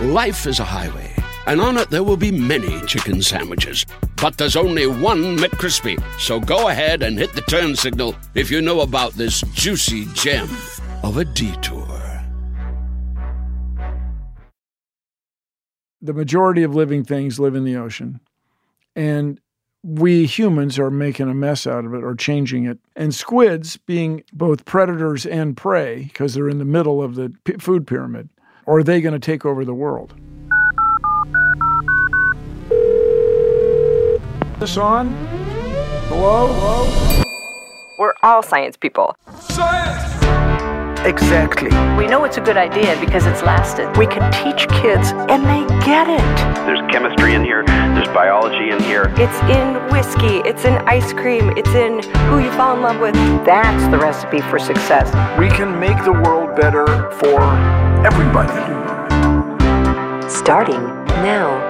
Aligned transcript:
Life 0.00 0.46
is 0.46 0.60
a 0.60 0.64
highway, 0.64 1.12
and 1.48 1.60
on 1.60 1.76
it 1.76 1.90
there 1.90 2.04
will 2.04 2.16
be 2.16 2.30
many 2.30 2.80
chicken 2.86 3.20
sandwiches. 3.20 3.84
But 4.22 4.38
there's 4.38 4.54
only 4.54 4.86
one 4.86 5.36
McCrispy. 5.36 6.00
So 6.20 6.38
go 6.38 6.68
ahead 6.68 7.02
and 7.02 7.18
hit 7.18 7.32
the 7.32 7.40
turn 7.40 7.74
signal 7.74 8.14
if 8.36 8.48
you 8.48 8.62
know 8.62 8.82
about 8.82 9.14
this 9.14 9.40
juicy 9.54 10.04
gem 10.14 10.48
of 11.02 11.16
a 11.16 11.24
detour. 11.24 12.22
The 16.00 16.14
majority 16.14 16.62
of 16.62 16.76
living 16.76 17.02
things 17.02 17.40
live 17.40 17.56
in 17.56 17.64
the 17.64 17.74
ocean. 17.74 18.20
And 18.94 19.40
we 19.82 20.26
humans 20.26 20.78
are 20.78 20.92
making 20.92 21.28
a 21.28 21.34
mess 21.34 21.66
out 21.66 21.84
of 21.84 21.92
it 21.92 22.04
or 22.04 22.14
changing 22.14 22.66
it. 22.66 22.78
And 22.94 23.12
squids, 23.12 23.76
being 23.78 24.22
both 24.32 24.64
predators 24.64 25.26
and 25.26 25.56
prey, 25.56 26.04
because 26.04 26.34
they're 26.34 26.48
in 26.48 26.58
the 26.58 26.64
middle 26.64 27.02
of 27.02 27.16
the 27.16 27.34
p- 27.42 27.54
food 27.54 27.84
pyramid, 27.84 28.28
or 28.68 28.80
are 28.80 28.82
they 28.82 29.00
going 29.00 29.14
to 29.14 29.18
take 29.18 29.46
over 29.46 29.64
the 29.64 29.72
world? 29.72 30.12
This 34.60 34.76
on? 34.76 35.08
Hello? 36.08 36.52
Hello? 36.52 37.22
We're 37.98 38.12
all 38.22 38.42
science 38.42 38.76
people. 38.76 39.16
Science! 39.40 40.04
Exactly. 41.06 41.70
We 41.96 42.06
know 42.08 42.24
it's 42.24 42.36
a 42.36 42.42
good 42.42 42.58
idea 42.58 43.00
because 43.00 43.24
it's 43.24 43.42
lasted. 43.42 43.96
We 43.96 44.06
can 44.06 44.30
teach 44.32 44.68
kids 44.68 45.12
and 45.30 45.44
they 45.44 45.64
get 45.86 46.06
it. 46.06 46.20
There's 46.66 46.80
chemistry 46.92 47.32
in 47.32 47.44
here, 47.44 47.64
there's 47.64 48.08
biology 48.08 48.68
in 48.68 48.82
here. 48.82 49.14
It's 49.16 49.40
in 49.44 49.76
whiskey, 49.90 50.46
it's 50.46 50.66
in 50.66 50.74
ice 50.86 51.14
cream, 51.14 51.56
it's 51.56 51.70
in 51.70 52.02
who 52.28 52.40
you 52.40 52.52
fall 52.52 52.76
in 52.76 52.82
love 52.82 53.00
with. 53.00 53.14
That's 53.46 53.90
the 53.90 53.96
recipe 53.96 54.42
for 54.42 54.58
success. 54.58 55.08
We 55.38 55.48
can 55.48 55.80
make 55.80 56.04
the 56.04 56.12
world 56.12 56.54
better 56.54 57.10
for 57.12 57.87
everybody. 58.04 58.52
Starting 60.28 60.80
now. 61.22 61.66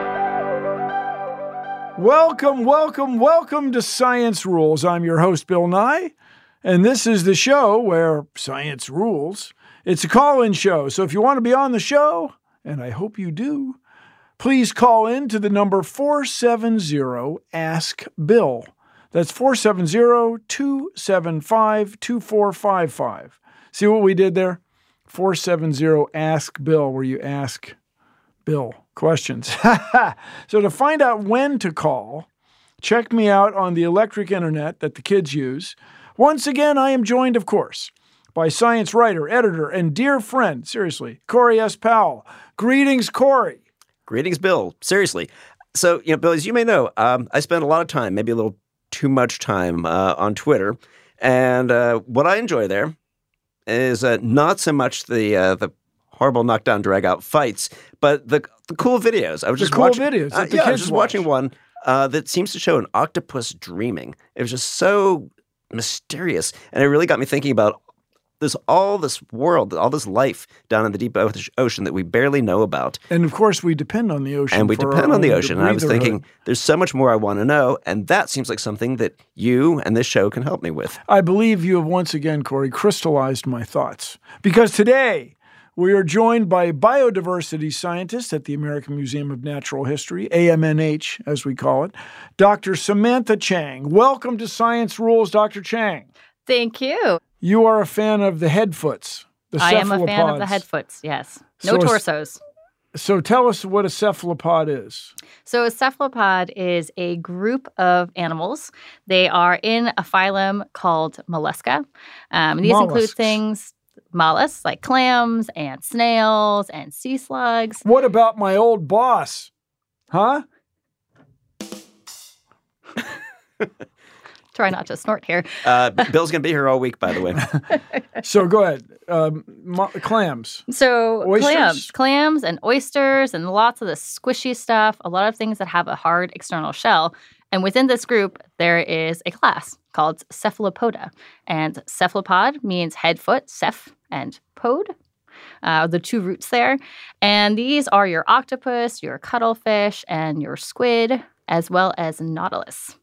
Welcome, 1.99 2.65
welcome, 2.65 3.19
welcome 3.19 3.73
to 3.73 3.81
Science 3.81 4.45
Rules. 4.45 4.85
I'm 4.85 5.05
your 5.05 5.21
host, 5.21 5.47
Bill 5.47 5.67
Nye, 5.67 6.13
and 6.63 6.85
this 6.85 7.07
is 7.07 7.25
the 7.25 7.35
show 7.35 7.81
where 7.81 8.27
science 8.37 8.91
rules. 8.91 9.55
It's 9.87 10.05
a 10.05 10.09
call 10.09 10.43
in 10.43 10.53
show, 10.53 10.91
so 10.91 11.03
if 11.03 11.15
you 11.15 11.23
want 11.23 11.39
to 11.39 11.43
be 11.43 11.55
on 11.55 11.73
the 11.73 11.81
show, 11.81 12.35
and 12.63 12.83
I 12.83 12.91
hope 12.91 13.19
you 13.19 13.31
do, 13.31 13.77
please 14.37 14.73
call 14.73 15.07
in 15.07 15.29
to 15.29 15.39
the 15.39 15.49
number 15.49 15.83
470 15.83 17.39
Ask 17.55 18.05
Bill. 18.23 18.65
That's 19.13 19.33
470 19.33 20.45
275 20.47 21.99
2455. 21.99 23.41
See 23.73 23.87
what 23.87 24.03
we 24.03 24.13
did 24.13 24.35
there? 24.35 24.61
470 25.09 26.07
Ask 26.15 26.63
Bill, 26.63 26.93
where 26.93 27.05
you 27.05 27.21
ask 27.21 27.75
Bill 28.45 28.75
questions. 28.95 29.55
so 30.49 30.61
to 30.61 30.71
find 30.71 31.03
out 31.03 31.25
when 31.25 31.59
to 31.61 31.73
call, 31.73 32.29
check 32.81 33.13
me 33.13 33.29
out 33.29 33.55
on 33.55 33.75
the 33.75 33.83
electric 33.83 34.31
internet 34.31 34.81
that 34.81 34.95
the 34.95 35.03
kids 35.03 35.35
use. 35.35 35.75
Once 36.17 36.47
again, 36.47 36.77
I 36.77 36.91
am 36.91 37.05
joined, 37.05 37.37
of 37.37 37.47
course, 37.47 37.91
by 38.35 38.49
science 38.49 38.93
writer, 38.93 39.29
editor, 39.29 39.69
and 39.69 39.95
dear 39.95 40.21
friend, 40.21 40.67
seriously, 40.67 41.21
Corey 41.27 41.59
S. 41.61 41.77
Powell. 41.77 42.27
Greetings, 42.57 43.09
Corey. 43.09 43.61
Greetings, 44.07 44.39
Bill. 44.39 44.75
Seriously. 44.81 45.29
So, 45.75 46.01
you 46.05 46.13
know, 46.13 46.17
Bill, 46.17 46.33
as 46.33 46.47
you 46.47 46.53
may 46.53 46.65
know, 46.65 46.91
um, 46.97 47.29
I 47.33 47.41
spend 47.41 47.63
a 47.63 47.67
lot 47.67 47.83
of 47.83 47.87
time, 47.87 48.15
maybe 48.15 48.33
a 48.33 48.37
little 48.37 48.57
too 48.91 49.09
much 49.09 49.39
time, 49.39 49.87
uh, 49.87 50.15
on 50.17 50.35
Twitter. 50.35 50.77
And 51.19 51.71
uh, 51.71 51.99
what 52.01 52.27
I 52.27 52.37
enjoy 52.37 52.69
there 52.69 52.97
is 53.69 54.03
uh, 54.05 54.19
not 54.23 54.61
so 54.61 54.73
much 54.73 55.05
the 55.07 55.37
uh, 55.37 55.55
the 55.55 55.71
horrible 56.13 56.45
knockdown 56.45 56.83
drag 56.83 57.05
out 57.05 57.23
fights, 57.23 57.69
but 58.01 58.27
the 58.29 58.43
the 58.69 58.75
cool 58.77 58.99
videos. 58.99 59.45
I 59.45 59.51
was 59.51 59.61
The 59.61 59.67
just 59.67 59.73
cool 59.73 59.85
watching, 59.85 60.03
videos 60.03 60.33
uh, 60.33 60.47
yeah, 60.51 60.63
I 60.65 60.73
was 60.73 60.81
just 60.81 60.91
watch. 60.93 61.15
watching 61.15 61.25
one 61.25 61.53
uh, 61.87 62.09
that 62.09 62.29
seems 62.29 62.53
to 62.53 62.59
show 62.59 62.79
an 62.79 62.87
octopus 62.95 63.51
dreaming. 63.55 64.15
It 64.35 64.43
was 64.43 64.51
just 64.51 64.73
so 64.75 65.31
mysterious, 65.73 66.53
and 66.73 66.83
it 66.83 66.87
really 66.89 67.07
got 67.07 67.19
me 67.19 67.27
thinking 67.27 67.51
about 67.53 67.81
this 68.41 68.57
all 68.67 68.99
this 68.99 69.21
world, 69.33 69.75
all 69.75 69.91
this 69.91 70.07
life 70.07 70.47
down 70.69 70.87
in 70.87 70.93
the 70.93 70.99
deep 70.99 71.17
ocean 71.17 71.85
that 71.85 71.93
we 71.93 72.03
barely 72.03 72.43
know 72.43 72.63
about. 72.63 72.99
And 73.11 73.25
of 73.25 73.33
course, 73.33 73.63
we 73.63 73.75
depend 73.75 74.13
on 74.13 74.25
the 74.25 74.37
ocean. 74.37 74.61
And 74.61 74.69
we 74.69 74.77
depend 74.77 75.13
on 75.13 75.21
the 75.21 75.33
ocean. 75.33 75.59
And 75.59 75.67
I 75.67 75.73
was 75.73 75.85
thinking, 75.85 76.25
there's 76.45 76.61
so 76.61 76.77
much 76.77 76.95
more 76.95 77.11
I 77.11 77.17
want 77.17 77.39
to 77.41 77.45
know. 77.45 77.79
And 77.87 78.07
that 78.07 78.31
seems 78.31 78.49
like 78.49 78.59
something 78.59 78.97
that 78.97 79.15
you 79.35 79.81
and 79.81 79.97
this 79.97 80.07
show 80.07 80.31
can 80.31 80.43
help 80.43 80.63
me 80.63 80.71
with. 80.71 80.99
I 81.09 81.21
believe 81.21 81.65
you 81.65 81.77
have 81.77 81.87
once 81.87 82.15
again, 82.15 82.43
Corey, 82.43 82.71
crystallized 82.71 83.47
my 83.47 83.65
thoughts. 83.65 84.19
Because 84.43 84.73
today 84.73 85.35
we 85.77 85.93
are 85.93 86.03
joined 86.03 86.49
by 86.49 86.73
biodiversity 86.73 87.73
scientist 87.73 88.33
at 88.33 88.45
the 88.45 88.55
American 88.55 88.97
Museum 88.97 89.31
of 89.31 89.45
Natural 89.45 89.85
History, 89.85 90.29
AMNH 90.31 91.21
as 91.27 91.45
we 91.45 91.55
call 91.55 91.85
it, 91.85 91.95
Dr. 92.37 92.75
Samantha 92.75 93.37
Cheng. 93.37 93.89
Welcome 93.89 94.39
to 94.39 94.49
Science 94.49 94.99
Rules, 94.99 95.31
Dr. 95.31 95.61
Cheng. 95.61 96.07
Thank 96.49 96.81
you. 96.81 97.19
You 97.41 97.67
are 97.67 97.81
a 97.83 97.87
fan 97.87 98.23
of 98.23 98.41
the 98.41 98.49
headfoots, 98.49 99.27
the 99.51 99.59
I 99.63 99.75
am 99.75 99.93
a 99.93 100.05
fan 100.07 100.29
of 100.31 100.39
the 100.39 100.47
cephalopods. 100.47 100.51
headfoots, 100.51 101.01
yes. 101.05 101.45
No 101.63 101.73
So 101.73 101.79
torsos. 101.79 102.41
So 102.97 103.21
tell 103.21 103.49
us 103.49 103.67
what 103.67 103.85
a 103.85 103.91
cephalopod 103.91 104.69
is. 104.71 105.15
So, 105.45 105.65
a 105.65 105.71
cephalopod 105.71 106.51
is 106.57 106.91
a 106.97 107.17
group 107.19 107.69
of 107.77 108.11
animals. 108.17 108.73
They 109.07 109.29
are 109.29 109.61
in 109.63 109.89
a 109.99 110.03
phylum 110.03 110.65
called 110.73 111.21
Mollusca. 111.29 111.85
Um, 112.31 112.63
these 112.63 112.73
include 112.73 113.11
things, 113.11 113.75
mollusks 114.13 114.65
like 114.65 114.81
clams 114.81 115.51
and 115.55 115.85
snails 115.85 116.71
and 116.71 116.95
sea 116.95 117.19
slugs. 117.19 117.83
What 117.83 118.05
about 118.05 118.39
my 118.39 118.57
old 118.57 118.89
boss? 118.89 119.53
Huh? 120.09 120.45
Try 124.59 124.71
not 124.71 124.87
to 124.87 124.97
snort 124.97 125.25
here. 125.25 125.45
Uh, 125.65 125.91
Bill's 126.11 126.33
going 126.33 126.43
to 126.43 126.49
be 126.49 126.49
here 126.49 126.67
all 126.67 126.81
week, 126.81 126.99
by 126.99 127.13
the 127.13 127.21
way. 127.21 127.35
So 128.25 128.49
go 128.49 128.65
ahead. 128.65 128.83
Um, 129.07 129.45
mo- 129.63 129.87
clams. 130.03 130.65
So 130.73 131.23
Oysters? 131.29 131.45
clams, 131.45 131.91
clams 131.93 132.43
and 132.43 132.59
oysters 132.65 133.35
and 133.35 133.49
lots 133.49 133.81
of 133.81 133.87
the 133.87 133.95
squishy 133.95 134.57
stuff, 134.57 134.97
a 135.05 135.09
lot 135.09 135.29
of 135.29 135.37
things 135.37 135.59
that 135.59 135.69
have 135.69 135.87
a 135.87 135.95
hard 135.95 136.33
external 136.35 136.73
shell. 136.73 137.15
And 137.53 137.63
within 137.63 137.87
this 137.87 138.05
group, 138.05 138.43
there 138.59 138.81
is 138.81 139.23
a 139.27 139.31
class 139.31 139.79
called 139.93 140.25
cephalopoda. 140.33 141.13
And 141.47 141.81
cephalopod 141.87 142.65
means 142.65 142.97
head, 142.97 143.21
foot, 143.21 143.49
ceph, 143.49 143.95
and 144.11 144.41
pod, 144.57 144.87
uh, 145.63 145.87
the 145.87 146.01
two 146.01 146.21
roots 146.21 146.49
there. 146.49 146.79
And 147.23 147.57
these 147.57 147.87
are 147.87 148.09
your 148.09 148.25
octopus, 148.27 149.05
your 149.05 149.19
cuttlefish, 149.19 150.05
and 150.09 150.43
your 150.43 150.57
squid, 150.57 151.23
as 151.47 151.71
well 151.71 151.95
as 151.97 152.21
nautilus. 152.21 152.97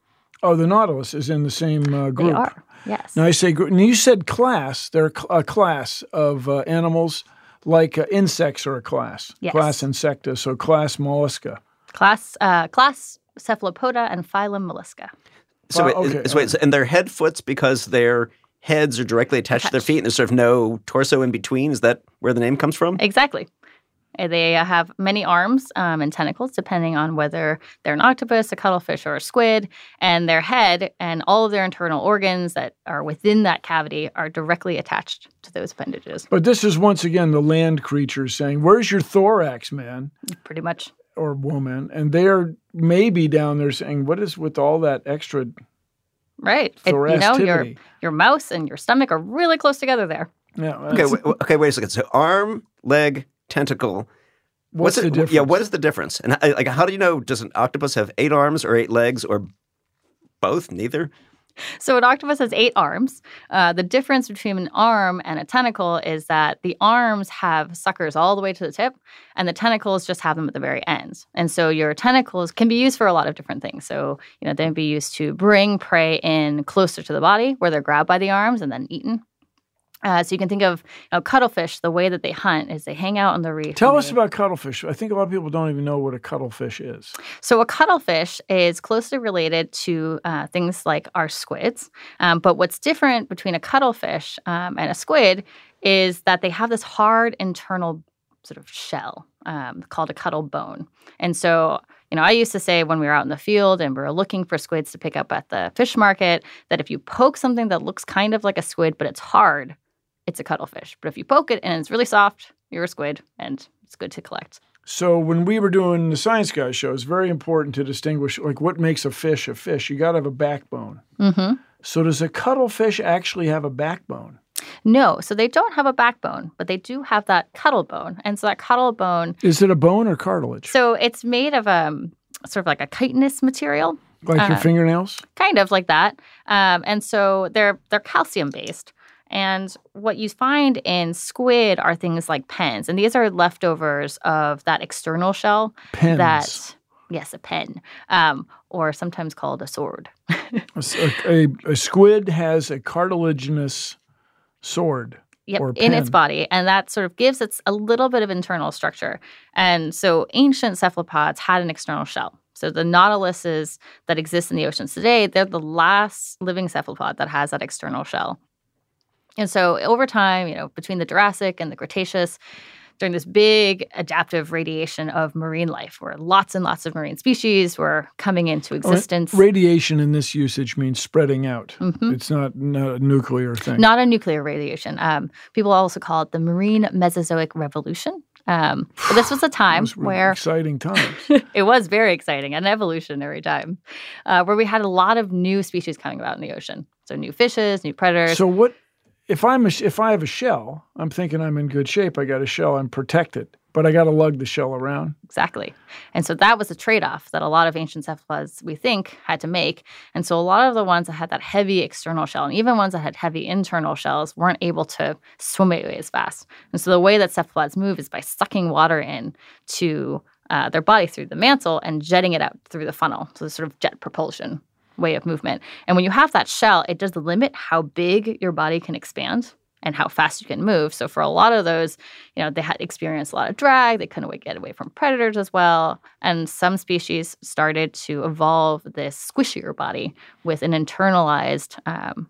Oh, 0.44 0.56
the 0.56 0.68
nautilus 0.68 1.14
is 1.14 1.30
in 1.30 1.44
the 1.44 1.52
same 1.52 1.94
uh, 1.94 2.10
group. 2.12 2.30
They 2.32 2.36
are, 2.36 2.64
yes. 2.86 3.16
Now 3.16 3.24
I 3.24 3.32
say, 3.32 3.52
gr- 3.52 3.70
now 3.70 3.84
you 3.84 3.96
said 3.96 4.28
class. 4.28 4.90
They're 4.90 5.12
a 5.30 5.44
class 5.44 6.04
of 6.14 6.48
uh, 6.50 6.60
animals, 6.62 7.24
like 7.66 7.98
uh, 7.98 8.06
insects 8.12 8.68
are 8.68 8.76
a 8.76 8.82
class. 8.82 9.34
Yes. 9.40 9.52
Class 9.54 9.82
Insecta, 9.82 10.38
so 10.38 10.56
class 10.56 10.98
Mollusca. 10.98 11.58
Class, 11.94 12.38
uh, 12.42 12.68
class 12.68 13.18
cephalopoda 13.38 14.08
and 14.12 14.30
phylum 14.30 14.70
mollusca. 14.72 15.10
So, 15.70 15.86
Well, 15.86 16.04
wait, 16.04 16.16
okay, 16.16 16.30
so 16.30 16.36
wait, 16.38 16.50
so- 16.52 16.58
and 16.62 16.72
they're 16.72 16.86
head 16.86 17.10
foots 17.10 17.42
because 17.42 17.86
their 17.88 18.30
heads 18.60 19.00
are 19.00 19.04
directly 19.04 19.40
attached 19.40 19.66
to 19.68 19.72
their 19.72 19.82
feet 19.82 19.98
and 20.00 20.06
there's 20.06 20.16
sort 20.16 20.30
of 20.30 20.36
no 20.36 20.80
torso 20.86 21.22
in 21.22 21.32
between. 21.32 21.72
Is 21.72 21.82
that 21.82 22.02
where 22.20 22.34
the 22.34 22.40
name 22.40 22.58
comes 22.58 22.76
from? 22.76 22.98
Exactly. 23.00 23.48
Uh, 24.20 24.28
They 24.28 24.56
uh, 24.56 24.66
have 24.66 24.92
many 24.98 25.24
arms 25.26 25.72
um, 25.76 26.02
and 26.02 26.12
tentacles, 26.12 26.52
depending 26.52 26.96
on 26.96 27.16
whether 27.16 27.60
they're 27.84 27.94
an 27.94 28.02
octopus, 28.02 28.52
a 28.52 28.56
cuttlefish, 28.56 29.06
or 29.06 29.16
a 29.16 29.22
squid. 29.22 29.68
And 30.00 30.28
their 30.30 30.42
head 30.42 30.92
and 31.00 31.24
all 31.28 31.46
of 31.46 31.52
their 31.52 31.66
internal 31.66 32.02
organs 32.02 32.54
that 32.54 32.76
are 32.86 33.04
within 33.04 33.44
that 33.44 33.64
cavity 33.64 34.10
are 34.16 34.30
directly 34.30 34.78
attached 34.78 35.28
to 35.44 35.52
those 35.54 35.72
appendages. 35.72 36.28
But 36.30 36.44
this 36.44 36.64
is 36.64 36.78
once 36.78 37.04
again 37.04 37.32
the 37.32 37.42
land 37.42 37.84
creature 37.84 38.28
saying, 38.28 38.62
"Where's 38.62 38.90
your 38.92 39.02
thorax, 39.02 39.72
man 39.72 40.12
Pretty 40.44 40.62
much. 40.62 40.92
or 41.16 41.34
woman?" 41.34 41.90
And 41.94 42.12
they're 42.12 42.56
maybe 42.74 43.28
down 43.28 43.58
there 43.58 43.72
saying, 43.72 44.06
"What 44.06 44.20
is 44.20 44.38
with 44.38 44.58
all 44.58 44.80
that 44.82 45.04
extra?" 45.06 45.46
Right. 46.38 46.78
It- 46.86 46.94
you 46.94 47.18
know, 47.18 47.38
your, 47.38 47.66
your 48.02 48.12
mouth 48.12 48.52
and 48.52 48.68
your 48.68 48.78
stomach 48.78 49.12
are 49.12 49.18
really 49.18 49.58
close 49.58 49.78
together 49.78 50.06
there. 50.08 50.30
Yeah, 50.58 50.78
Okay, 50.78 51.06
wait, 51.06 51.26
okay, 51.26 51.58
wait 51.58 51.70
a 51.70 51.72
second. 51.74 51.90
So 51.90 52.08
arm, 52.12 52.64
leg, 52.84 53.26
tentacle. 53.50 54.08
What's, 54.72 54.98
the 54.98 55.08
it- 55.08 55.14
difference? 55.14 55.32
Yeah, 55.32 55.42
what 55.42 55.62
is 55.62 55.70
the 55.70 55.78
difference? 55.78 56.20
And 56.20 56.34
uh, 56.34 56.54
like, 56.56 56.68
how 56.68 56.86
do 56.86 56.92
you 56.92 57.00
know? 57.00 57.20
Does 57.20 57.42
an 57.42 57.52
octopus 57.56 57.94
have 57.96 58.12
eight 58.18 58.32
arms 58.32 58.66
or 58.66 58.76
eight 58.76 58.90
legs 58.90 59.24
or 59.24 59.48
both? 60.42 60.72
Neither. 60.72 61.12
So 61.80 61.98
an 61.98 62.04
octopus 62.04 62.40
has 62.40 62.52
eight 62.52 62.74
arms. 62.76 63.22
Uh, 63.50 63.72
the 63.72 63.84
difference 63.84 64.28
between 64.28 64.58
an 64.58 64.70
arm 64.74 65.22
and 65.24 65.40
a 65.40 65.46
tentacle 65.46 65.98
is 65.98 66.26
that 66.26 66.60
the 66.64 66.76
arms 66.82 67.30
have 67.30 67.78
suckers 67.78 68.18
all 68.18 68.36
the 68.36 68.42
way 68.42 68.52
to 68.52 68.66
the 68.66 68.74
tip, 68.74 68.94
and 69.38 69.48
the 69.48 69.54
tentacles 69.54 70.06
just 70.06 70.20
have 70.20 70.36
them 70.36 70.50
at 70.50 70.54
the 70.54 70.60
very 70.60 70.86
end. 70.86 71.26
And 71.34 71.50
so 71.50 71.70
your 71.70 71.94
tentacles 71.94 72.52
can 72.52 72.68
be 72.68 72.76
used 72.76 72.98
for 72.98 73.08
a 73.08 73.14
lot 73.14 73.28
of 73.28 73.36
different 73.36 73.62
things. 73.62 73.86
So 73.86 74.20
you 74.42 74.48
know 74.48 74.54
they 74.54 74.66
can 74.66 74.74
be 74.74 74.88
used 74.88 75.16
to 75.16 75.34
bring 75.34 75.80
prey 75.80 76.18
in 76.18 76.66
closer 76.66 77.02
to 77.02 77.14
the 77.14 77.22
body, 77.22 77.56
where 77.60 77.72
they're 77.72 77.82
grabbed 77.82 78.08
by 78.08 78.18
the 78.18 78.32
arms 78.32 78.62
and 78.62 78.70
then 78.70 78.88
eaten. 78.90 79.24
Uh, 80.06 80.24
so 80.24 80.34
you 80.34 80.40
can 80.40 80.48
think 80.48 80.62
of 80.64 80.84
you 80.86 81.18
know, 81.18 81.22
cuttlefish. 81.22 81.80
The 81.80 81.92
way 81.92 82.08
that 82.08 82.22
they 82.24 82.32
hunt 82.32 82.72
is 82.72 82.86
they 82.86 82.94
hang 82.94 83.18
out 83.18 83.34
on 83.34 83.42
the 83.42 83.54
reef. 83.54 83.76
Tell 83.76 83.98
us 83.98 84.06
they- 84.06 84.14
about 84.14 84.32
cuttlefish. 84.32 84.86
I 84.86 84.94
think 84.94 85.12
a 85.12 85.16
lot 85.16 85.24
of 85.24 85.32
people 85.32 85.50
don't 85.50 85.70
even 85.70 85.84
know 85.84 85.98
what 85.98 86.14
a 86.14 86.20
cuttlefish 86.20 86.80
is. 86.80 87.14
So, 87.42 87.60
a 87.60 87.66
cuttlefish 87.66 88.40
is 88.48 88.80
closely 88.80 89.18
related 89.18 89.72
to 89.74 90.20
uh, 90.24 90.48
things 90.48 90.86
like 90.86 91.08
our 91.16 91.28
squids. 91.28 91.90
Um, 92.20 92.40
but 92.40 92.56
what's 92.56 92.80
different 92.80 93.28
between 93.28 93.56
a 93.56 93.60
cuttlefish 93.60 94.40
um, 94.46 94.78
and 94.78 94.90
a 94.90 94.94
squid 94.94 95.44
is 95.82 96.22
that 96.22 96.42
they 96.42 96.50
have 96.50 96.70
this 96.70 96.84
hard 96.84 97.36
internal 97.40 98.04
sort 98.44 98.58
of 98.58 98.70
shell 98.70 99.26
um, 99.46 99.84
called 99.90 100.10
a 100.10 100.14
cuttle 100.14 100.44
bone. 100.44 100.88
And 101.20 101.36
so, 101.36 101.80
you 102.12 102.16
know, 102.16 102.22
I 102.24 102.32
used 102.32 102.52
to 102.52 102.60
say 102.60 102.84
when 102.84 103.00
we 103.00 103.08
were 103.08 103.12
out 103.12 103.24
in 103.24 103.30
the 103.30 103.38
field 103.38 103.82
and 103.82 103.96
we 103.96 104.02
were 104.02 104.12
looking 104.12 104.46
for 104.46 104.58
squids 104.58 104.92
to 104.92 104.98
pick 104.98 105.18
up 105.18 105.32
at 105.32 105.50
the 105.50 105.72
fish 105.76 105.98
market 105.98 106.44
that 106.70 106.80
if 106.80 106.90
you 106.90 107.00
poke 107.00 107.38
something 107.38 107.70
that 107.70 107.82
looks 107.82 108.06
kind 108.06 108.34
of 108.34 108.44
like 108.44 108.58
a 108.58 108.62
squid, 108.62 108.98
but 108.98 109.08
it's 109.08 109.20
hard, 109.20 109.76
it's 110.28 110.40
a 110.40 110.44
cuttlefish. 110.44 110.98
But 111.02 111.10
if 111.10 111.18
you 111.18 111.24
poke 111.24 111.52
it 111.52 111.60
and 111.64 111.80
it's 111.80 111.92
really 111.92 112.06
soft, 112.06 112.52
you're 112.70 112.84
a 112.84 112.88
squid 112.88 113.22
and 113.40 113.68
it's 113.84 113.96
good 113.96 114.12
to 114.14 114.22
collect. 114.22 114.60
So 114.88 115.18
when 115.18 115.46
we 115.46 115.60
were 115.60 115.70
doing 115.72 116.10
the 116.12 116.18
Science 116.18 116.52
Guys 116.52 116.76
show, 116.76 116.94
it's 116.94 117.04
very 117.04 117.30
important 117.30 117.74
to 117.76 117.84
distinguish 117.84 118.38
like 118.38 118.62
what 118.62 118.80
makes 118.80 119.04
a 119.06 119.12
fish 119.12 119.48
a 119.48 119.56
fish. 119.56 119.90
You 119.90 119.98
got 119.98 120.12
to 120.12 120.18
have 120.20 120.26
a 120.28 120.32
backbone. 120.32 121.02
Mm-hmm. 121.20 121.56
So 121.82 122.04
does 122.04 122.22
a 122.22 122.30
cuttlefish 122.30 123.00
actually 123.00 123.48
have 123.48 123.66
a 123.66 123.70
backbone? 123.70 124.40
No, 124.84 125.20
so 125.22 125.34
they 125.36 125.48
don't 125.48 125.74
have 125.74 125.86
a 125.86 125.94
backbone, 125.94 126.52
but 126.58 126.68
they 126.68 126.78
do 126.78 127.02
have 127.04 127.26
that 127.26 127.52
cuttle 127.54 127.84
bone. 127.84 128.20
And 128.24 128.40
so 128.40 128.48
that 128.48 128.58
cuttle 128.58 128.92
bone, 128.92 129.36
Is 129.44 129.62
it 129.62 129.70
a 129.72 129.76
bone 129.76 130.08
or 130.08 130.16
cartilage? 130.16 130.68
so 130.68 130.94
it's 130.94 131.24
made 131.24 131.54
of 131.54 131.68
um 131.68 132.12
sort 132.46 132.62
of 132.64 132.68
like 132.68 132.82
a 132.82 132.88
chitinous 132.88 133.42
material, 133.42 133.98
like 134.24 134.38
your 134.38 134.58
um, 134.58 134.62
fingernails? 134.62 135.20
kind 135.36 135.58
of 135.58 135.72
like 135.72 135.88
that. 135.88 136.20
Um, 136.48 136.84
and 136.86 137.04
so 137.04 137.50
they're 137.54 137.80
they're 137.90 138.00
calcium 138.00 138.50
based. 138.52 138.94
And 139.36 139.76
what 139.92 140.16
you 140.16 140.30
find 140.30 140.78
in 140.86 141.14
squid 141.14 141.78
are 141.82 141.94
things 141.94 142.30
like 142.30 142.48
pens, 142.48 142.88
and 142.88 142.98
these 142.98 143.18
are 143.18 143.30
leftovers 143.30 144.18
of 144.24 144.64
that 144.64 144.82
external 144.82 145.34
shell 145.34 145.76
Pens. 145.92 146.18
that 146.20 146.78
yes, 147.10 147.34
a 147.34 147.38
pen, 147.38 147.82
um, 148.08 148.48
or 148.70 148.94
sometimes 148.94 149.34
called 149.34 149.62
a 149.62 149.68
sword. 149.68 150.08
A 150.78 151.76
squid 151.76 152.30
has 152.30 152.72
a 152.72 152.80
cartilaginous 152.80 153.98
sword. 154.62 155.18
Yep, 155.48 155.62
in 155.76 155.94
its 155.94 156.10
body, 156.10 156.48
and 156.50 156.66
that 156.66 156.90
sort 156.90 157.06
of 157.06 157.18
gives 157.18 157.42
it 157.42 157.60
a 157.66 157.74
little 157.74 158.08
bit 158.08 158.24
of 158.24 158.30
internal 158.30 158.72
structure. 158.72 159.20
And 159.54 159.94
so, 159.94 160.28
ancient 160.34 160.78
cephalopods 160.78 161.42
had 161.42 161.62
an 161.62 161.70
external 161.70 162.06
shell. 162.06 162.40
So 162.54 162.72
the 162.72 162.84
nautiluses 162.84 163.80
that 164.08 164.18
exist 164.18 164.50
in 164.50 164.56
the 164.56 164.66
oceans 164.66 164.94
today, 164.94 165.28
they're 165.28 165.44
the 165.44 165.60
last 165.60 166.42
living 166.42 166.70
cephalopod 166.70 167.18
that 167.18 167.28
has 167.28 167.52
that 167.52 167.62
external 167.62 168.06
shell. 168.06 168.40
And 169.38 169.50
so, 169.50 169.78
over 169.80 170.06
time, 170.06 170.48
you 170.48 170.56
know, 170.56 170.70
between 170.70 170.98
the 170.98 171.06
Jurassic 171.06 171.60
and 171.60 171.72
the 171.72 171.76
Cretaceous, 171.76 172.40
during 173.00 173.12
this 173.12 173.26
big 173.26 173.88
adaptive 173.96 174.52
radiation 174.52 175.10
of 175.10 175.36
marine 175.36 175.68
life, 175.68 175.98
where 176.00 176.16
lots 176.18 176.56
and 176.56 176.64
lots 176.64 176.86
of 176.86 176.96
marine 176.96 177.18
species 177.18 177.78
were 177.78 178.08
coming 178.18 178.48
into 178.48 178.74
existence. 178.74 179.34
Radiation 179.34 180.00
in 180.00 180.12
this 180.12 180.34
usage 180.34 180.78
means 180.78 181.00
spreading 181.00 181.46
out. 181.46 181.76
Mhm. 181.80 182.14
It's 182.14 182.30
not, 182.30 182.56
not 182.56 182.96
a 182.96 183.00
nuclear 183.00 183.56
thing. 183.56 183.80
Not 183.80 184.00
a 184.00 184.06
nuclear 184.06 184.42
radiation. 184.42 184.98
Um, 185.00 185.30
people 185.54 185.72
also 185.74 186.00
call 186.00 186.22
it 186.22 186.32
the 186.32 186.40
Marine 186.40 186.88
Mesozoic 186.94 187.54
Revolution. 187.56 188.24
Um, 188.48 188.88
but 189.10 189.16
this 189.16 189.32
was 189.32 189.42
a 189.44 189.50
time 189.66 189.88
where 189.96 190.32
exciting 190.32 190.80
times. 190.80 191.16
it 191.54 191.64
was 191.64 191.88
very 191.88 192.14
exciting, 192.14 192.54
an 192.54 192.66
evolutionary 192.66 193.42
time, 193.42 193.78
uh, 194.26 194.44
where 194.44 194.56
we 194.56 194.66
had 194.66 194.82
a 194.82 194.88
lot 194.88 195.18
of 195.18 195.32
new 195.32 195.64
species 195.64 195.98
coming 195.98 196.20
about 196.20 196.36
in 196.36 196.42
the 196.42 196.54
ocean. 196.54 196.86
So 197.06 197.16
new 197.16 197.32
fishes, 197.32 197.84
new 197.84 197.94
predators. 197.94 198.38
so 198.38 198.48
what 198.48 198.74
if 199.28 199.44
I'm 199.44 199.66
a, 199.66 199.70
if 199.70 200.00
I 200.00 200.12
have 200.12 200.24
a 200.24 200.28
shell? 200.28 200.86
I'm 200.98 201.10
thinking 201.10 201.42
I'm 201.42 201.58
in 201.58 201.68
good 201.68 201.90
shape. 201.90 202.18
I 202.18 202.26
got 202.26 202.42
a 202.42 202.46
shell. 202.46 202.78
I'm 202.78 202.90
protected, 202.90 203.48
but 203.74 203.86
I 203.86 203.92
got 203.92 204.04
to 204.04 204.12
lug 204.12 204.38
the 204.38 204.46
shell 204.46 204.74
around. 204.74 205.16
Exactly. 205.24 205.74
And 206.14 206.26
so 206.26 206.36
that 206.36 206.58
was 206.60 206.70
a 206.70 206.76
trade 206.76 207.04
off 207.04 207.32
that 207.32 207.42
a 207.42 207.48
lot 207.48 207.68
of 207.68 207.76
ancient 207.76 208.06
cephalopods, 208.06 208.62
we 208.64 208.76
think, 208.76 209.18
had 209.24 209.40
to 209.42 209.48
make. 209.48 209.84
And 210.14 210.26
so 210.26 210.40
a 210.40 210.42
lot 210.42 210.68
of 210.68 210.76
the 210.76 210.84
ones 210.84 211.08
that 211.08 211.14
had 211.14 211.32
that 211.32 211.42
heavy 211.42 211.80
external 211.80 212.26
shell, 212.26 212.46
and 212.46 212.54
even 212.54 212.78
ones 212.78 212.94
that 212.94 213.00
had 213.00 213.16
heavy 213.16 213.48
internal 213.48 213.96
shells, 213.96 214.38
weren't 214.38 214.60
able 214.62 214.86
to 214.86 215.18
swim 215.40 215.72
away 215.72 215.98
as 215.98 216.10
fast. 216.10 216.46
And 216.72 216.80
so 216.80 216.92
the 216.92 217.00
way 217.00 217.18
that 217.18 217.32
cephalopods 217.32 217.76
move 217.76 218.00
is 218.00 218.10
by 218.10 218.20
sucking 218.20 218.70
water 218.70 219.00
in 219.00 219.36
to 219.68 220.22
uh, 220.52 220.70
their 220.70 220.82
body 220.82 221.08
through 221.08 221.26
the 221.26 221.36
mantle 221.36 221.80
and 221.84 222.04
jetting 222.04 222.34
it 222.34 222.42
out 222.42 222.58
through 222.70 222.86
the 222.86 222.94
funnel. 222.94 223.28
So 223.36 223.48
sort 223.48 223.68
of 223.68 223.80
jet 223.80 224.00
propulsion 224.00 224.62
way 224.98 225.16
of 225.16 225.26
movement. 225.26 225.62
And 225.88 225.96
when 225.96 226.04
you 226.04 226.12
have 226.12 226.32
that 226.34 226.48
shell, 226.48 226.86
it 226.88 226.98
does 226.98 227.16
limit 227.16 227.56
how 227.56 227.84
big 227.84 228.38
your 228.42 228.52
body 228.52 228.80
can 228.80 228.96
expand 228.96 229.54
and 229.86 229.96
how 229.96 230.08
fast 230.08 230.42
you 230.42 230.48
can 230.48 230.64
move. 230.64 230.94
So 230.94 231.08
for 231.08 231.22
a 231.22 231.28
lot 231.28 231.54
of 231.54 231.64
those, 231.64 231.98
you 232.36 232.44
know, 232.44 232.50
they 232.50 232.62
had 232.62 232.78
experienced 232.80 233.32
a 233.32 233.36
lot 233.36 233.50
of 233.50 233.56
drag. 233.56 234.00
They 234.00 234.08
couldn't 234.08 234.44
get 234.44 234.58
away 234.58 234.72
from 234.72 234.90
predators 234.92 235.38
as 235.38 235.54
well. 235.54 236.02
And 236.22 236.50
some 236.50 236.78
species 236.78 237.38
started 237.42 237.94
to 237.94 238.24
evolve 238.24 238.82
this 238.84 239.32
squishier 239.32 239.76
body 239.76 240.14
with 240.44 240.64
an 240.64 240.72
internalized 240.72 241.78
um, 241.86 242.28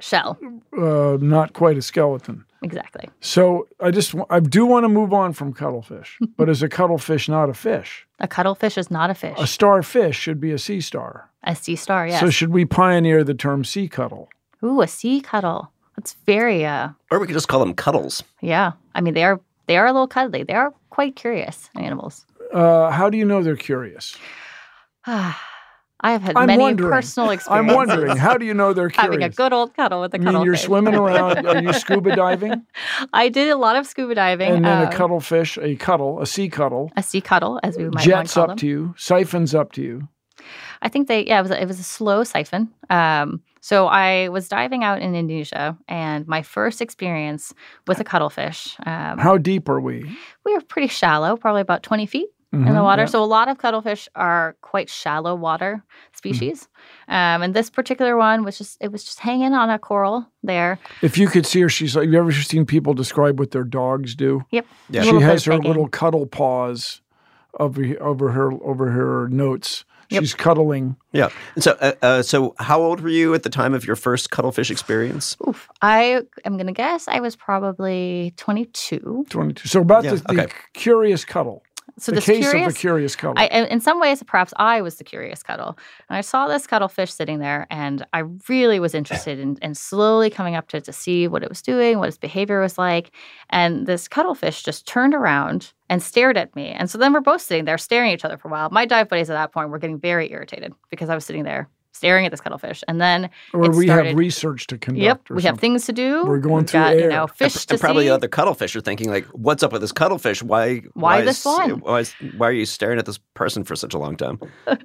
shell. 0.00 0.38
Uh, 0.78 1.18
not 1.20 1.52
quite 1.54 1.76
a 1.76 1.82
skeleton. 1.82 2.44
Exactly. 2.64 3.10
So 3.20 3.68
I 3.78 3.90
just 3.90 4.14
I 4.30 4.40
do 4.40 4.64
want 4.64 4.84
to 4.84 4.88
move 4.88 5.12
on 5.12 5.34
from 5.34 5.52
cuttlefish, 5.52 6.18
but 6.38 6.48
is 6.48 6.62
a 6.62 6.68
cuttlefish 6.68 7.28
not 7.28 7.50
a 7.50 7.54
fish? 7.54 8.06
A 8.20 8.26
cuttlefish 8.26 8.78
is 8.78 8.90
not 8.90 9.10
a 9.10 9.14
fish. 9.14 9.36
A 9.38 9.46
starfish 9.46 10.18
should 10.18 10.40
be 10.40 10.50
a 10.50 10.58
sea 10.58 10.80
star. 10.80 11.30
A 11.42 11.54
sea 11.54 11.76
star, 11.76 12.06
yes. 12.06 12.20
So 12.20 12.30
should 12.30 12.48
we 12.48 12.64
pioneer 12.64 13.22
the 13.22 13.34
term 13.34 13.64
sea 13.64 13.86
cuttle? 13.86 14.30
Ooh, 14.62 14.80
a 14.80 14.88
sea 14.88 15.20
cuttle. 15.20 15.70
That's 15.96 16.14
very 16.24 16.64
uh 16.64 16.88
Or 17.10 17.20
we 17.20 17.26
could 17.26 17.34
just 17.34 17.48
call 17.48 17.60
them 17.60 17.74
cuddles. 17.74 18.24
yeah. 18.40 18.72
I 18.94 19.02
mean 19.02 19.12
they 19.12 19.24
are 19.24 19.40
they 19.66 19.76
are 19.76 19.86
a 19.86 19.92
little 19.92 20.08
cuddly. 20.08 20.42
They 20.42 20.54
are 20.54 20.72
quite 20.88 21.16
curious 21.16 21.68
animals. 21.76 22.24
Uh, 22.52 22.90
how 22.90 23.10
do 23.10 23.18
you 23.18 23.24
know 23.24 23.42
they're 23.42 23.56
curious? 23.56 24.16
I 26.04 26.12
have 26.12 26.22
had 26.22 26.36
I'm 26.36 26.46
many 26.48 26.74
personal 26.74 27.34
I'm 27.48 27.66
wondering. 27.66 28.18
How 28.18 28.36
do 28.36 28.44
you 28.44 28.52
know 28.52 28.74
they're 28.74 28.90
curious? 28.90 29.12
having 29.12 29.22
a 29.22 29.30
good 29.30 29.54
old 29.54 29.74
cuddle 29.74 30.02
with 30.02 30.12
a 30.12 30.18
I 30.18 30.32
mean, 30.32 30.42
you're 30.44 30.54
swimming 30.54 30.94
around. 31.02 31.46
Are 31.46 31.62
you 31.62 31.72
scuba 31.72 32.14
diving? 32.14 32.66
I 33.14 33.30
did 33.30 33.48
a 33.48 33.56
lot 33.56 33.76
of 33.76 33.86
scuba 33.86 34.14
diving. 34.14 34.52
And 34.52 34.64
then 34.66 34.86
uh, 34.86 34.90
a 34.90 34.92
cuttlefish, 34.92 35.56
a 35.56 35.76
cuttle, 35.76 36.20
a 36.20 36.26
sea 36.26 36.50
cuttle, 36.50 36.92
a 36.94 37.02
sea 37.02 37.22
cuddle, 37.22 37.58
as 37.62 37.78
we 37.78 37.88
might 37.88 38.04
jets 38.04 38.36
up 38.36 38.48
them. 38.48 38.58
to 38.58 38.66
you, 38.66 38.94
siphons 38.98 39.54
up 39.54 39.72
to 39.72 39.82
you. 39.82 40.06
I 40.82 40.90
think 40.90 41.08
they, 41.08 41.24
yeah, 41.24 41.38
it 41.38 41.42
was 41.42 41.50
a, 41.50 41.62
it 41.62 41.66
was 41.66 41.80
a 41.80 41.84
slow 41.84 42.22
siphon. 42.22 42.70
Um, 42.90 43.40
so 43.62 43.86
I 43.86 44.28
was 44.28 44.46
diving 44.46 44.84
out 44.84 45.00
in 45.00 45.14
Indonesia, 45.14 45.78
and 45.88 46.28
my 46.28 46.42
first 46.42 46.82
experience 46.82 47.54
with 47.86 47.98
a 47.98 48.04
cuttlefish. 48.04 48.76
Um, 48.84 49.16
How 49.16 49.38
deep 49.38 49.70
are 49.70 49.80
we? 49.80 50.04
we 50.44 50.52
were 50.52 50.60
pretty 50.60 50.88
shallow, 50.88 51.38
probably 51.38 51.62
about 51.62 51.82
twenty 51.82 52.04
feet 52.04 52.28
in 52.54 52.64
the 52.64 52.70
Mhm, 52.80 52.82
water. 52.84 53.02
yeah. 53.02 53.06
So 53.06 53.22
a 53.22 53.26
lot 53.26 53.48
of 53.48 53.58
cuttlefish 53.58 54.08
are 54.14 54.56
quite 54.62 54.88
shallow 54.88 55.34
water 55.34 55.82
species, 56.12 56.68
um, 57.08 57.42
and 57.42 57.54
this 57.54 57.70
particular 57.70 58.16
one 58.16 58.44
was 58.44 58.56
just 58.58 58.76
it 58.80 58.90
was 58.92 59.04
just 59.04 59.20
hanging 59.20 59.52
on 59.52 59.70
a 59.70 59.78
coral 59.78 60.26
there. 60.42 60.78
If 61.02 61.18
you 61.18 61.28
could 61.28 61.46
see 61.46 61.60
her, 61.62 61.68
she's 61.68 61.94
like, 61.96 62.04
have 62.06 62.12
you 62.12 62.18
ever 62.18 62.32
seen 62.32 62.64
people 62.66 62.94
describe 62.94 63.38
what 63.38 63.50
their 63.50 63.64
dogs 63.64 64.14
do? 64.14 64.42
Yep. 64.50 64.66
Yeah. 64.90 65.02
She 65.02 65.20
has 65.20 65.44
her 65.44 65.52
begging. 65.52 65.66
little 65.68 65.88
cuddle 65.88 66.26
paws 66.26 67.00
over 67.60 67.82
over 68.00 68.30
her 68.32 68.52
over 68.52 68.90
her 68.90 69.28
notes. 69.28 69.84
Yep. 70.10 70.22
She's 70.22 70.34
cuddling. 70.34 70.96
Yeah. 71.12 71.30
So, 71.58 71.72
uh, 71.80 71.92
uh, 72.02 72.22
so 72.22 72.54
how 72.58 72.80
old 72.82 73.00
were 73.00 73.08
you 73.08 73.32
at 73.34 73.42
the 73.42 73.48
time 73.48 73.72
of 73.72 73.86
your 73.86 73.96
first 73.96 74.30
cuttlefish 74.30 74.70
experience? 74.70 75.34
Oof. 75.48 75.68
I 75.80 76.22
am 76.44 76.58
gonna 76.58 76.72
guess 76.72 77.08
I 77.08 77.20
was 77.20 77.34
probably 77.36 78.34
twenty 78.36 78.66
two. 78.66 79.24
22. 79.30 79.66
So 79.66 79.80
about 79.80 80.04
Yeah, 80.04 80.10
the, 80.16 80.16
the 80.34 80.42
okay. 80.44 80.52
curious 80.74 81.24
cuddle. 81.24 81.62
So 81.98 82.10
the 82.10 82.16
this 82.16 82.26
case 82.26 82.48
curious, 82.48 82.68
of 82.68 82.74
the 82.74 82.78
curious 82.78 83.14
cuddle. 83.14 83.34
I, 83.36 83.46
in 83.46 83.80
some 83.80 84.00
ways, 84.00 84.22
perhaps 84.22 84.52
I 84.56 84.80
was 84.80 84.96
the 84.96 85.04
curious 85.04 85.42
cuddle. 85.42 85.78
And 86.08 86.16
I 86.16 86.22
saw 86.22 86.48
this 86.48 86.66
cuttlefish 86.66 87.12
sitting 87.12 87.38
there, 87.38 87.66
and 87.70 88.04
I 88.12 88.24
really 88.48 88.80
was 88.80 88.94
interested 88.94 89.38
in, 89.38 89.56
in 89.62 89.74
slowly 89.74 90.28
coming 90.28 90.56
up 90.56 90.68
to 90.68 90.78
it 90.78 90.84
to 90.84 90.92
see 90.92 91.28
what 91.28 91.42
it 91.42 91.48
was 91.48 91.62
doing, 91.62 91.98
what 91.98 92.08
its 92.08 92.18
behavior 92.18 92.60
was 92.60 92.78
like. 92.78 93.12
And 93.50 93.86
this 93.86 94.08
cuttlefish 94.08 94.62
just 94.64 94.86
turned 94.86 95.14
around 95.14 95.72
and 95.88 96.02
stared 96.02 96.36
at 96.36 96.54
me. 96.56 96.68
And 96.68 96.90
so 96.90 96.98
then 96.98 97.12
we're 97.12 97.20
both 97.20 97.42
sitting 97.42 97.64
there 97.64 97.78
staring 97.78 98.10
at 98.10 98.14
each 98.14 98.24
other 98.24 98.38
for 98.38 98.48
a 98.48 98.50
while. 98.50 98.70
My 98.70 98.86
dive 98.86 99.08
buddies 99.08 99.30
at 99.30 99.34
that 99.34 99.52
point 99.52 99.70
were 99.70 99.78
getting 99.78 100.00
very 100.00 100.32
irritated 100.32 100.72
because 100.90 101.08
I 101.10 101.14
was 101.14 101.24
sitting 101.24 101.44
there 101.44 101.68
staring 101.94 102.26
at 102.26 102.30
this 102.32 102.40
cuttlefish, 102.40 102.82
and 102.88 103.00
then 103.00 103.30
Or 103.52 103.64
it 103.66 103.74
we 103.74 103.86
started, 103.86 104.08
have 104.08 104.16
research 104.18 104.66
to 104.66 104.76
conduct. 104.76 105.02
Yep, 105.02 105.30
or 105.30 105.36
we 105.36 105.42
have 105.42 105.58
things 105.58 105.86
to 105.86 105.92
do. 105.92 106.24
We're 106.26 106.38
going 106.38 106.56
We've 106.64 106.68
through 106.70 106.80
got, 106.80 106.94
air. 106.94 107.00
You 107.02 107.08
know, 107.08 107.26
fish 107.26 107.54
and 107.54 107.68
to 107.68 107.78
probably 107.78 108.06
see. 108.06 108.10
other 108.10 108.28
cuttlefish 108.28 108.74
are 108.76 108.80
thinking 108.80 109.08
like, 109.10 109.24
"What's 109.28 109.62
up 109.62 109.72
with 109.72 109.80
this 109.80 109.92
cuttlefish? 109.92 110.42
Why? 110.42 110.82
Why 110.94 111.20
is- 111.20 111.26
this 111.26 111.44
one?" 111.44 111.80
Why, 111.80 112.00
is, 112.00 112.14
why 112.36 112.48
are 112.48 112.52
you 112.52 112.66
staring 112.66 112.98
at 112.98 113.06
this 113.06 113.18
person 113.34 113.64
for 113.64 113.76
such 113.76 113.94
a 113.94 113.98
long 113.98 114.16
time?" 114.16 114.38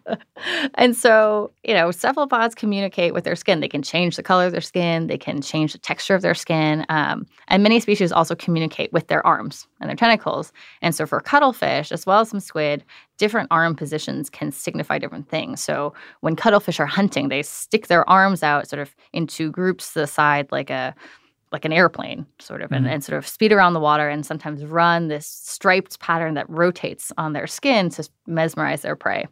And 0.76 0.96
so, 0.96 1.52
you 1.64 1.74
know, 1.74 1.92
cephalopods 1.92 2.56
communicate 2.56 3.14
with 3.14 3.26
their 3.26 3.36
skin. 3.36 3.60
They 3.60 3.68
can 3.68 3.82
change 3.82 4.16
the 4.16 4.24
color 4.24 4.46
of 4.46 4.54
their 4.54 4.62
skin, 4.62 5.08
they 5.08 5.18
can 5.18 5.42
change 5.42 5.74
the 5.74 5.78
texture 5.80 6.16
of 6.16 6.22
their 6.22 6.34
skin. 6.34 6.86
Um, 6.90 7.26
and 7.50 7.62
many 7.62 7.80
species 7.82 8.12
also 8.14 8.36
communicate 8.36 8.94
with 8.94 9.08
their 9.08 9.26
arms 9.28 9.68
and 9.82 9.90
their 9.90 9.98
tentacles. 9.98 10.54
And 10.82 10.96
so, 10.96 11.06
for 11.06 11.20
cuttlefish, 11.20 11.92
as 11.92 12.06
well 12.06 12.22
as 12.22 12.30
some 12.30 12.40
squid, 12.40 12.84
different 13.20 13.48
arm 13.52 13.76
positions 13.76 14.30
can 14.30 14.52
signify 14.52 14.98
different 14.98 15.30
things. 15.30 15.62
So, 15.62 15.94
when 16.22 16.36
cuttlefish 16.36 16.80
are 16.80 16.88
hunting, 16.88 17.30
they 17.30 17.44
stick 17.44 17.88
their 17.88 18.10
arms 18.10 18.42
out 18.42 18.68
sort 18.68 18.82
of 18.82 18.96
into 19.14 19.52
groups 19.52 19.94
to 19.94 20.00
the 20.00 20.08
side, 20.08 20.52
like 20.52 20.72
a 20.72 20.96
like 21.52 21.66
an 21.66 21.74
airplane, 21.74 22.28
sort 22.40 22.62
of, 22.62 22.72
and, 22.72 22.88
and 22.88 23.04
sort 23.04 23.18
of 23.18 23.28
speed 23.28 23.52
around 23.52 23.74
the 23.74 23.80
water 23.80 24.08
and 24.08 24.24
sometimes 24.24 24.64
run 24.64 25.08
this 25.08 25.26
striped 25.26 26.00
pattern 26.00 26.36
that 26.36 26.48
rotates 26.48 27.12
on 27.18 27.34
their 27.34 27.48
skin 27.48 27.90
to 27.90 28.08
mesmerize 28.28 28.84
their 28.84 28.96
prey. 28.96 29.28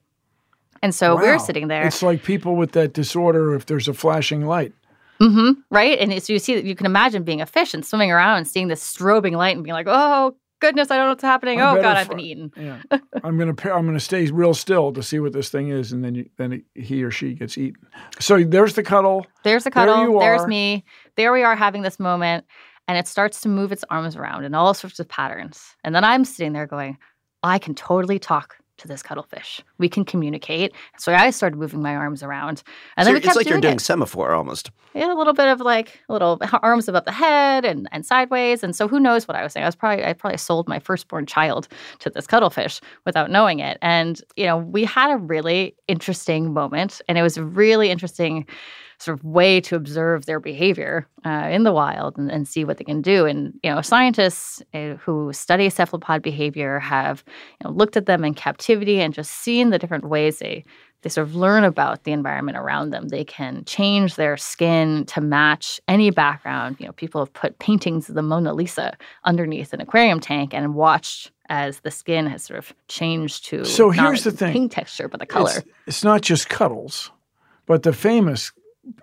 And 0.82 0.96
so 0.96 1.16
we're 1.16 1.38
sitting 1.38 1.68
there, 1.68 1.86
It's 1.86 2.02
like 2.02 2.24
people 2.24 2.56
with 2.56 2.72
that 2.72 2.94
disorder 2.94 3.54
if 3.54 3.68
there's 3.68 3.88
a 3.88 3.94
flashing 3.94 4.46
light. 4.48 4.74
hmm 5.20 5.52
right? 5.70 6.00
And 6.00 6.12
so 6.24 6.34
you 6.34 6.40
see 6.40 6.56
that 6.56 6.66
you 6.66 6.76
can 6.76 6.88
imagine 6.88 7.22
being 7.24 7.42
a 7.42 7.46
fish 7.46 7.76
and 7.76 7.86
swimming 7.86 8.12
around 8.12 8.38
and 8.38 8.48
seeing 8.48 8.68
this 8.68 8.84
strobing 8.84 9.36
light 9.36 9.56
and 9.56 9.64
being 9.64 9.74
like, 9.74 9.88
"Oh 9.88 10.36
goodness, 10.60 10.92
I 10.92 10.98
don't 10.98 11.06
know 11.06 11.12
what's 11.12 11.24
happening. 11.24 11.60
I 11.62 11.72
oh 11.72 11.82
God, 11.82 11.98
I've 11.98 12.10
been 12.10 12.20
eaten." 12.20 12.52
Yeah, 12.56 12.82
I'm 13.24 13.38
gonna 13.38 13.56
I'm 13.74 13.86
gonna 13.86 14.00
stay 14.00 14.30
real 14.32 14.54
still 14.54 14.92
to 14.94 15.04
see 15.04 15.20
what 15.20 15.34
this 15.34 15.50
thing 15.50 15.70
is, 15.70 15.92
and 15.92 16.04
then 16.04 16.16
you, 16.16 16.30
then 16.38 16.64
he 16.76 17.04
or 17.04 17.12
she 17.12 17.34
gets 17.34 17.58
eaten. 17.58 17.88
So 18.20 18.44
there's 18.44 18.74
the 18.74 18.84
cuddle. 18.84 19.26
There's 19.44 19.64
the 19.64 19.72
There 19.72 19.86
cuddle. 19.86 20.14
you 20.14 20.20
There's 20.20 20.46
me. 20.48 20.84
There 21.16 21.32
we 21.34 21.44
are 21.44 21.56
having 21.56 21.82
this 21.82 22.00
moment, 22.00 22.46
and 22.88 22.98
it 22.98 23.08
starts 23.08 23.42
to 23.42 23.50
move 23.50 23.72
its 23.72 23.84
arms 23.90 24.16
around 24.16 24.44
in 24.44 24.54
all 24.54 24.74
sorts 24.74 25.00
of 25.00 25.08
patterns. 25.08 25.76
And 25.84 25.94
then 25.96 26.04
I'm 26.04 26.26
sitting 26.26 26.54
there 26.54 26.68
going, 26.68 26.98
"I 27.44 27.60
can 27.60 27.76
totally 27.76 28.20
talk." 28.20 28.58
To 28.78 28.88
this 28.88 29.02
cuttlefish, 29.02 29.62
we 29.80 29.90
can 29.90 30.06
communicate. 30.06 30.72
So 31.00 31.12
I 31.14 31.32
started 31.32 31.58
moving 31.58 31.82
my 31.82 31.96
arms 31.96 32.22
around, 32.22 32.62
and 32.96 33.06
So 33.06 33.06
then 33.06 33.14
we 33.14 33.18
it's 33.18 33.26
kept 33.26 33.36
like 33.38 33.50
you're 33.50 33.60
doing 33.60 33.76
it. 33.76 33.82
semaphore 33.82 34.34
almost. 34.36 34.70
Yeah, 34.94 35.12
a 35.12 35.18
little 35.18 35.34
bit 35.34 35.48
of 35.48 35.62
like 35.62 36.00
little 36.10 36.40
arms 36.62 36.88
above 36.88 37.06
the 37.06 37.12
head 37.12 37.66
and, 37.66 37.88
and 37.92 38.06
sideways. 38.06 38.64
And 38.64 38.76
so 38.76 38.88
who 38.88 39.00
knows 39.00 39.28
what 39.28 39.36
I 39.36 39.44
was 39.44 39.54
saying? 39.54 39.64
I 39.64 39.68
was 39.68 39.76
probably 39.76 40.06
I 40.06 40.14
probably 40.14 40.38
sold 40.38 40.68
my 40.68 40.80
firstborn 40.80 41.26
child 41.26 41.68
to 42.00 42.10
this 42.12 42.28
cuttlefish 42.28 42.80
without 43.06 43.32
knowing 43.32 43.60
it. 43.60 43.78
And 43.82 44.22
you 44.36 44.46
know, 44.46 44.58
we 44.58 44.86
had 44.86 45.12
a 45.12 45.18
really 45.18 45.76
interesting 45.88 46.54
moment, 46.54 47.02
and 47.08 47.18
it 47.18 47.24
was 47.24 47.38
a 47.38 47.44
really 47.44 47.90
interesting 47.90 48.46
sort 49.00 49.20
of 49.20 49.24
way 49.24 49.62
to 49.62 49.76
observe 49.76 50.26
their 50.26 50.40
behavior 50.40 51.08
uh, 51.24 51.48
in 51.52 51.62
the 51.62 51.72
wild 51.72 52.18
and, 52.18 52.32
and 52.32 52.48
see 52.48 52.66
what 52.66 52.78
they 52.80 52.84
can 52.84 53.00
do. 53.00 53.28
And 53.28 53.54
you 53.62 53.70
know, 53.72 53.80
scientists 53.82 54.64
uh, 54.74 54.96
who 54.96 55.32
study 55.34 55.70
cephalopod 55.70 56.24
behavior 56.24 56.80
have 56.80 57.24
you 57.62 57.66
know, 57.66 57.76
looked 57.76 57.96
at 57.96 58.08
them 58.08 58.26
in 58.26 58.34
captivity 58.34 58.67
and 58.70 59.14
just 59.14 59.32
seeing 59.32 59.70
the 59.70 59.80
different 59.80 60.06
ways 60.06 60.40
they 60.40 60.64
they 61.04 61.10
sort 61.10 61.28
of 61.28 61.36
learn 61.36 61.64
about 61.64 62.04
the 62.04 62.12
environment 62.12 62.58
around 62.58 62.90
them. 62.90 63.10
They 63.10 63.24
can 63.24 63.64
change 63.66 64.16
their 64.16 64.36
skin 64.36 65.06
to 65.06 65.22
match 65.22 65.80
any 65.88 66.10
background. 66.10 66.78
You 66.80 66.88
know, 66.88 66.92
people 66.92 67.22
have 67.22 67.32
put 67.34 67.60
paintings 67.60 68.10
of 68.10 68.16
the 68.16 68.24
Mona 68.24 68.54
Lisa 68.54 68.98
underneath 69.24 69.74
an 69.74 69.82
aquarium 69.82 70.20
tank 70.20 70.54
and 70.54 70.74
watched 70.74 71.32
as 71.50 71.82
the 71.82 71.92
skin 71.92 72.26
has 72.28 72.44
sort 72.44 72.58
of 72.58 72.74
changed 72.88 73.46
to 73.46 73.64
So 73.64 73.92
here's 73.92 74.24
the 74.24 74.32
thing. 74.32 74.52
pink 74.52 74.72
texture, 74.72 75.08
but 75.08 75.20
the 75.20 75.26
color. 75.26 75.52
It's, 75.56 75.68
it's 75.86 76.04
not 76.04 76.22
just 76.22 76.50
cuddles, 76.50 77.12
but 77.66 77.84
the 77.84 77.94
famous 77.94 78.52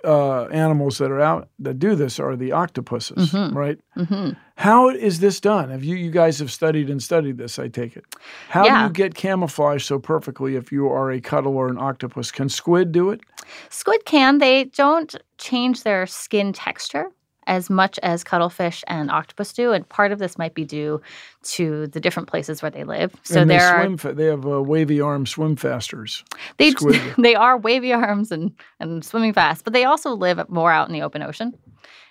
uh, 0.05 0.45
animals 0.47 0.99
that 0.99 1.11
are 1.11 1.21
out 1.21 1.49
that 1.59 1.79
do 1.79 1.95
this 1.95 2.19
are 2.21 2.37
the 2.37 2.53
octopuses, 2.53 3.33
Mhm. 3.33 3.55
right? 3.55 3.79
hmm 3.95 4.31
How 4.57 4.89
is 4.89 5.19
this 5.21 5.41
done? 5.41 5.71
Have 5.71 5.83
you 5.83 5.97
you 5.97 6.11
guys 6.11 6.39
have 6.39 6.51
studied 6.51 6.89
and 6.89 7.03
studied 7.03 7.39
this? 7.39 7.59
I 7.59 7.69
take 7.69 7.97
it. 7.97 8.05
How 8.49 8.63
do 8.65 8.83
you 8.85 8.91
get 8.91 9.15
camouflage 9.15 9.85
so 9.85 9.99
perfectly 9.99 10.55
if 10.57 10.71
you 10.71 10.89
are 10.89 11.11
a 11.11 11.21
cuttle 11.21 11.57
or 11.57 11.69
an 11.69 11.79
octopus? 11.79 12.31
Can 12.31 12.49
squid 12.49 12.93
do 12.93 13.11
it? 13.11 13.21
Squid 13.71 14.05
can. 14.05 14.39
They 14.39 14.65
don't 14.65 15.15
change 15.39 15.83
their 15.83 16.07
skin 16.07 16.53
texture 16.53 17.07
as 17.47 17.71
much 17.71 17.99
as 18.03 18.25
cuttlefish 18.25 18.85
and 18.87 19.11
octopus 19.11 19.53
do, 19.53 19.73
and 19.73 19.89
part 19.89 20.13
of 20.13 20.19
this 20.19 20.39
might 20.39 20.55
be 20.55 20.65
due 20.65 21.01
to 21.43 21.87
the 21.89 22.01
different 22.01 22.29
places 22.29 22.63
where 22.63 22.71
they 22.71 22.85
live. 22.85 23.15
So 23.23 23.41
and 23.41 23.51
they 23.51 23.59
there 23.59 23.69
are 23.69 23.85
swim. 23.85 23.97
Fa- 23.97 24.13
they 24.15 24.27
have 24.27 24.47
uh, 24.47 24.63
wavy 24.63 25.01
arm 25.01 25.27
swim 25.27 25.57
fasters. 25.57 26.25
They 26.59 26.71
Squid. 26.71 27.01
they 27.19 27.35
are 27.35 27.59
wavy 27.59 27.93
arms 27.93 28.33
and 28.33 28.53
and 28.81 29.05
swimming 29.05 29.33
fast, 29.33 29.65
but 29.65 29.73
they 29.73 29.85
also 29.85 30.11
live 30.13 30.49
more 30.49 30.71
out 30.71 30.89
in 30.89 30.93
the 30.93 31.03
open 31.03 31.23
ocean. 31.23 31.55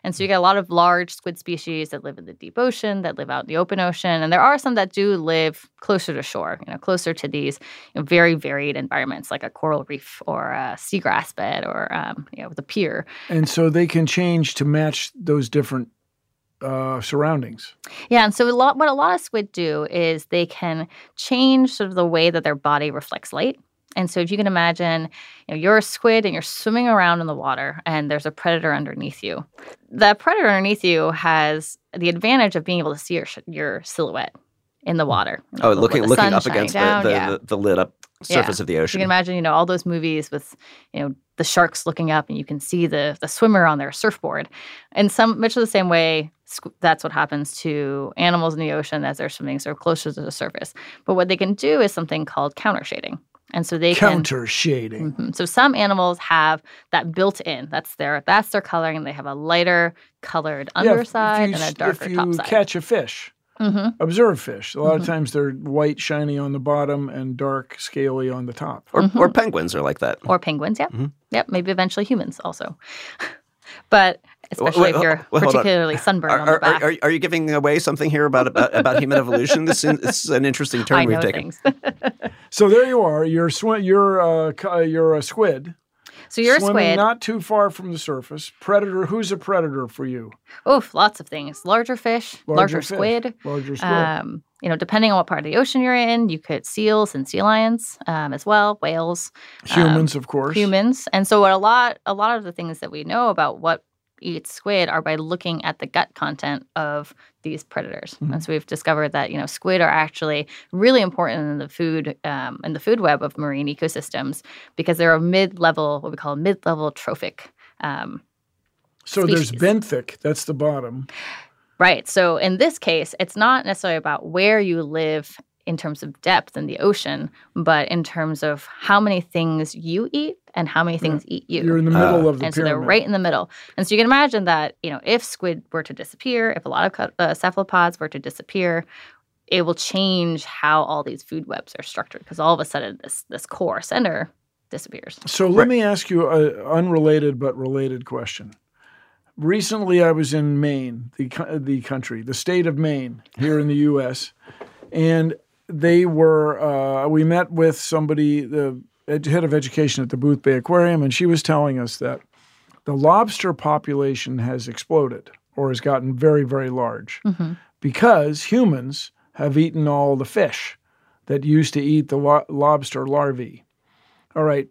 And 0.03 0.15
so 0.15 0.23
you 0.23 0.27
get 0.27 0.37
a 0.37 0.41
lot 0.41 0.57
of 0.57 0.69
large 0.69 1.13
squid 1.13 1.37
species 1.37 1.89
that 1.89 2.03
live 2.03 2.17
in 2.17 2.25
the 2.25 2.33
deep 2.33 2.57
ocean, 2.57 3.01
that 3.01 3.17
live 3.17 3.29
out 3.29 3.43
in 3.43 3.47
the 3.47 3.57
open 3.57 3.79
ocean, 3.79 4.21
and 4.21 4.31
there 4.31 4.41
are 4.41 4.57
some 4.57 4.75
that 4.75 4.91
do 4.91 5.15
live 5.15 5.69
closer 5.79 6.13
to 6.13 6.23
shore, 6.23 6.59
you 6.65 6.71
know, 6.71 6.77
closer 6.77 7.13
to 7.13 7.27
these 7.27 7.59
you 7.93 8.01
know, 8.01 8.05
very 8.05 8.35
varied 8.35 8.75
environments, 8.75 9.31
like 9.31 9.43
a 9.43 9.49
coral 9.49 9.85
reef 9.87 10.21
or 10.27 10.51
a 10.51 10.75
seagrass 10.77 11.35
bed 11.35 11.65
or 11.65 11.93
um, 11.93 12.27
you 12.33 12.43
know 12.43 12.49
the 12.49 12.63
pier. 12.63 13.05
And 13.29 13.47
so 13.47 13.69
they 13.69 13.87
can 13.87 14.05
change 14.05 14.55
to 14.55 14.65
match 14.65 15.11
those 15.15 15.49
different 15.49 15.89
uh, 16.63 17.01
surroundings. 17.01 17.75
Yeah, 18.09 18.23
and 18.23 18.33
so 18.33 18.47
a 18.47 18.51
lot, 18.51 18.77
what 18.77 18.87
a 18.87 18.93
lot 18.93 19.15
of 19.15 19.21
squid 19.21 19.51
do 19.51 19.85
is 19.91 20.25
they 20.25 20.45
can 20.45 20.87
change 21.15 21.73
sort 21.73 21.89
of 21.89 21.95
the 21.95 22.05
way 22.05 22.29
that 22.29 22.43
their 22.43 22.55
body 22.55 22.89
reflects 22.89 23.33
light. 23.33 23.59
And 23.95 24.09
so 24.09 24.19
if 24.19 24.31
you 24.31 24.37
can 24.37 24.47
imagine, 24.47 25.09
you 25.47 25.55
know, 25.55 25.61
you're 25.61 25.77
a 25.77 25.81
squid 25.81 26.25
and 26.25 26.33
you're 26.33 26.41
swimming 26.41 26.87
around 26.87 27.21
in 27.21 27.27
the 27.27 27.35
water 27.35 27.81
and 27.85 28.09
there's 28.09 28.25
a 28.25 28.31
predator 28.31 28.73
underneath 28.73 29.23
you. 29.23 29.45
That 29.91 30.19
predator 30.19 30.47
underneath 30.47 30.83
you 30.83 31.11
has 31.11 31.77
the 31.95 32.09
advantage 32.09 32.55
of 32.55 32.63
being 32.63 32.79
able 32.79 32.93
to 32.93 32.99
see 32.99 33.15
your, 33.15 33.27
your 33.47 33.81
silhouette 33.83 34.35
in 34.83 34.97
the 34.97 35.03
hmm. 35.03 35.09
water. 35.09 35.43
You 35.53 35.59
know, 35.59 35.65
Oh, 35.65 35.69
with 35.69 35.79
looking 35.79 36.03
looking 36.03 36.33
up 36.33 36.45
against 36.45 36.73
down, 36.73 37.03
the, 37.03 37.09
the, 37.09 37.15
yeah. 37.15 37.29
the, 37.31 37.39
the 37.43 37.57
lit 37.57 37.79
up 37.79 37.93
Yeah. 38.27 38.37
surface 38.37 38.59
of 38.59 38.67
the 38.67 38.77
ocean. 38.77 38.99
You 38.99 39.03
can 39.03 39.07
imagine, 39.11 39.35
you 39.35 39.41
know, 39.41 39.53
all 39.53 39.65
those 39.65 39.85
movies 39.85 40.31
with, 40.31 40.55
you 40.93 40.99
know, 41.01 41.15
the 41.37 41.43
sharks 41.43 41.85
looking 41.85 42.11
up 42.11 42.29
and 42.29 42.37
you 42.37 42.45
can 42.45 42.59
see 42.59 42.85
the 42.85 43.17
the 43.19 43.27
swimmer 43.27 43.65
on 43.65 43.79
their 43.79 43.91
surfboard. 43.91 44.47
And 44.91 45.11
some 45.11 45.39
much 45.39 45.57
of 45.57 45.61
the 45.61 45.67
same 45.67 45.89
way, 45.89 46.31
that's 46.79 47.03
what 47.03 47.11
happens 47.11 47.57
to 47.57 48.13
animals 48.17 48.53
in 48.53 48.59
the 48.59 48.71
ocean 48.71 49.03
as 49.03 49.17
they're 49.17 49.29
swimming 49.29 49.59
sort 49.59 49.75
of 49.75 49.79
closer 49.79 50.11
to 50.11 50.21
the 50.21 50.31
surface. 50.31 50.73
But 51.05 51.15
what 51.15 51.27
they 51.27 51.37
can 51.37 51.55
do 51.55 51.81
is 51.81 51.91
something 51.91 52.25
called 52.25 52.55
counter 52.55 52.83
shading. 52.83 53.19
And 53.53 53.65
so 53.67 53.77
they 53.77 53.93
Counter 53.93 54.47
shading. 54.47 55.13
Mhm. 55.13 55.35
So 55.35 55.45
some 55.45 55.75
animals 55.75 56.17
have 56.19 56.61
that 56.91 57.11
built 57.13 57.39
in. 57.41 57.67
That's 57.69 57.95
their 57.97 58.23
that's 58.25 58.49
their 58.49 58.61
coloring, 58.61 59.03
they 59.03 59.11
have 59.11 59.27
a 59.27 59.35
lighter 59.35 59.93
colored 60.21 60.69
Yeah, 60.75 60.81
if- 60.81 60.85
if 60.85 60.91
underside 60.91 61.49
you 61.49 61.55
and 61.55 61.63
a 61.63 61.67
s- 61.67 61.73
darker 61.75 61.93
top 61.93 62.09
side. 62.09 62.27
If 62.29 62.37
you 62.37 62.43
catch 62.43 62.75
a 62.75 62.81
fish, 62.81 63.31
hmm 63.59 63.89
observe 63.99 64.39
fish. 64.39 64.73
A 64.73 64.81
lot 64.81 64.93
Mhm. 64.97 65.01
of 65.01 65.05
times 65.05 65.31
they're 65.33 65.51
white, 65.51 65.99
shiny 66.01 66.37
on 66.39 66.51
the 66.53 66.59
bottom 66.59 67.09
and 67.09 67.37
dark, 67.37 67.75
scaly 67.79 68.27
on 68.29 68.47
the 68.47 68.53
top. 68.53 68.89
or, 68.91 69.03
Mm-hmm. 69.03 69.19
or 69.19 69.29
penguins 69.29 69.75
are 69.75 69.81
like 69.83 69.99
that. 69.99 70.17
Or 70.25 70.39
penguins, 70.39 70.79
yeah. 70.79 70.87
Mhm. 70.87 71.11
Yep, 71.29 71.49
maybe 71.49 71.69
eventually 71.71 72.05
humans 72.05 72.41
also. 72.43 72.75
but 73.91 74.19
especially 74.51 74.81
wait, 74.83 74.95
if 74.95 75.01
you're 75.01 75.27
wait, 75.31 75.43
hold 75.43 75.55
on. 75.55 75.61
particularly 75.61 75.97
sunburned 75.97 76.31
Are, 76.33 76.39
on 76.39 76.45
the 76.45 76.51
are, 76.53 76.59
back. 76.59 76.83
are, 76.83 76.95
are 77.03 77.11
you 77.11 77.19
giving 77.19 77.49
away 77.51 77.79
something 77.79 78.09
here 78.09 78.25
about 78.25 78.47
about, 78.47 78.75
about 78.75 78.99
human 78.99 79.17
evolution? 79.17 79.65
This 79.65 79.83
is, 79.83 79.99
this 79.99 80.23
is 80.25 80.29
an 80.31 80.45
interesting 80.45 80.83
turn 80.85 80.99
I 80.99 81.05
we've 81.05 81.15
know 81.15 81.21
taken. 81.21 81.51
things. 81.51 81.61
So 82.49 82.69
there 82.69 82.85
you 82.85 83.01
are. 83.01 83.23
You're 83.25 83.49
swi- 83.49 83.83
You're 83.83 84.21
uh, 84.21 84.79
you're 84.81 85.15
a 85.15 85.23
squid. 85.23 85.73
so 86.29 86.39
you're 86.39 86.57
a 86.57 86.59
swimming 86.59 86.83
squid. 86.89 86.97
not 86.97 87.19
too 87.19 87.41
far 87.41 87.71
from 87.71 87.91
the 87.91 87.97
surface. 87.97 88.51
Predator. 88.61 89.07
Who's 89.07 89.31
a 89.31 89.37
predator 89.37 89.87
for 89.87 90.05
you? 90.05 90.29
Oof, 90.69 90.93
lots 90.93 91.19
of 91.19 91.27
things. 91.27 91.65
Larger 91.65 91.95
fish, 91.95 92.35
larger, 92.45 92.77
fish. 92.83 92.89
squid. 92.89 93.33
Larger 93.43 93.75
squid. 93.75 93.91
Um, 93.91 94.43
you 94.61 94.69
know, 94.69 94.75
depending 94.75 95.11
on 95.11 95.17
what 95.17 95.25
part 95.25 95.39
of 95.39 95.45
the 95.45 95.55
ocean 95.57 95.81
you're 95.81 95.95
in, 95.95 96.29
you 96.29 96.37
could 96.37 96.65
seals 96.67 97.15
and 97.15 97.27
sea 97.27 97.41
lions 97.41 97.97
um, 98.05 98.33
as 98.33 98.45
well, 98.45 98.77
whales, 98.83 99.31
humans, 99.65 100.15
of 100.15 100.27
course. 100.27 100.55
humans. 100.55 101.07
And 101.11 101.27
so 101.27 101.41
what 101.41 101.51
a 101.51 101.57
lot 101.57 101.97
a 102.05 102.13
lot 102.13 102.37
of 102.37 102.43
the 102.43 102.51
things 102.51 102.79
that 102.79 102.91
we 102.91 103.03
know 103.03 103.29
about 103.29 103.59
what 103.61 103.83
eats 104.23 104.53
squid 104.53 104.89
are 104.89 105.01
by 105.01 105.15
looking 105.15 105.63
at 105.65 105.79
the 105.79 105.85
gut 105.85 106.09
content 106.15 106.65
of 106.75 107.13
these 107.43 107.63
predators. 107.63 108.17
Mhm. 108.21 108.33
And 108.33 108.43
so 108.43 108.53
we've 108.53 108.65
discovered 108.65 109.11
that 109.11 109.31
you 109.31 109.37
know 109.37 109.45
squid 109.45 109.81
are 109.81 109.89
actually 109.89 110.47
really 110.71 111.01
important 111.01 111.51
in 111.51 111.57
the 111.57 111.69
food 111.69 112.17
um, 112.23 112.59
in 112.63 112.73
the 112.73 112.79
food 112.79 112.99
web 112.99 113.21
of 113.21 113.37
marine 113.37 113.67
ecosystems 113.67 114.41
because 114.75 114.97
they're 114.97 115.13
a 115.13 115.19
mid-level, 115.19 116.01
what 116.01 116.11
we 116.11 116.17
call 116.17 116.33
a 116.33 116.37
mid-level 116.37 116.91
trophic. 116.91 117.51
Um, 117.81 118.21
So 119.05 119.25
there's 119.25 119.51
benthic. 119.51 120.19
That's 120.19 120.45
the 120.45 120.53
bottom. 120.53 121.07
Right. 121.79 122.07
So 122.07 122.37
in 122.37 122.57
this 122.57 122.79
case, 122.79 123.13
it's 123.19 123.35
not 123.35 123.65
necessarily 123.65 123.97
about 123.97 124.27
where 124.27 124.61
you 124.61 124.81
live 124.83 125.37
in 125.65 125.75
terms 125.77 126.03
of 126.03 126.21
depth 126.21 126.55
in 126.55 126.67
the 126.67 126.79
ocean, 126.79 127.29
but 127.55 127.87
in 127.89 128.03
terms 128.03 128.43
of 128.43 128.67
how 128.67 128.99
many 128.99 129.21
things 129.21 129.75
you 129.75 130.09
eat 130.13 130.37
and 130.53 130.67
how 130.67 130.83
many 130.83 130.97
things 130.97 131.23
eat 131.27 131.49
you. 131.49 131.63
You're 131.63 131.77
in 131.77 131.85
the 131.85 131.91
middle 131.91 132.27
of 132.27 132.39
the 132.39 132.45
and 132.45 132.53
so 132.53 132.63
they're 132.63 132.79
right 132.79 133.03
in 133.03 133.11
the 133.11 133.19
middle. 133.19 133.49
And 133.77 133.87
so 133.87 133.95
you 133.95 133.99
can 133.99 134.05
imagine 134.05 134.45
that, 134.45 134.75
you 134.83 134.89
know, 134.89 134.99
if 135.03 135.23
squid 135.23 135.63
were 135.71 135.83
to 135.83 135.93
disappear, 135.93 136.51
if 136.51 136.65
a 136.65 136.69
lot 136.69 136.99
of 136.99 137.11
uh, 137.19 137.33
cephalopods 137.33 137.99
were 137.99 138.09
to 138.09 138.19
disappear, 138.19 138.85
it 139.47 139.63
will 139.63 139.75
change 139.75 140.45
how 140.45 140.83
all 140.83 141.03
these 141.03 141.23
food 141.23 141.47
webs 141.47 141.75
are 141.77 141.83
structured 141.83 142.19
because 142.23 142.39
all 142.39 142.53
of 142.53 142.59
a 142.59 142.65
sudden 142.65 142.99
this 143.03 143.23
this 143.29 143.45
core 143.45 143.81
center 143.81 144.31
disappears. 144.69 145.19
So 145.27 145.47
let 145.47 145.67
me 145.67 145.81
ask 145.81 146.09
you 146.09 146.29
an 146.29 146.59
unrelated 146.61 147.39
but 147.39 147.55
related 147.57 148.05
question. 148.05 148.53
Recently, 149.35 150.03
I 150.03 150.11
was 150.11 150.33
in 150.33 150.59
Maine, 150.59 151.11
the 151.17 151.29
the 151.59 151.81
country, 151.81 152.21
the 152.21 152.33
state 152.33 152.67
of 152.67 152.77
Maine, 152.77 153.23
here 153.37 153.59
in 153.59 153.67
the 153.67 153.75
U.S., 153.75 154.33
and 154.91 155.35
they 155.67 156.05
were. 156.05 156.59
Uh, 156.59 157.07
we 157.07 157.23
met 157.23 157.51
with 157.51 157.79
somebody, 157.79 158.41
the 158.41 158.79
ed- 159.07 159.25
head 159.25 159.43
of 159.43 159.53
education 159.53 160.03
at 160.03 160.09
the 160.09 160.17
Boothbay 160.17 160.57
Aquarium, 160.57 161.03
and 161.03 161.13
she 161.13 161.25
was 161.25 161.43
telling 161.43 161.79
us 161.79 161.97
that 161.97 162.21
the 162.85 162.93
lobster 162.95 163.53
population 163.53 164.39
has 164.39 164.67
exploded 164.67 165.29
or 165.55 165.69
has 165.69 165.79
gotten 165.79 166.15
very, 166.15 166.43
very 166.43 166.69
large 166.69 167.21
because 167.79 168.43
humans 168.43 169.11
have 169.33 169.57
eaten 169.57 169.87
all 169.87 170.15
the 170.15 170.25
fish 170.25 170.77
that 171.27 171.43
used 171.45 171.73
to 171.73 171.81
eat 171.81 172.09
the 172.09 172.17
lo- 172.17 172.45
lobster 172.49 173.07
larvae. 173.07 173.63
All 174.35 174.43
right. 174.43 174.67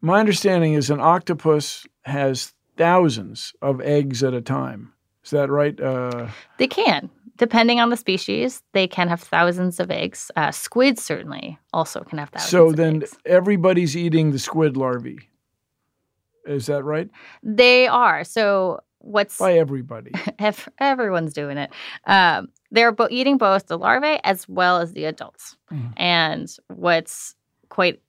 My 0.00 0.18
understanding 0.20 0.74
is 0.74 0.90
an 0.90 1.00
octopus 1.00 1.86
has 2.02 2.52
thousands 2.76 3.52
of 3.62 3.80
eggs 3.80 4.22
at 4.22 4.34
a 4.34 4.40
time. 4.40 4.92
Is 5.24 5.30
that 5.30 5.48
right? 5.50 5.78
Uh, 5.80 6.28
They 6.58 6.66
can, 6.66 7.08
depending 7.36 7.80
on 7.80 7.90
the 7.90 7.96
species, 7.96 8.62
they 8.72 8.86
can 8.86 9.08
have 9.08 9.20
thousands 9.20 9.80
of 9.80 9.90
eggs. 9.90 10.30
Uh, 10.36 10.50
squids 10.50 11.02
certainly 11.02 11.58
also 11.72 12.00
can 12.02 12.18
have 12.18 12.30
thousands. 12.30 12.50
so 12.50 12.72
then 12.72 13.02
eggs. 13.02 13.16
everybody's 13.26 13.96
eating 13.96 14.30
the 14.32 14.38
squid 14.38 14.76
larvae. 14.76 15.18
Is 16.46 16.66
that 16.66 16.84
right? 16.84 17.08
they 17.42 17.86
are. 17.88 18.22
So 18.24 18.80
what's 18.98 19.38
By 19.38 19.54
everybody. 19.58 20.12
ev- 20.38 20.68
everyone's 20.78 21.32
doing 21.32 21.56
it. 21.58 21.70
Um, 22.06 22.48
they're 22.70 22.92
bo- 22.92 23.08
eating 23.10 23.38
both 23.38 23.66
the 23.66 23.78
larvae 23.78 24.18
as 24.24 24.48
well 24.48 24.78
as 24.80 24.92
the 24.92 25.04
adults. 25.06 25.56
Mhm. 25.72 25.92
And 25.96 26.56
what's 26.68 27.34
quite 27.70 28.00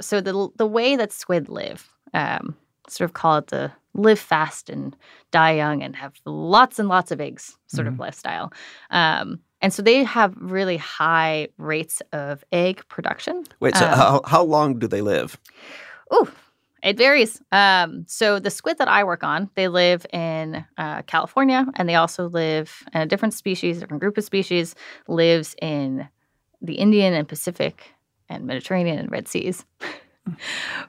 so 0.00 0.20
the 0.20 0.48
the 0.56 0.66
way 0.66 0.96
that 0.96 1.12
squid 1.12 1.48
live, 1.48 1.88
um, 2.14 2.56
sort 2.90 3.08
of 3.08 3.14
call 3.14 3.38
it 3.38 3.48
the 3.48 3.72
live 3.94 4.18
fast 4.18 4.70
and 4.70 4.96
die 5.30 5.52
young 5.52 5.82
and 5.82 5.96
have 5.96 6.14
lots 6.24 6.78
and 6.78 6.88
lots 6.88 7.10
of 7.10 7.20
eggs 7.20 7.56
sort 7.66 7.86
of 7.86 7.98
lifestyle. 7.98 8.52
Um, 8.90 9.40
and 9.60 9.72
so 9.72 9.82
they 9.82 10.04
have 10.04 10.34
really 10.36 10.76
high 10.76 11.48
rates 11.58 12.00
of 12.12 12.44
egg 12.52 12.86
production. 12.88 13.44
Wait, 13.60 13.76
so 13.76 13.86
Um, 13.86 13.94
how, 13.94 14.20
how 14.24 14.42
long 14.42 14.78
do 14.78 14.86
they 14.86 15.00
live? 15.00 15.36
Oh, 16.10 16.30
it 16.82 16.96
varies. 16.96 17.42
Um, 17.50 18.04
so 18.06 18.38
the 18.38 18.50
squid 18.50 18.78
that 18.78 18.86
I 18.86 19.02
work 19.02 19.24
on, 19.24 19.50
they 19.56 19.66
live 19.66 20.06
in 20.12 20.64
uh, 20.76 21.02
California, 21.02 21.66
and 21.74 21.88
they 21.88 21.96
also 21.96 22.28
live 22.28 22.84
in 22.94 23.00
a 23.00 23.06
different 23.06 23.34
species, 23.34 23.80
different 23.80 24.00
group 24.00 24.16
of 24.16 24.24
species, 24.24 24.76
lives 25.08 25.56
in 25.60 26.08
the 26.62 26.74
Indian 26.74 27.14
and 27.14 27.26
Pacific 27.26 27.90
and 28.28 28.46
Mediterranean 28.46 28.98
and 28.98 29.10
Red 29.10 29.26
Seas. 29.26 29.64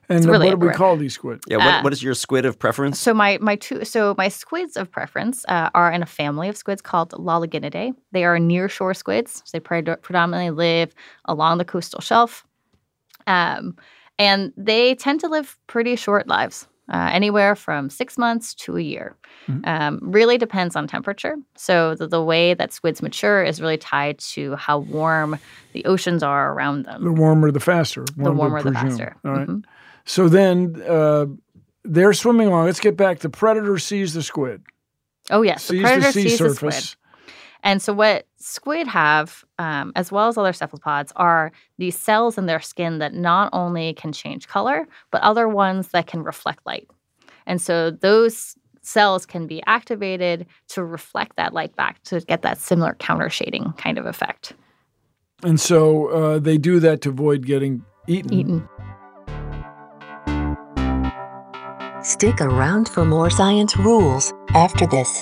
And 0.07 0.25
really 0.25 0.47
what 0.47 0.59
do 0.59 0.67
we 0.67 0.73
call 0.73 0.95
these 0.95 1.13
squid? 1.13 1.41
Yeah, 1.47 1.57
what, 1.57 1.67
uh, 1.67 1.81
what 1.81 1.93
is 1.93 2.01
your 2.01 2.13
squid 2.13 2.45
of 2.45 2.57
preference? 2.57 2.99
So 2.99 3.13
my 3.13 3.37
my 3.41 3.55
two 3.55 3.83
so 3.83 4.15
my 4.17 4.29
squids 4.29 4.77
of 4.77 4.89
preference 4.89 5.45
uh, 5.47 5.69
are 5.73 5.91
in 5.91 6.01
a 6.01 6.05
family 6.05 6.47
of 6.49 6.55
squids 6.55 6.81
called 6.81 7.11
Loliginidae. 7.11 7.93
They 8.11 8.23
are 8.23 8.37
nearshore 8.37 8.95
squids. 8.95 9.41
So 9.45 9.57
they 9.57 9.59
pred- 9.59 10.01
predominantly 10.01 10.51
live 10.51 10.93
along 11.25 11.57
the 11.57 11.65
coastal 11.65 12.01
shelf, 12.01 12.45
um, 13.27 13.75
and 14.17 14.53
they 14.55 14.95
tend 14.95 15.19
to 15.21 15.27
live 15.27 15.57
pretty 15.67 15.95
short 15.95 16.27
lives, 16.27 16.67
uh, 16.89 17.09
anywhere 17.11 17.55
from 17.55 17.89
six 17.89 18.17
months 18.17 18.53
to 18.55 18.77
a 18.77 18.81
year. 18.81 19.15
Um, 19.63 19.99
really 20.03 20.37
depends 20.37 20.75
on 20.75 20.87
temperature. 20.87 21.35
So 21.55 21.95
the, 21.95 22.07
the 22.07 22.23
way 22.23 22.53
that 22.53 22.71
squids 22.71 23.01
mature 23.01 23.43
is 23.43 23.59
really 23.59 23.77
tied 23.77 24.19
to 24.33 24.55
how 24.57 24.77
warm 24.79 25.39
the 25.73 25.85
oceans 25.85 26.21
are 26.21 26.53
around 26.53 26.85
them. 26.85 27.03
The 27.03 27.11
warmer, 27.11 27.49
the 27.51 27.59
faster. 27.59 28.05
The 28.15 28.31
warmer, 28.31 28.61
the 28.61 28.71
faster. 28.71 29.15
All 29.25 29.31
right. 29.31 29.47
Mhm. 29.47 29.63
So 30.05 30.29
then 30.29 30.81
uh, 30.87 31.25
they're 31.83 32.13
swimming 32.13 32.47
along. 32.47 32.65
Let's 32.65 32.79
get 32.79 32.95
back. 32.95 33.19
The 33.19 33.29
predator 33.29 33.79
sees 33.79 34.13
the 34.13 34.21
squid, 34.21 34.61
Oh 35.31 35.41
yes, 35.41 35.67
the 35.67 35.81
predator 35.81 36.01
the 36.01 36.11
sea 36.11 36.29
sees 36.29 36.39
the 36.39 36.53
squid. 36.53 36.95
Surface. 37.59 37.69
And 37.71 37.81
so, 37.81 37.93
what 37.93 38.27
squid 38.37 38.87
have, 38.87 39.43
um, 39.57 39.91
as 39.95 40.11
well 40.11 40.27
as 40.27 40.37
other 40.37 40.53
cephalopods, 40.53 41.11
are 41.15 41.51
these 41.77 41.97
cells 41.97 42.37
in 42.37 42.45
their 42.45 42.59
skin 42.59 42.99
that 42.99 43.13
not 43.13 43.49
only 43.53 43.93
can 43.93 44.11
change 44.11 44.47
color, 44.47 44.87
but 45.11 45.21
other 45.21 45.47
ones 45.47 45.89
that 45.89 46.07
can 46.07 46.23
reflect 46.23 46.65
light. 46.65 46.87
And 47.45 47.61
so, 47.61 47.91
those 47.91 48.55
cells 48.81 49.25
can 49.25 49.45
be 49.45 49.61
activated 49.67 50.45
to 50.69 50.83
reflect 50.83 51.35
that 51.35 51.53
light 51.53 51.75
back 51.75 52.01
to 52.03 52.21
get 52.21 52.41
that 52.41 52.57
similar 52.57 52.95
counter 52.95 53.29
shading 53.29 53.73
kind 53.77 53.97
of 53.97 54.05
effect. 54.05 54.53
And 55.43 55.59
so 55.59 56.07
uh, 56.07 56.39
they 56.39 56.57
do 56.57 56.79
that 56.79 57.01
to 57.01 57.09
avoid 57.09 57.45
getting 57.45 57.83
eaten. 58.07 58.33
Eaten. 58.33 58.69
Stick 62.01 62.41
around 62.41 62.89
for 62.89 63.05
more 63.05 63.29
science 63.29 63.77
rules 63.77 64.33
after 64.53 64.87
this. 64.87 65.21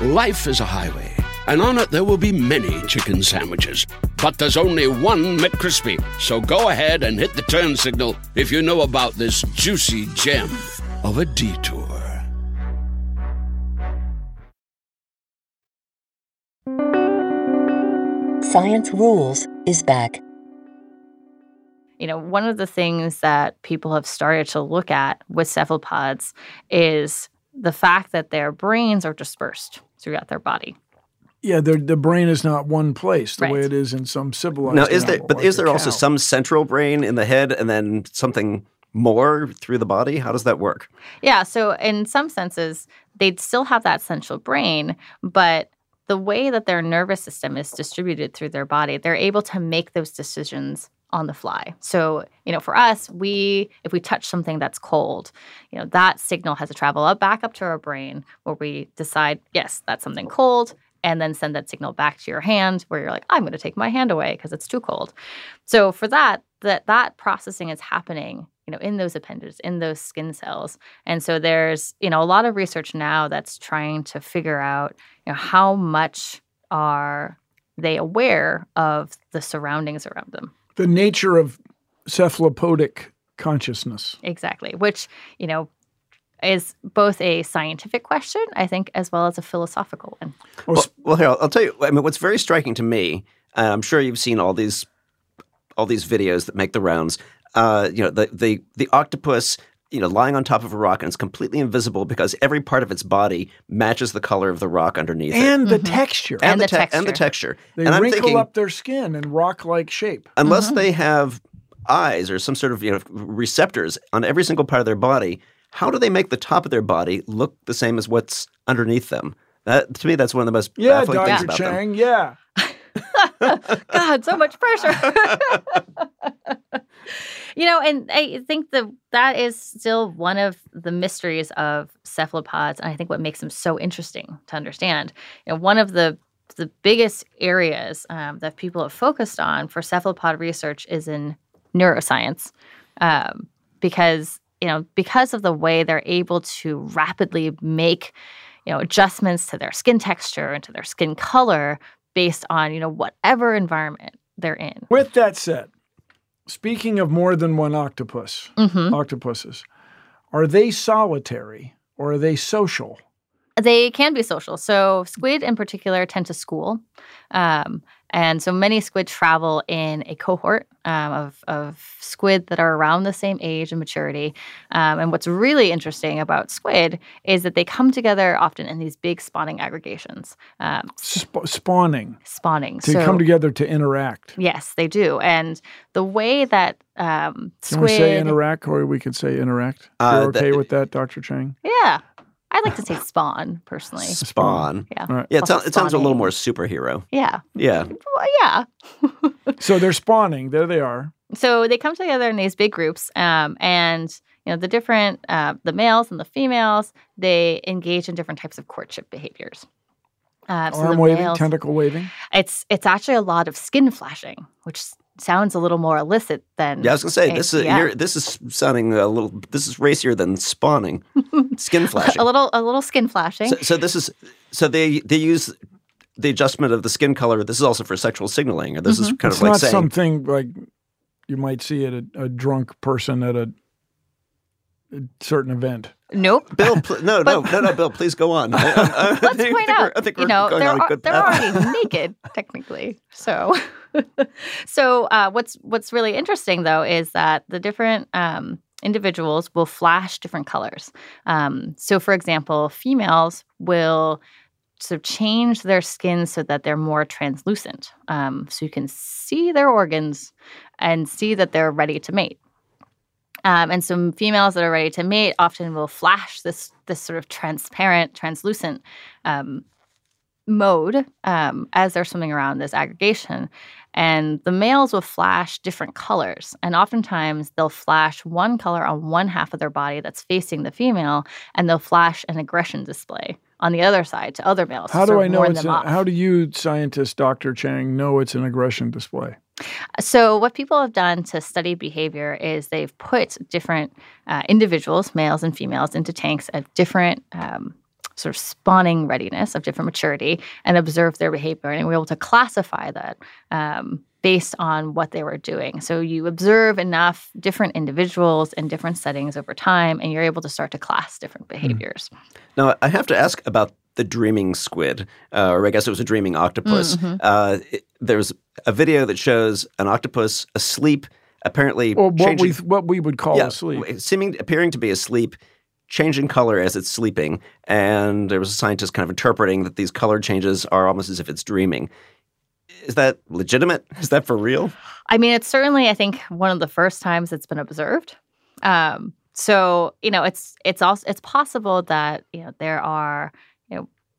Life 0.00 0.48
is 0.48 0.58
a 0.58 0.64
highway, 0.64 1.14
and 1.46 1.62
on 1.62 1.78
it 1.78 1.92
there 1.92 2.02
will 2.02 2.18
be 2.18 2.32
many 2.32 2.82
chicken 2.88 3.22
sandwiches. 3.22 3.86
But 4.20 4.38
there's 4.38 4.56
only 4.56 4.88
one 4.88 5.38
McCrispy. 5.38 6.02
So 6.20 6.40
go 6.40 6.68
ahead 6.70 7.04
and 7.04 7.16
hit 7.16 7.34
the 7.34 7.42
turn 7.42 7.76
signal 7.76 8.16
if 8.34 8.50
you 8.50 8.60
know 8.60 8.80
about 8.80 9.12
this 9.12 9.42
juicy 9.54 10.06
gem 10.14 10.50
of 11.04 11.18
a 11.18 11.24
detour. 11.24 11.86
Science 18.42 18.92
Rules 18.92 19.46
is 19.64 19.84
back. 19.84 20.20
You 22.00 22.08
know, 22.08 22.18
one 22.18 22.44
of 22.44 22.56
the 22.56 22.66
things 22.66 23.20
that 23.20 23.62
people 23.62 23.94
have 23.94 24.06
started 24.06 24.48
to 24.48 24.60
look 24.60 24.90
at 24.90 25.22
with 25.28 25.46
cephalopods 25.46 26.34
is 26.68 27.28
the 27.58 27.72
fact 27.72 28.12
that 28.12 28.30
their 28.30 28.52
brains 28.52 29.04
are 29.04 29.12
dispersed 29.12 29.80
throughout 29.98 30.28
their 30.28 30.38
body. 30.38 30.76
Yeah, 31.42 31.60
the 31.60 31.76
the 31.76 31.96
brain 31.96 32.28
is 32.28 32.42
not 32.42 32.66
one 32.66 32.94
place 32.94 33.36
the 33.36 33.48
way 33.48 33.60
it 33.60 33.72
is 33.72 33.92
in 33.92 34.06
some 34.06 34.32
civilized. 34.32 34.76
Now, 34.76 34.86
is 34.86 35.04
there 35.04 35.18
but 35.18 35.36
like 35.36 35.46
is 35.46 35.56
there 35.56 35.68
also 35.68 35.90
some 35.90 36.16
central 36.16 36.64
brain 36.64 37.04
in 37.04 37.16
the 37.16 37.26
head 37.26 37.52
and 37.52 37.68
then 37.68 38.04
something 38.12 38.66
more 38.94 39.48
through 39.60 39.76
the 39.76 39.86
body? 39.86 40.18
How 40.18 40.32
does 40.32 40.44
that 40.44 40.58
work? 40.58 40.88
Yeah. 41.20 41.42
So, 41.42 41.72
in 41.72 42.06
some 42.06 42.30
senses, 42.30 42.86
they'd 43.18 43.38
still 43.38 43.64
have 43.64 43.82
that 43.82 44.00
central 44.00 44.38
brain, 44.38 44.96
but 45.22 45.70
the 46.06 46.16
way 46.16 46.48
that 46.48 46.66
their 46.66 46.80
nervous 46.80 47.20
system 47.20 47.56
is 47.56 47.70
distributed 47.70 48.34
through 48.34 48.50
their 48.50 48.66
body, 48.66 48.96
they're 48.96 49.14
able 49.14 49.42
to 49.42 49.60
make 49.60 49.92
those 49.92 50.10
decisions 50.10 50.90
on 51.14 51.28
the 51.28 51.32
fly. 51.32 51.72
So, 51.80 52.24
you 52.44 52.52
know, 52.52 52.60
for 52.60 52.76
us, 52.76 53.08
we 53.08 53.70
if 53.84 53.92
we 53.92 54.00
touch 54.00 54.26
something 54.26 54.58
that's 54.58 54.78
cold, 54.78 55.30
you 55.70 55.78
know, 55.78 55.86
that 55.86 56.18
signal 56.18 56.56
has 56.56 56.68
to 56.68 56.74
travel 56.74 57.04
up 57.04 57.20
back 57.20 57.44
up 57.44 57.54
to 57.54 57.64
our 57.64 57.78
brain 57.78 58.24
where 58.42 58.56
we 58.56 58.88
decide, 58.96 59.38
yes, 59.54 59.82
that's 59.86 60.02
something 60.02 60.26
cold, 60.26 60.74
and 61.04 61.20
then 61.20 61.32
send 61.32 61.54
that 61.54 61.70
signal 61.70 61.92
back 61.92 62.18
to 62.18 62.30
your 62.30 62.40
hand 62.40 62.84
where 62.88 63.00
you're 63.00 63.12
like, 63.12 63.26
I'm 63.30 63.42
going 63.42 63.52
to 63.52 63.58
take 63.58 63.76
my 63.76 63.88
hand 63.88 64.10
away 64.10 64.32
because 64.32 64.52
it's 64.52 64.66
too 64.66 64.80
cold. 64.80 65.14
So 65.66 65.92
for 65.92 66.08
that, 66.08 66.42
that 66.62 66.86
that 66.86 67.16
processing 67.16 67.68
is 67.68 67.80
happening, 67.80 68.46
you 68.66 68.72
know, 68.72 68.78
in 68.78 68.96
those 68.96 69.14
appendages, 69.14 69.60
in 69.60 69.78
those 69.78 70.00
skin 70.00 70.32
cells. 70.32 70.78
And 71.06 71.22
so 71.22 71.38
there's, 71.38 71.94
you 72.00 72.10
know, 72.10 72.20
a 72.20 72.24
lot 72.24 72.44
of 72.44 72.56
research 72.56 72.92
now 72.92 73.28
that's 73.28 73.56
trying 73.56 74.02
to 74.04 74.20
figure 74.20 74.58
out, 74.58 74.96
you 75.24 75.32
know, 75.32 75.38
how 75.38 75.76
much 75.76 76.42
are 76.72 77.38
they 77.78 77.96
aware 77.96 78.66
of 78.74 79.16
the 79.30 79.42
surroundings 79.42 80.06
around 80.06 80.32
them. 80.32 80.52
The 80.76 80.86
nature 80.86 81.36
of 81.36 81.58
cephalopodic 82.06 83.12
consciousness? 83.36 84.16
Exactly, 84.22 84.74
which, 84.76 85.08
you 85.38 85.46
know, 85.46 85.68
is 86.42 86.74
both 86.82 87.20
a 87.20 87.42
scientific 87.42 88.02
question, 88.02 88.44
I 88.54 88.66
think, 88.66 88.90
as 88.94 89.10
well 89.10 89.26
as 89.26 89.38
a 89.38 89.42
philosophical 89.42 90.16
one. 90.20 90.34
Well, 90.66 90.76
Well, 90.76 90.86
well 91.04 91.16
here 91.16 91.28
I'll, 91.28 91.38
I'll 91.40 91.48
tell 91.48 91.62
you. 91.62 91.74
I 91.80 91.90
mean, 91.90 92.02
what's 92.02 92.18
very 92.18 92.38
striking 92.38 92.74
to 92.74 92.82
me, 92.82 93.24
and 93.56 93.66
I'm 93.66 93.82
sure 93.82 94.00
you've 94.00 94.18
seen 94.18 94.38
all 94.38 94.52
these, 94.52 94.84
all 95.76 95.86
these 95.86 96.04
videos 96.04 96.46
that 96.46 96.54
make 96.54 96.72
the 96.72 96.80
rounds. 96.80 97.18
Uh, 97.54 97.88
you 97.92 98.02
know, 98.02 98.10
the 98.10 98.28
the 98.32 98.62
the 98.76 98.88
octopus 98.92 99.56
you 99.94 100.00
know, 100.00 100.08
lying 100.08 100.34
on 100.34 100.42
top 100.42 100.64
of 100.64 100.72
a 100.72 100.76
rock 100.76 101.02
and 101.02 101.08
it's 101.08 101.16
completely 101.16 101.60
invisible 101.60 102.04
because 102.04 102.34
every 102.42 102.60
part 102.60 102.82
of 102.82 102.90
its 102.90 103.04
body 103.04 103.50
matches 103.68 104.12
the 104.12 104.20
color 104.20 104.50
of 104.50 104.58
the 104.58 104.68
rock 104.68 104.98
underneath 104.98 105.32
it. 105.32 105.38
And 105.38 105.68
the 105.68 105.76
mm-hmm. 105.76 105.86
texture. 105.86 106.38
And, 106.42 106.60
the, 106.60 106.66
te- 106.66 106.88
and 106.92 107.06
the 107.06 107.12
texture. 107.12 107.56
They 107.76 107.86
and 107.86 107.94
I'm 107.94 108.02
wrinkle 108.02 108.20
thinking, 108.20 108.36
up 108.36 108.54
their 108.54 108.68
skin 108.68 109.14
in 109.14 109.30
rock-like 109.30 109.90
shape. 109.90 110.28
unless 110.36 110.66
mm-hmm. 110.66 110.74
they 110.74 110.92
have 110.92 111.40
eyes 111.88 112.30
or 112.30 112.38
some 112.38 112.54
sort 112.54 112.72
of 112.72 112.82
you 112.82 112.90
know 112.90 113.00
receptors 113.10 113.98
on 114.12 114.24
every 114.24 114.42
single 114.42 114.64
part 114.64 114.80
of 114.80 114.86
their 114.86 114.96
body, 114.96 115.40
how 115.70 115.90
do 115.90 115.98
they 115.98 116.10
make 116.10 116.30
the 116.30 116.36
top 116.36 116.64
of 116.64 116.70
their 116.70 116.82
body 116.82 117.22
look 117.26 117.56
the 117.66 117.74
same 117.74 117.96
as 117.96 118.08
what's 118.08 118.48
underneath 118.66 119.10
them? 119.10 119.34
That 119.64 119.94
to 119.94 120.06
me, 120.06 120.16
that's 120.16 120.34
one 120.34 120.42
of 120.42 120.46
the 120.46 120.52
most 120.52 120.72
Yeah, 120.76 121.00
baffling 121.00 121.24
things 121.24 121.28
Dr. 121.28 121.44
about 121.44 121.58
them. 121.58 121.74
Cheng. 121.74 121.94
Yeah. 121.94 122.34
God, 123.40 124.24
so 124.24 124.36
much 124.36 124.58
pressure. 124.58 125.12
you 127.56 127.66
know, 127.66 127.80
and 127.80 128.10
I 128.12 128.40
think 128.46 128.70
that 128.70 128.84
that 129.12 129.38
is 129.38 129.60
still 129.60 130.10
one 130.12 130.38
of 130.38 130.56
the 130.72 130.92
mysteries 130.92 131.50
of 131.52 131.90
cephalopods, 132.04 132.80
and 132.80 132.90
I 132.90 132.96
think 132.96 133.10
what 133.10 133.20
makes 133.20 133.40
them 133.40 133.50
so 133.50 133.78
interesting 133.78 134.38
to 134.46 134.56
understand. 134.56 135.12
You 135.46 135.52
know, 135.52 135.58
one 135.58 135.78
of 135.78 135.92
the 135.92 136.18
the 136.56 136.70
biggest 136.82 137.24
areas 137.40 138.06
um, 138.10 138.38
that 138.38 138.56
people 138.56 138.82
have 138.82 138.92
focused 138.92 139.40
on 139.40 139.66
for 139.66 139.82
cephalopod 139.82 140.38
research 140.38 140.86
is 140.88 141.08
in 141.08 141.36
neuroscience, 141.74 142.52
um, 143.00 143.48
because 143.80 144.40
you 144.60 144.68
know 144.68 144.84
because 144.94 145.34
of 145.34 145.42
the 145.42 145.52
way 145.52 145.82
they're 145.82 146.02
able 146.06 146.40
to 146.40 146.78
rapidly 146.94 147.56
make 147.60 148.12
you 148.66 148.72
know 148.72 148.78
adjustments 148.78 149.46
to 149.46 149.58
their 149.58 149.72
skin 149.72 149.98
texture 149.98 150.52
and 150.52 150.62
to 150.64 150.72
their 150.72 150.84
skin 150.84 151.14
color 151.14 151.78
based 152.14 152.44
on 152.50 152.72
you 152.72 152.80
know 152.80 152.88
whatever 152.88 153.54
environment 153.54 154.14
they're 154.38 154.54
in. 154.54 154.74
With 154.88 155.12
that 155.12 155.36
said, 155.36 155.70
speaking 156.46 156.98
of 156.98 157.10
more 157.10 157.36
than 157.36 157.56
one 157.56 157.74
octopus, 157.74 158.50
Mhm. 158.56 158.92
octopuses, 158.92 159.64
are 160.32 160.46
they 160.46 160.70
solitary 160.70 161.74
or 161.96 162.12
are 162.12 162.18
they 162.18 162.36
social? 162.36 162.98
They 163.60 163.90
can 163.92 164.14
be 164.14 164.22
social. 164.22 164.56
So 164.56 165.04
squid 165.04 165.42
in 165.44 165.54
particular 165.54 166.06
tend 166.06 166.26
to 166.26 166.34
school. 166.34 166.80
Um, 167.30 167.82
and 168.10 168.42
so 168.42 168.50
many 168.52 168.80
squid 168.80 169.06
travel 169.06 169.62
in 169.68 170.02
a 170.06 170.16
cohort 170.16 170.66
um, 170.84 171.12
of, 171.12 171.44
of 171.48 171.96
squid 172.00 172.46
that 172.48 172.58
are 172.58 172.74
around 172.74 173.04
the 173.04 173.12
same 173.12 173.38
age 173.40 173.72
and 173.72 173.78
maturity. 173.78 174.34
Um, 174.72 174.98
and 174.98 175.12
what's 175.12 175.26
really 175.26 175.72
interesting 175.72 176.20
about 176.20 176.50
squid 176.50 176.98
is 177.24 177.42
that 177.42 177.54
they 177.54 177.64
come 177.64 177.90
together 177.90 178.36
often 178.38 178.66
in 178.66 178.78
these 178.78 178.96
big 178.96 179.20
spawning 179.20 179.60
aggregations. 179.60 180.36
Um, 180.60 180.90
Sp- 181.00 181.46
spawning. 181.46 182.18
spawning. 182.24 182.80
To 182.80 182.92
so, 182.92 183.04
come 183.04 183.18
together 183.18 183.50
to 183.50 183.66
interact. 183.66 184.34
Yes, 184.36 184.74
they 184.76 184.88
do. 184.88 185.18
And 185.20 185.60
the 185.92 186.04
way 186.04 186.44
that 186.44 186.76
um, 186.96 187.52
Can 187.62 187.80
we 187.80 187.88
say 187.88 188.18
interact 188.18 188.68
or 188.68 188.86
we 188.86 189.00
could 189.00 189.16
say 189.16 189.38
interact? 189.38 189.90
Uh, 189.98 190.20
You're 190.20 190.28
okay 190.28 190.50
that- 190.50 190.56
with 190.56 190.68
that, 190.68 190.90
Dr. 190.90 191.20
Cheng? 191.20 191.56
Yeah. 191.64 192.00
I 192.54 192.62
like 192.64 192.76
to 192.76 192.82
say 192.82 192.94
spawn 192.96 193.60
personally. 193.66 194.06
Spawn. 194.06 194.86
Yeah. 194.92 195.06
All 195.10 195.16
right. 195.16 195.26
Yeah, 195.28 195.38
it, 195.38 195.40
Also 195.42 195.54
sounds, 195.54 195.66
it 195.66 195.74
sounds 195.74 195.92
a 195.92 195.98
little 195.98 196.14
more 196.14 196.28
superhero. 196.30 197.04
Yeah. 197.10 197.40
Yeah. 197.54 197.82
Well, 197.84 198.26
yeah. 198.40 198.64
So 199.60 199.78
they're 199.78 199.92
spawning. 199.92 200.50
There 200.50 200.66
they 200.66 200.80
are. 200.80 201.12
so 201.34 201.68
they 201.68 201.76
come 201.78 201.94
together 201.94 202.30
in 202.30 202.36
these 202.36 202.54
big 202.54 202.72
groups 202.72 203.10
um, 203.16 203.56
and 203.60 204.08
you 204.46 204.52
know 204.52 204.56
the 204.56 204.68
different 204.68 205.20
uh, 205.28 205.54
the 205.64 205.72
males 205.72 206.10
and 206.10 206.18
the 206.20 206.24
females 206.24 206.92
they 207.18 207.60
engage 207.66 208.08
in 208.08 208.14
different 208.14 208.38
types 208.40 208.56
of 208.58 208.68
courtship 208.68 209.10
behaviors 209.10 209.66
uh, 210.48 210.70
so 210.72 210.78
Arm 210.80 210.98
waving, 210.98 211.22
males- 211.24 211.38
tentacle 211.38 211.72
waving. 211.74 212.08
it's 212.32 212.64
it's 212.68 212.86
actually 212.86 213.14
a 213.14 213.22
lot 213.22 213.48
of 213.48 213.56
skin 213.56 213.90
flashing 213.90 214.46
which 214.64 214.82
sounds 215.18 215.54
a 215.54 215.58
little 215.60 215.78
more 215.78 215.96
illicit 215.96 216.42
than 216.56 216.82
Yeah, 216.82 216.90
I 216.90 216.94
was 216.94 217.02
gonna 217.04 217.10
say 217.12 217.30
a- 217.30 217.34
this 217.34 217.54
is 217.54 217.64
yeah. 217.64 217.78
you're, 217.78 217.94
this 217.94 218.16
is 218.16 218.38
sounding 218.48 218.92
a 218.94 219.06
little. 219.06 219.32
This 219.50 219.66
is 219.68 219.78
racier 219.78 220.14
than 220.14 220.36
spawning, 220.36 221.04
skin 221.56 221.86
flashing. 221.86 222.20
a 222.20 222.24
little 222.24 222.50
a 222.52 222.60
little 222.62 222.82
skin 222.82 223.06
flashing 223.08 223.48
So, 223.48 223.56
so 223.62 223.76
this 223.76 223.94
is 223.94 224.10
so 224.50 224.66
they 224.68 224.98
they 225.00 225.16
use 225.16 225.54
the 226.16 226.30
adjustment 226.30 226.72
of 226.72 226.82
the 226.82 226.88
skin 226.88 227.14
color. 227.14 227.44
This 227.44 227.56
is 227.56 227.62
also 227.62 227.84
for 227.84 227.96
sexual 227.96 228.26
signaling, 228.28 228.76
or 228.76 228.80
this 228.80 228.98
is 228.98 229.06
Mm-hmm. 229.08 229.16
kind 229.16 229.32
it's 229.32 229.38
of 229.38 229.42
like 229.42 229.50
not 229.52 229.60
saying 229.60 229.70
something 229.72 230.24
like 230.24 230.48
you 231.28 231.36
might 231.36 231.62
see 231.62 231.86
at 231.86 231.92
a, 231.94 232.04
a 232.24 232.28
drunk 232.28 232.72
person 232.80 233.22
at 233.22 233.36
a, 233.36 233.50
a 234.92 235.00
certain 235.20 235.52
event. 235.52 235.90
Nope 236.14 236.56
Bill. 236.56 236.80
Pl- 236.80 237.02
no, 237.02 237.22
no, 237.22 237.40
no, 237.40 237.60
no, 237.60 237.72
Bill. 237.74 237.90
Please 237.90 238.14
go 238.14 238.30
on. 238.32 238.54
I, 238.54 238.58
I, 238.58 238.62
I 238.76 239.18
Let's 239.20 239.20
point 239.20 239.24
I 239.24 239.34
think 239.36 239.68
out, 239.70 239.78
we're- 239.80 239.92
I 239.96 240.00
think 240.00 240.16
you 240.18 240.22
we're 240.24 240.28
know, 240.28 240.48
going 240.48 240.60
they're, 240.60 240.70
on 240.70 240.78
a 240.78 240.82
al- 240.82 240.88
good 240.88 241.02
they're 241.02 241.14
already 241.14 241.70
naked 241.82 242.14
technically. 242.34 242.98
So, 243.10 243.54
so 244.66 245.04
uh, 245.04 245.30
what's 245.30 245.54
what's 245.62 245.92
really 245.92 246.14
interesting 246.14 246.62
though 246.62 246.82
is 246.82 247.10
that 247.12 247.44
the 247.48 247.60
different 247.60 248.08
um, 248.14 248.58
individuals 248.82 249.54
will 249.54 249.66
flash 249.66 250.18
different 250.18 250.46
colors. 250.46 250.92
Um, 251.26 251.74
so, 251.78 252.00
for 252.00 252.12
example, 252.14 252.68
females 252.68 253.44
will 253.58 254.20
sort 254.80 254.98
of 254.98 255.02
change 255.04 255.62
their 255.62 255.80
skin 255.80 256.26
so 256.26 256.42
that 256.42 256.62
they're 256.64 256.76
more 256.76 257.04
translucent, 257.04 257.92
um, 258.08 258.46
so 258.50 258.64
you 258.64 258.70
can 258.70 258.88
see 258.88 259.52
their 259.52 259.68
organs 259.70 260.32
and 260.78 261.08
see 261.08 261.34
that 261.34 261.52
they're 261.52 261.70
ready 261.70 261.98
to 262.00 262.12
mate. 262.12 262.38
Um, 263.44 263.70
and 263.70 263.84
some 263.84 264.12
females 264.12 264.54
that 264.54 264.64
are 264.64 264.70
ready 264.70 264.90
to 264.90 265.02
mate 265.02 265.34
often 265.38 265.74
will 265.74 265.88
flash 265.88 266.40
this 266.40 266.72
this 266.86 267.00
sort 267.00 267.18
of 267.18 267.28
transparent, 267.28 268.14
translucent 268.14 268.82
um, 269.24 269.64
mode 270.46 271.04
um, 271.24 271.68
as 271.72 271.94
they're 271.94 272.04
swimming 272.04 272.32
around 272.32 272.58
this 272.58 272.74
aggregation. 272.74 273.48
And 273.94 274.40
the 274.44 274.52
males 274.52 274.92
will 274.92 275.00
flash 275.00 275.58
different 275.60 275.94
colors. 275.94 276.54
And 276.62 276.74
oftentimes 276.74 277.52
they'll 277.56 277.68
flash 277.68 278.24
one 278.24 278.58
color 278.58 278.84
on 278.84 279.08
one 279.08 279.28
half 279.28 279.54
of 279.54 279.60
their 279.60 279.70
body 279.70 280.00
that's 280.00 280.22
facing 280.22 280.64
the 280.64 280.72
female, 280.72 281.24
and 281.54 281.68
they'll 281.68 281.78
flash 281.78 282.24
an 282.28 282.38
aggression 282.38 282.84
display 282.84 283.38
on 283.60 283.72
the 283.72 283.82
other 283.82 284.02
side 284.02 284.34
to 284.34 284.46
other 284.46 284.66
males. 284.66 284.90
How 284.90 285.06
do 285.06 285.20
I 285.20 285.28
know 285.28 285.44
it's? 285.44 285.64
An, 285.64 285.70
how 285.70 286.02
do 286.02 286.10
you, 286.10 286.50
scientist 286.52 287.16
Dr. 287.16 287.54
Cheng, 287.54 287.96
know 287.96 288.18
it's 288.18 288.34
an 288.34 288.44
aggression 288.44 288.90
display? 288.90 289.36
So, 290.00 290.36
what 290.36 290.54
people 290.54 290.80
have 290.80 290.92
done 290.92 291.22
to 291.24 291.40
study 291.40 291.74
behavior 291.74 292.34
is 292.34 292.68
they've 292.68 292.96
put 292.98 293.36
different 293.48 293.92
uh, 294.26 294.42
individuals, 294.48 295.14
males 295.14 295.42
and 295.42 295.56
females, 295.56 295.94
into 295.94 296.12
tanks 296.12 296.50
at 296.52 296.72
different 296.74 297.22
um, 297.32 297.74
sort 298.16 298.34
of 298.34 298.40
spawning 298.40 299.06
readiness 299.06 299.54
of 299.54 299.62
different 299.62 299.86
maturity 299.86 300.40
and 300.64 300.76
observe 300.76 301.18
their 301.18 301.30
behavior. 301.30 301.70
And 301.70 301.86
we're 301.86 301.94
able 301.94 302.06
to 302.06 302.16
classify 302.16 302.90
that 302.92 303.18
um, 303.50 304.04
based 304.22 304.54
on 304.58 304.94
what 304.94 305.10
they 305.10 305.22
were 305.22 305.36
doing. 305.36 305.80
So, 305.80 306.00
you 306.00 306.26
observe 306.26 306.80
enough 306.80 307.30
different 307.38 307.76
individuals 307.76 308.52
in 308.54 308.66
different 308.66 308.98
settings 308.98 309.36
over 309.36 309.54
time, 309.54 310.00
and 310.00 310.10
you're 310.10 310.22
able 310.22 310.42
to 310.42 310.48
start 310.48 310.72
to 310.72 310.78
class 310.78 311.16
different 311.18 311.46
behaviors. 311.46 312.10
Now, 312.56 312.74
I 312.82 312.88
have 312.88 313.06
to 313.06 313.16
ask 313.16 313.40
about 313.46 313.72
the 313.96 314.04
dreaming 314.04 314.54
squid, 314.54 315.06
uh, 315.32 315.50
or 315.50 315.66
I 315.66 315.70
guess 315.70 315.86
it 315.86 315.90
was 315.90 316.00
a 316.00 316.04
dreaming 316.04 316.34
octopus. 316.34 316.96
Mhm. 316.96 317.20
Uh, 317.22 317.58
it, 317.70 317.84
there's 318.00 318.32
a 318.66 318.72
video 318.72 319.04
that 319.06 319.18
shows 319.18 319.66
an 319.78 319.88
octopus 319.88 320.46
asleep, 320.54 321.06
apparently 321.44 321.94
Or 321.94 322.10
what 322.10 322.18
changing, 322.18 322.46
we 322.46 322.52
what 322.54 322.86
we 322.86 323.00
would 323.00 323.18
call 323.18 323.36
yeah, 323.38 323.46
asleep. 323.48 324.00
seeming 324.00 324.36
appearing 324.40 324.70
to 324.72 324.78
be 324.78 324.90
asleep, 324.90 325.36
changing 325.88 326.28
color 326.28 326.58
as 326.58 326.76
it's 326.76 326.88
sleeping, 326.88 327.40
and 327.64 328.30
there 328.30 328.40
was 328.40 328.50
a 328.50 328.54
scientist 328.54 328.94
kind 328.94 329.04
of 329.04 329.10
interpreting 329.10 329.64
that 329.64 329.76
these 329.76 329.90
color 329.90 330.18
changes 330.20 330.64
are 330.66 330.86
almost 330.88 331.08
as 331.08 331.20
if 331.20 331.28
it's 331.28 331.44
dreaming. 331.44 331.90
Is 332.86 332.94
that 332.94 333.18
legitimate? 333.28 333.84
Is 333.98 334.08
that 334.08 334.24
for 334.24 334.36
real? 334.36 334.72
I 335.08 335.18
mean, 335.18 335.32
it's 335.32 335.46
certainly, 335.46 335.88
I 335.88 335.94
think, 335.94 336.20
one 336.28 336.50
of 336.50 336.60
the 336.60 336.66
first 336.66 337.02
times 337.02 337.32
it's 337.32 337.46
been 337.46 337.58
observed. 337.58 338.16
Um, 338.62 339.12
so 339.34 339.94
you 340.02 340.10
know, 340.10 340.22
it's 340.24 340.56
it's 340.64 340.80
also 340.82 341.04
it's 341.08 341.20
possible 341.20 341.82
that 341.82 342.24
you 342.32 342.44
know 342.44 342.52
there 342.58 342.80
are 342.80 343.32
you 343.32 343.32
know 343.32 343.53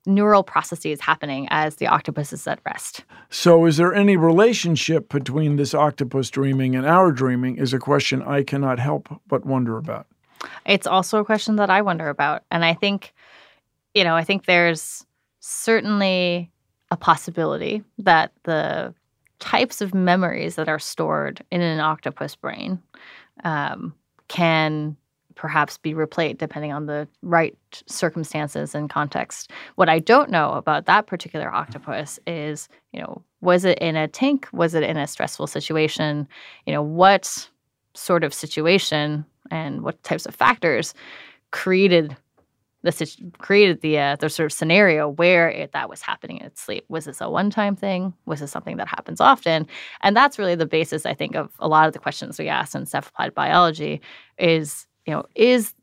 neural 0.06 0.42
processes 0.42 1.00
happening 1.00 1.46
as 1.50 1.76
the 1.76 1.86
octopus 1.86 2.32
is 2.32 2.46
at 2.46 2.60
rest. 2.64 3.04
So, 3.30 3.66
is 3.66 3.76
there 3.76 3.94
any 3.94 4.16
relationship 4.16 5.08
between 5.08 5.56
this 5.56 5.74
octopus 5.74 6.30
dreaming 6.30 6.76
and 6.76 6.86
our 6.86 7.12
dreaming? 7.12 7.56
Is 7.56 7.72
a 7.72 7.78
question 7.78 8.22
I 8.22 8.42
cannot 8.42 8.78
help 8.78 9.08
but 9.26 9.44
wonder 9.44 9.76
about. 9.76 10.06
It's 10.64 10.86
also 10.86 11.18
a 11.18 11.24
question 11.24 11.56
that 11.56 11.70
I 11.70 11.82
wonder 11.82 12.08
about, 12.08 12.44
and 12.50 12.64
I 12.64 12.74
think, 12.74 13.12
you 13.94 14.04
know, 14.04 14.14
I 14.14 14.24
think 14.24 14.44
there's 14.44 15.04
certainly 15.40 16.50
a 16.90 16.96
possibility 16.96 17.82
that 17.98 18.32
the 18.44 18.94
types 19.38 19.80
of 19.80 19.94
memories 19.94 20.54
that 20.56 20.68
are 20.68 20.78
stored 20.78 21.44
in 21.50 21.60
an 21.60 21.80
octopus 21.80 22.36
brain 22.36 22.80
um, 23.44 23.94
can 24.28 24.96
perhaps 25.36 25.78
be 25.78 25.94
replayed 25.94 26.38
depending 26.38 26.72
on 26.72 26.86
the 26.86 27.06
right 27.22 27.56
circumstances 27.86 28.74
and 28.74 28.90
context. 28.90 29.52
What 29.76 29.88
I 29.88 30.00
don't 30.00 30.30
know 30.30 30.52
about 30.52 30.86
that 30.86 31.06
particular 31.06 31.54
octopus 31.54 32.18
is, 32.26 32.68
you 32.92 33.00
know, 33.00 33.22
was 33.40 33.64
it 33.64 33.78
in 33.78 33.94
a 33.94 34.08
tank? 34.08 34.48
Was 34.52 34.74
it 34.74 34.82
in 34.82 34.96
a 34.96 35.06
stressful 35.06 35.46
situation? 35.46 36.26
You 36.66 36.72
know, 36.72 36.82
what 36.82 37.48
sort 37.94 38.24
of 38.24 38.34
situation 38.34 39.24
and 39.50 39.82
what 39.82 40.02
types 40.02 40.26
of 40.26 40.34
factors 40.34 40.94
created 41.52 42.16
the 42.82 43.32
created 43.38 43.80
the 43.80 43.98
uh, 43.98 44.16
the 44.16 44.30
sort 44.30 44.46
of 44.46 44.52
scenario 44.52 45.08
where 45.08 45.50
it, 45.50 45.72
that 45.72 45.88
was 45.88 46.02
happening 46.02 46.38
in 46.38 46.46
its 46.46 46.62
sleep. 46.62 46.84
Was 46.88 47.06
this 47.06 47.20
a 47.20 47.28
one 47.28 47.50
time 47.50 47.74
thing? 47.74 48.14
Was 48.26 48.40
this 48.40 48.52
something 48.52 48.76
that 48.76 48.88
happens 48.88 49.20
often? 49.20 49.66
And 50.02 50.16
that's 50.16 50.38
really 50.38 50.54
the 50.54 50.66
basis, 50.66 51.04
I 51.04 51.14
think, 51.14 51.34
of 51.34 51.50
a 51.58 51.68
lot 51.68 51.88
of 51.88 51.92
the 51.94 51.98
questions 51.98 52.38
we 52.38 52.48
ask 52.48 52.74
in 52.74 52.86
cephalopod 52.86 53.34
biology. 53.34 54.00
Is 54.38 54.86
you 55.06 55.14
know, 55.14 55.24
is 55.34 55.74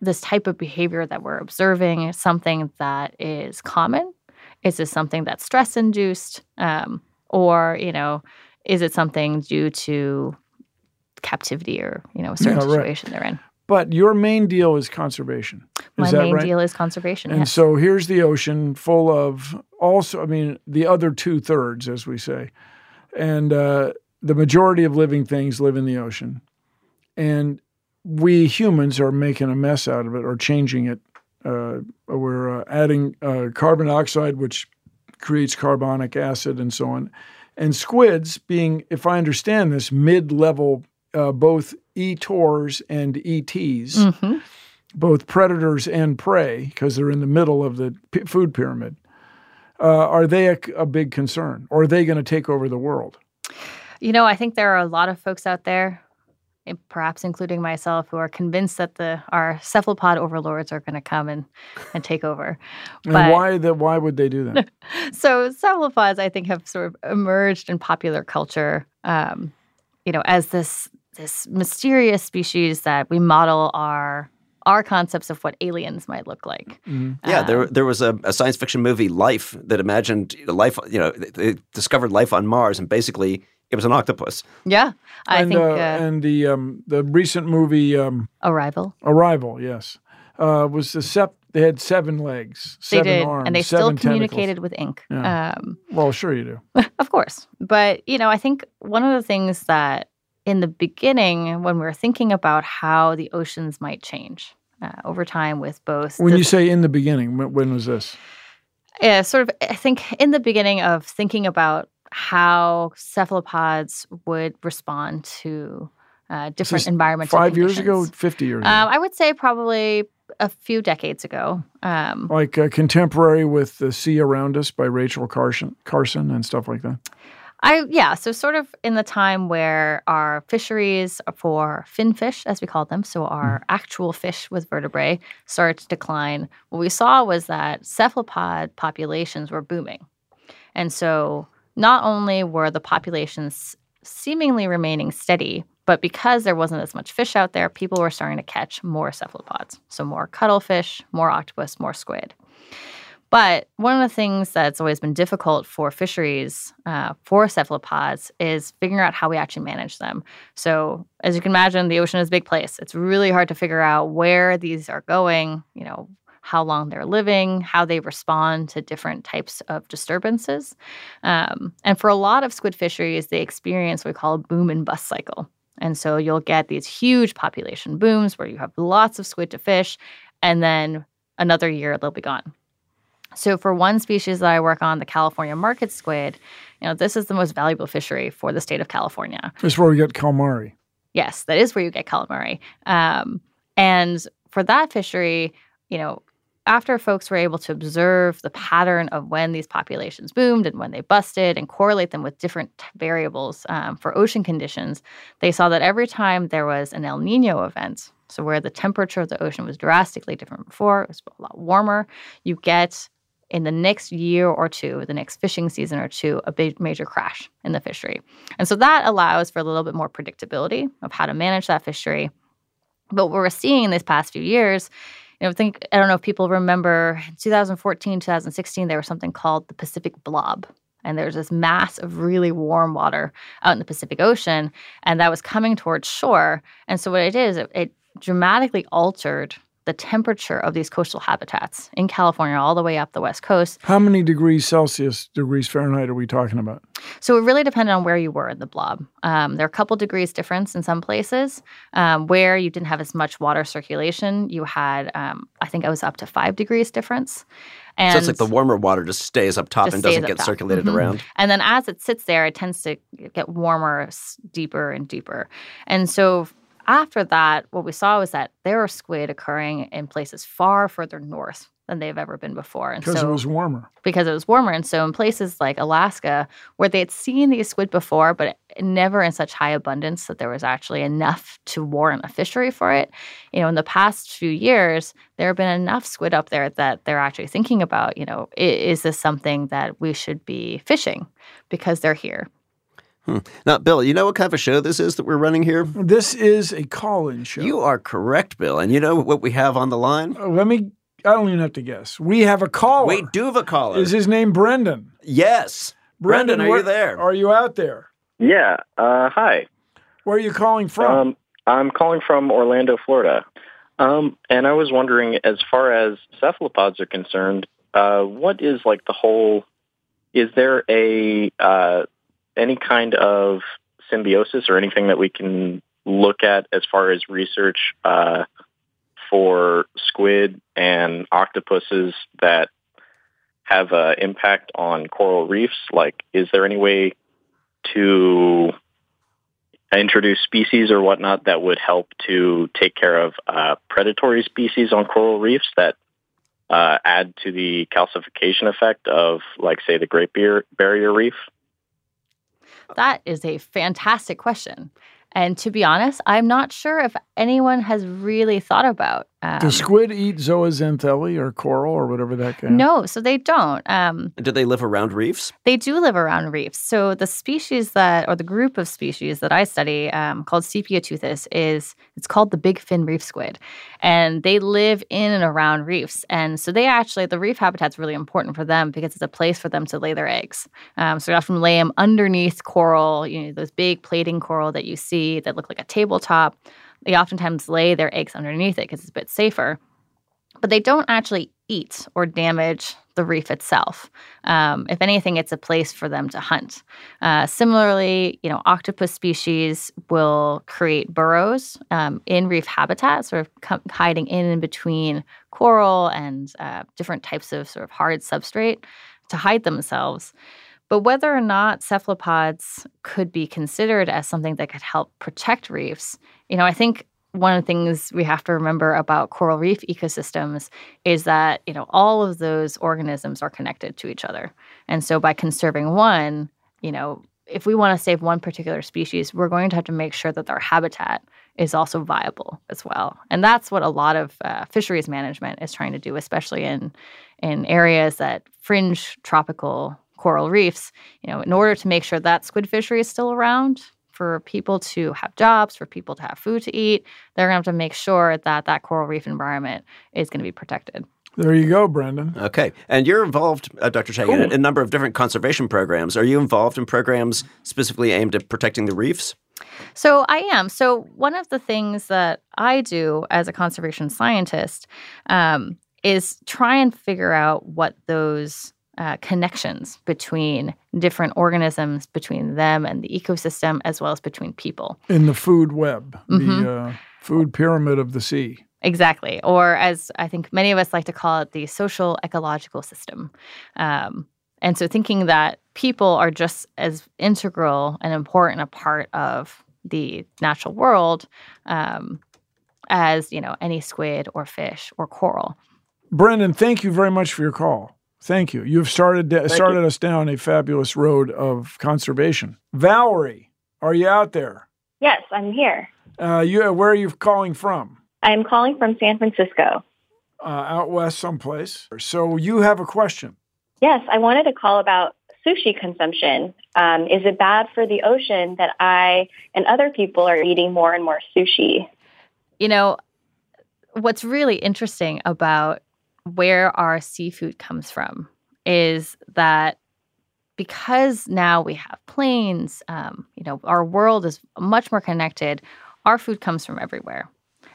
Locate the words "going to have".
429.48-429.84, 447.46-447.64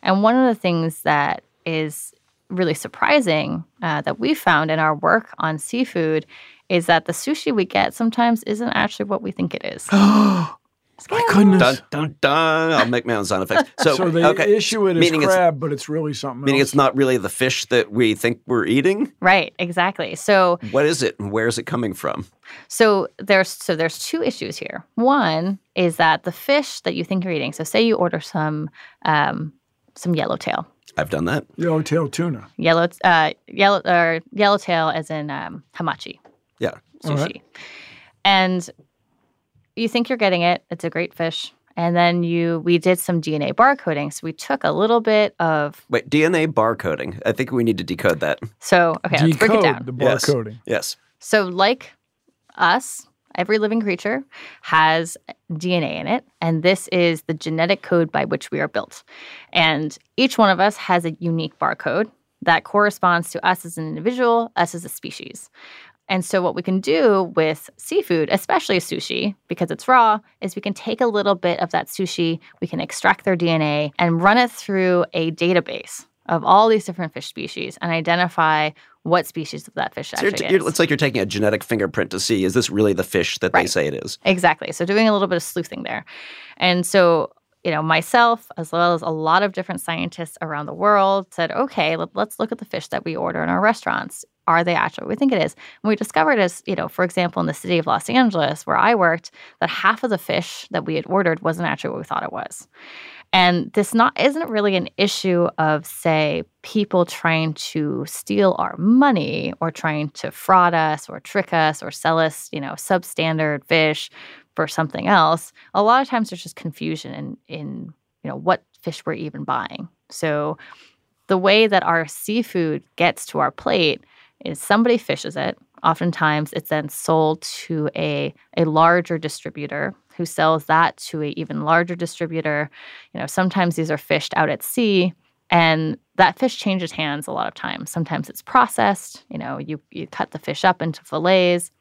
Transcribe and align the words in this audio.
And 0.04 0.22
one 0.22 0.36
of 0.36 0.54
the 0.54 0.60
things 0.60 1.02
that 1.02 1.44
is 1.66 2.14
really 2.50 2.76
surprising 2.76 3.64
uh, 3.82 4.02
that 4.02 4.20
we 4.20 4.36
found 4.36 4.70
in 4.70 4.78
our 4.78 4.96
work 4.96 5.34
on 5.40 5.58
seafood 5.58 6.28
is 6.70 6.86
that 6.86 7.06
the 7.06 7.14
sushi 7.14 7.54
we 7.54 7.66
get 7.66 7.94
sometimes 7.94 8.44
isn't 8.44 8.70
actually 8.70 9.06
what 9.06 9.24
we 9.24 9.32
think 9.32 9.56
it 9.56 9.66
is. 9.66 9.88
My 11.12 11.24
goodness. 11.34 11.60
Dun, 11.60 11.78
dun, 11.92 12.16
dun. 12.22 12.72
I'll 12.74 12.86
make 12.88 13.06
my 13.06 13.16
own 13.16 13.26
sound 13.26 13.44
effects. 13.44 13.70
So, 13.84 13.96
So, 13.96 14.10
they 14.10 14.24
okay. 14.26 14.56
issue 14.56 14.88
it 14.88 14.96
as 14.96 15.02
meaning 15.02 15.22
it's- 15.24 15.36
crab, 15.36 15.60
but 15.60 15.74
it's 15.74 15.90
really 15.90 16.14
something 16.14 16.46
Meaning 16.46 16.62
else. 16.62 16.70
it's 16.70 16.76
not 16.76 16.96
really 16.96 17.18
the 17.18 17.30
fish 17.30 17.66
that 17.66 17.92
we 17.92 18.16
think 18.16 18.40
we're 18.48 18.66
eating? 18.66 19.12
Right, 19.20 19.54
exactly. 19.60 20.16
So 20.16 20.58
What 20.72 20.86
is 20.86 21.04
it 21.04 21.20
and 21.20 21.32
where 21.32 21.48
is 21.48 21.58
it 21.58 21.64
coming 21.66 21.94
from? 21.94 22.26
So 22.70 23.08
there's 23.18 23.50
so 23.50 23.76
there's 23.76 24.00
two 24.00 24.24
issues 24.24 24.58
here. 24.58 24.86
One 24.96 25.60
is 25.76 25.98
that 25.98 26.24
the 26.24 26.32
fish 26.32 26.80
that 26.82 26.96
you 26.96 27.04
think 27.04 27.24
you're 27.24 27.34
eating. 27.34 27.52
So 27.54 27.64
say 27.64 27.82
you 27.82 27.96
order 27.96 28.22
some 28.22 28.70
um, 29.04 29.52
some 29.96 30.16
yellowtail, 30.16 30.66
I've 30.98 31.10
done 31.10 31.26
that. 31.26 31.46
Yellowtail 31.58 32.08
tuna. 32.10 32.48
yellow 32.58 32.88
uh, 33.04 33.32
yellow 33.48 33.82
or 33.86 34.22
yellowtail 34.32 34.90
as 34.90 35.10
in 35.10 35.30
um, 35.30 35.64
hamachi 35.76 36.20
Yeah. 36.60 36.72
Sushi, 37.04 37.18
right. 37.18 37.42
and 38.24 38.70
you 39.76 39.88
think 39.88 40.10
you're 40.10 40.18
getting 40.18 40.42
it. 40.42 40.64
It's 40.70 40.84
a 40.84 40.90
great 40.90 41.14
fish. 41.14 41.54
And 41.78 41.96
then 41.96 42.24
you, 42.24 42.60
we 42.62 42.78
did 42.78 43.00
some 43.00 43.22
DNA 43.22 43.52
barcoding. 43.54 44.14
So 44.14 44.22
we 44.24 44.32
took 44.32 44.64
a 44.64 44.72
little 44.72 45.02
bit 45.02 45.36
of. 45.40 45.86
Wait, 45.90 46.10
DNA 46.10 46.48
barcoding. 46.48 47.22
I 47.26 47.34
think 47.34 47.52
we 47.52 47.64
need 47.66 47.78
to 47.80 47.84
decode 47.84 48.22
that. 48.22 48.40
So 48.60 48.96
okay, 49.06 49.26
let's 49.26 49.38
break 49.38 49.52
it 49.52 49.62
down. 49.62 49.84
the 49.86 49.94
Yes. 50.00 50.26
barcoding. 50.26 50.58
Yes. 50.66 50.96
So, 51.20 51.46
like 51.48 51.92
us, 52.56 53.08
every 53.36 53.58
living 53.58 53.82
creature 53.82 54.24
has 54.62 55.18
DNA 55.52 56.00
in 56.00 56.08
it, 56.08 56.24
and 56.40 56.64
this 56.64 56.88
is 56.90 57.24
the 57.24 57.34
genetic 57.34 57.82
code 57.82 58.12
by 58.12 58.26
which 58.26 58.52
we 58.52 58.60
are 58.60 58.68
built. 58.68 59.04
And 59.52 59.98
each 60.18 60.38
one 60.38 60.50
of 60.50 60.60
us 60.60 60.78
has 60.78 61.04
a 61.04 61.12
unique 61.20 61.58
barcode 61.60 62.10
that 62.44 62.64
corresponds 62.64 63.32
to 63.32 63.46
us 63.46 63.66
as 63.66 63.78
an 63.78 63.88
individual, 63.88 64.52
us 64.56 64.76
as 64.76 64.86
a 64.86 64.90
species. 64.90 65.50
And 66.08 66.24
so, 66.24 66.42
what 66.42 66.56
we 66.56 66.62
can 66.62 66.80
do 66.80 67.32
with 67.36 67.70
seafood, 67.78 68.30
especially 68.32 68.78
sushi, 68.78 69.36
because 69.48 69.72
it's 69.72 69.88
raw, 69.88 70.20
is 70.42 70.56
we 70.56 70.62
can 70.62 70.74
take 70.74 71.02
a 71.02 71.08
little 71.08 71.36
bit 71.36 71.60
of 71.60 71.72
that 71.72 71.88
sushi, 71.88 72.40
we 72.62 72.68
can 72.68 72.80
extract 72.80 73.26
their 73.26 73.36
DNA 73.36 73.92
and 73.98 74.22
run 74.22 74.38
it 74.38 74.52
through 74.52 75.06
a 75.14 75.32
database 75.32 76.06
of 76.28 76.44
all 76.44 76.68
these 76.68 76.86
different 76.86 77.14
fish 77.14 77.28
species 77.28 77.78
and 77.82 77.92
identify 77.92 78.72
what 79.04 79.28
species 79.28 79.68
of 79.68 79.74
that 79.76 79.94
fish 79.94 80.10
So 80.10 80.18
actually 80.28 80.48
t- 80.50 80.56
is. 80.56 80.66
it's 80.66 80.80
like 80.80 80.90
you're 80.90 80.98
taking 80.98 81.22
a 81.22 81.26
genetic 81.26 81.64
fingerprint 81.64 82.10
to 82.12 82.20
see 82.20 82.44
is 82.44 82.56
this 82.56 82.70
really 82.72 82.94
the 82.94 83.04
fish 83.04 83.38
that 83.40 83.54
they 83.54 83.68
say 83.68 83.86
it 83.88 83.94
is. 83.94 84.18
Exactly. 84.26 84.72
So 84.72 84.86
doing 84.86 85.08
a 85.08 85.14
little 85.14 85.28
bit 85.28 85.36
of 85.36 85.44
sleuthing 85.44 85.84
there. 85.84 86.04
And 86.58 86.84
so, 86.86 87.32
you 87.64 87.70
know, 87.70 87.84
myself, 87.84 88.48
as 88.58 88.72
well 88.72 88.96
as 88.96 89.04
a 89.04 89.10
lot 89.10 89.44
of 89.44 89.52
different 89.52 89.82
scientists 89.82 90.38
around 90.42 90.66
the 90.66 90.74
world, 90.74 91.28
said, 91.32 91.52
okay, 91.52 91.96
let's 91.96 92.40
look 92.40 92.52
at 92.52 92.58
the 92.58 92.66
fish 92.66 92.88
that 92.88 93.06
we 93.06 93.16
order 93.16 93.44
in 93.44 93.50
our 93.50 93.62
restaurants. 93.62 94.26
Are 94.48 94.64
they 94.64 94.76
actually 94.76 95.06
what 95.06 95.10
we 95.10 95.16
think 95.16 95.32
it 95.32 95.42
is? 95.42 95.56
And 95.84 95.90
we 95.90 95.96
discovered 95.96 96.40
is, 96.40 96.62
you 96.66 96.76
know, 96.76 96.88
for 96.88 97.04
example, 97.04 97.40
in 97.40 97.48
the 97.48 97.54
city 97.54 97.78
of 97.78 97.88
Los 97.88 98.10
Angeles, 98.10 98.66
where 98.68 98.78
I 98.78 98.94
worked, 98.96 99.32
that 99.60 99.70
half 99.70 100.04
of 100.04 100.10
the 100.10 100.18
fish 100.18 100.68
that 100.72 100.86
we 100.86 100.96
had 100.96 101.06
ordered 101.08 101.42
wasn't 101.42 101.68
actually 101.68 101.92
what 101.92 102.00
we 102.00 102.06
thought 102.06 102.24
it 102.24 102.34
was. 102.34 102.68
And 103.34 103.74
this 103.74 103.94
not 103.94 104.18
isn't 104.20 104.50
really 104.50 104.76
an 104.76 104.88
issue 104.98 105.50
of, 105.58 105.86
say, 105.86 106.44
people 106.62 107.06
trying 107.06 107.54
to 107.56 108.06
steal 108.08 108.56
our 108.60 108.78
money 108.78 109.54
or 109.60 109.72
trying 109.72 110.10
to 110.12 110.32
fraud 110.32 110.74
us 110.74 111.10
or 111.10 111.20
trick 111.20 111.52
us 111.52 111.84
or 111.84 111.92
sell 111.92 112.18
us, 112.18 112.48
you 112.52 112.62
know, 112.62 112.74
substandard 112.74 113.66
fish 113.66 114.10
for 114.56 114.68
something 114.68 115.08
else. 115.08 115.52
A 115.74 115.84
lot 115.84 116.02
of 116.02 116.08
times 116.08 116.30
there's 116.30 116.44
just 116.44 116.56
confusion 116.56 117.14
in 117.14 117.38
in, 117.48 117.94
you 118.24 118.30
know, 118.30 118.38
what 118.38 118.64
fish 118.82 119.06
we're 119.06 119.14
even 119.14 119.44
buying. 119.44 119.90
So 120.10 120.58
the 121.28 121.38
way 121.38 121.68
that 121.68 121.84
our 121.84 122.08
seafood 122.08 122.84
gets 122.96 123.26
to 123.28 123.40
our 123.40 123.52
plate 123.52 124.04
is 124.46 124.60
somebody 124.60 124.98
fishes 124.98 125.36
it. 125.36 125.58
Oftentimes 125.84 126.54
it's 126.54 126.70
then 126.70 126.90
sold 126.90 127.42
to 127.42 127.90
a 127.96 128.34
a 128.58 128.66
larger 128.66 129.18
distributor 129.18 129.94
who 130.18 130.26
sells 130.26 130.66
that 130.66 130.98
to 130.98 131.22
an 131.22 131.38
even 131.38 131.64
larger 131.64 131.96
distributor. 131.96 132.70
You 133.14 133.20
know, 133.20 133.28
sometimes 133.28 133.76
these 133.76 133.92
are 133.92 133.98
fished 133.98 134.34
out 134.36 134.50
at 134.50 134.64
sea 134.64 135.14
and 135.50 135.98
that 136.16 136.40
fish 136.40 136.58
changes 136.58 136.92
hands 136.92 137.28
a 137.28 137.32
lot 137.32 137.48
of 137.48 137.54
times. 137.54 137.92
Sometimes 137.92 138.30
it's 138.30 138.42
processed, 138.42 139.26
you 139.30 139.38
know, 139.38 139.58
you 139.58 139.80
you 139.92 140.08
cut 140.08 140.32
the 140.32 140.40
fish 140.40 140.64
up 140.66 140.82
into 140.82 141.04
fillets. 141.04 141.72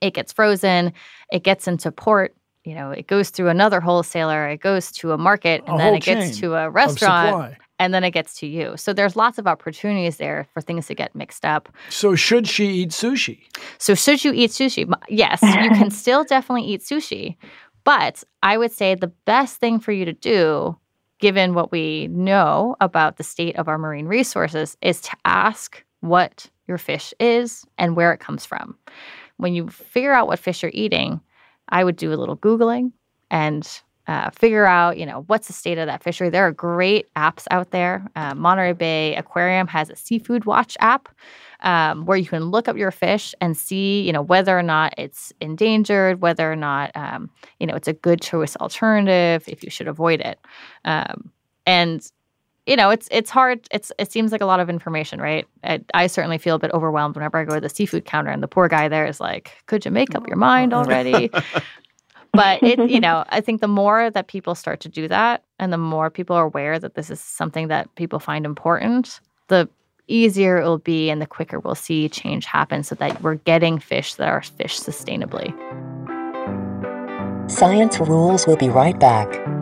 It 0.00 0.14
gets 0.14 0.32
frozen, 0.32 0.92
it 1.30 1.44
gets 1.44 1.68
into 1.68 1.92
port, 1.92 2.34
you 2.64 2.74
know, 2.74 2.90
it 2.90 3.06
goes 3.06 3.30
through 3.30 3.48
another 3.48 3.80
wholesaler, 3.80 4.48
it 4.48 4.60
goes 4.60 4.90
to 4.92 5.12
a 5.12 5.18
market, 5.18 5.62
and 5.66 5.76
A 5.76 5.78
then 5.78 5.94
it 5.94 6.02
gets 6.02 6.38
to 6.40 6.54
a 6.54 6.70
restaurant. 6.70 7.54
And 7.82 7.92
then 7.92 8.04
it 8.04 8.12
gets 8.12 8.34
to 8.34 8.46
you. 8.46 8.76
So 8.76 8.92
there's 8.92 9.16
lots 9.16 9.38
of 9.38 9.48
opportunities 9.48 10.18
there 10.18 10.46
for 10.54 10.60
things 10.60 10.86
to 10.86 10.94
get 10.94 11.16
mixed 11.16 11.44
up. 11.44 11.68
So 11.88 12.14
should 12.14 12.46
she 12.46 12.66
eat 12.68 12.90
sushi? 12.90 13.40
So 13.78 13.96
should 13.96 14.24
you 14.24 14.32
eat 14.32 14.52
sushi? 14.52 14.88
Yes, 15.08 15.42
you 15.42 15.70
can 15.70 15.90
still 16.02 16.22
definitely 16.22 16.62
eat 16.62 16.82
sushi. 16.82 17.36
But 17.82 18.22
I 18.40 18.56
would 18.56 18.70
say 18.70 18.94
the 18.94 19.12
best 19.26 19.58
thing 19.58 19.80
for 19.80 19.90
you 19.90 20.04
to 20.04 20.12
do, 20.12 20.78
given 21.18 21.54
what 21.54 21.72
we 21.72 22.06
know 22.06 22.76
about 22.80 23.16
the 23.16 23.24
state 23.24 23.56
of 23.56 23.66
our 23.66 23.78
marine 23.78 24.06
resources, 24.06 24.76
is 24.80 25.00
to 25.00 25.16
ask 25.24 25.84
what 26.02 26.48
your 26.68 26.78
fish 26.78 27.12
is 27.18 27.66
and 27.78 27.96
where 27.96 28.12
it 28.12 28.20
comes 28.20 28.46
from. 28.46 28.78
When 29.38 29.54
you 29.54 29.68
figure 29.70 30.12
out 30.12 30.28
what 30.28 30.38
fish 30.38 30.62
you're 30.62 30.70
eating, 30.72 31.20
I 31.68 31.82
would 31.82 31.96
do 31.96 32.12
a 32.12 32.14
little 32.14 32.36
Googling 32.36 32.92
and 33.28 33.68
uh, 34.06 34.30
figure 34.30 34.66
out, 34.66 34.98
you 34.98 35.06
know, 35.06 35.24
what's 35.28 35.46
the 35.46 35.52
state 35.52 35.78
of 35.78 35.86
that 35.86 36.02
fishery. 36.02 36.28
There 36.28 36.46
are 36.46 36.52
great 36.52 37.12
apps 37.14 37.46
out 37.50 37.70
there. 37.70 38.06
Uh, 38.16 38.34
Monterey 38.34 38.72
Bay 38.72 39.14
Aquarium 39.16 39.66
has 39.68 39.90
a 39.90 39.96
seafood 39.96 40.44
watch 40.44 40.76
app 40.80 41.08
um, 41.60 42.04
where 42.06 42.18
you 42.18 42.26
can 42.26 42.44
look 42.46 42.68
up 42.68 42.76
your 42.76 42.90
fish 42.90 43.34
and 43.40 43.56
see, 43.56 44.02
you 44.02 44.12
know, 44.12 44.22
whether 44.22 44.58
or 44.58 44.62
not 44.62 44.94
it's 44.98 45.32
endangered, 45.40 46.20
whether 46.20 46.50
or 46.50 46.56
not, 46.56 46.90
um, 46.96 47.30
you 47.60 47.66
know, 47.66 47.74
it's 47.74 47.88
a 47.88 47.92
good 47.92 48.20
choice 48.20 48.56
alternative, 48.56 49.44
if 49.46 49.62
you 49.62 49.70
should 49.70 49.88
avoid 49.88 50.20
it. 50.20 50.38
Um, 50.84 51.30
and 51.64 52.10
you 52.66 52.76
know, 52.76 52.90
it's 52.90 53.08
it's 53.10 53.28
hard. 53.28 53.66
It's 53.72 53.90
it 53.98 54.12
seems 54.12 54.30
like 54.30 54.40
a 54.40 54.46
lot 54.46 54.60
of 54.60 54.70
information, 54.70 55.20
right? 55.20 55.46
I, 55.64 55.80
I 55.94 56.06
certainly 56.06 56.38
feel 56.38 56.54
a 56.54 56.58
bit 56.60 56.70
overwhelmed 56.72 57.16
whenever 57.16 57.36
I 57.38 57.44
go 57.44 57.54
to 57.54 57.60
the 57.60 57.68
seafood 57.68 58.04
counter, 58.04 58.30
and 58.30 58.40
the 58.40 58.46
poor 58.46 58.68
guy 58.68 58.88
there 58.88 59.04
is 59.04 59.20
like, 59.20 59.50
"Could 59.66 59.84
you 59.84 59.90
make 59.90 60.14
up 60.14 60.28
your 60.28 60.36
mind 60.36 60.72
already?" 60.72 61.28
but 62.32 62.62
it, 62.62 62.90
you 62.90 63.00
know, 63.06 63.24
I 63.28 63.40
think 63.40 63.60
the 63.60 63.68
more 63.68 64.10
that 64.10 64.26
people 64.26 64.54
start 64.54 64.80
to 64.80 64.88
do 64.88 65.08
that, 65.08 65.42
and 65.58 65.72
the 65.72 65.78
more 65.78 66.10
people 66.10 66.36
are 66.36 66.44
aware 66.44 66.78
that 66.78 66.94
this 66.94 67.10
is 67.10 67.20
something 67.20 67.68
that 67.68 67.94
people 67.94 68.18
find 68.18 68.44
important, 68.44 69.20
the 69.48 69.68
easier 70.08 70.58
it 70.58 70.64
will 70.64 70.78
be, 70.78 71.10
and 71.10 71.22
the 71.22 71.26
quicker 71.26 71.60
we'll 71.60 71.74
see 71.74 72.08
change 72.08 72.44
happen, 72.44 72.82
so 72.82 72.94
that 72.96 73.22
we're 73.22 73.36
getting 73.36 73.78
fish 73.78 74.14
that 74.14 74.28
are 74.28 74.42
fished 74.42 74.82
sustainably. 74.82 75.52
Science 77.50 77.98
Rules 77.98 78.46
will 78.46 78.56
be 78.56 78.68
right 78.68 78.98
back. 78.98 79.61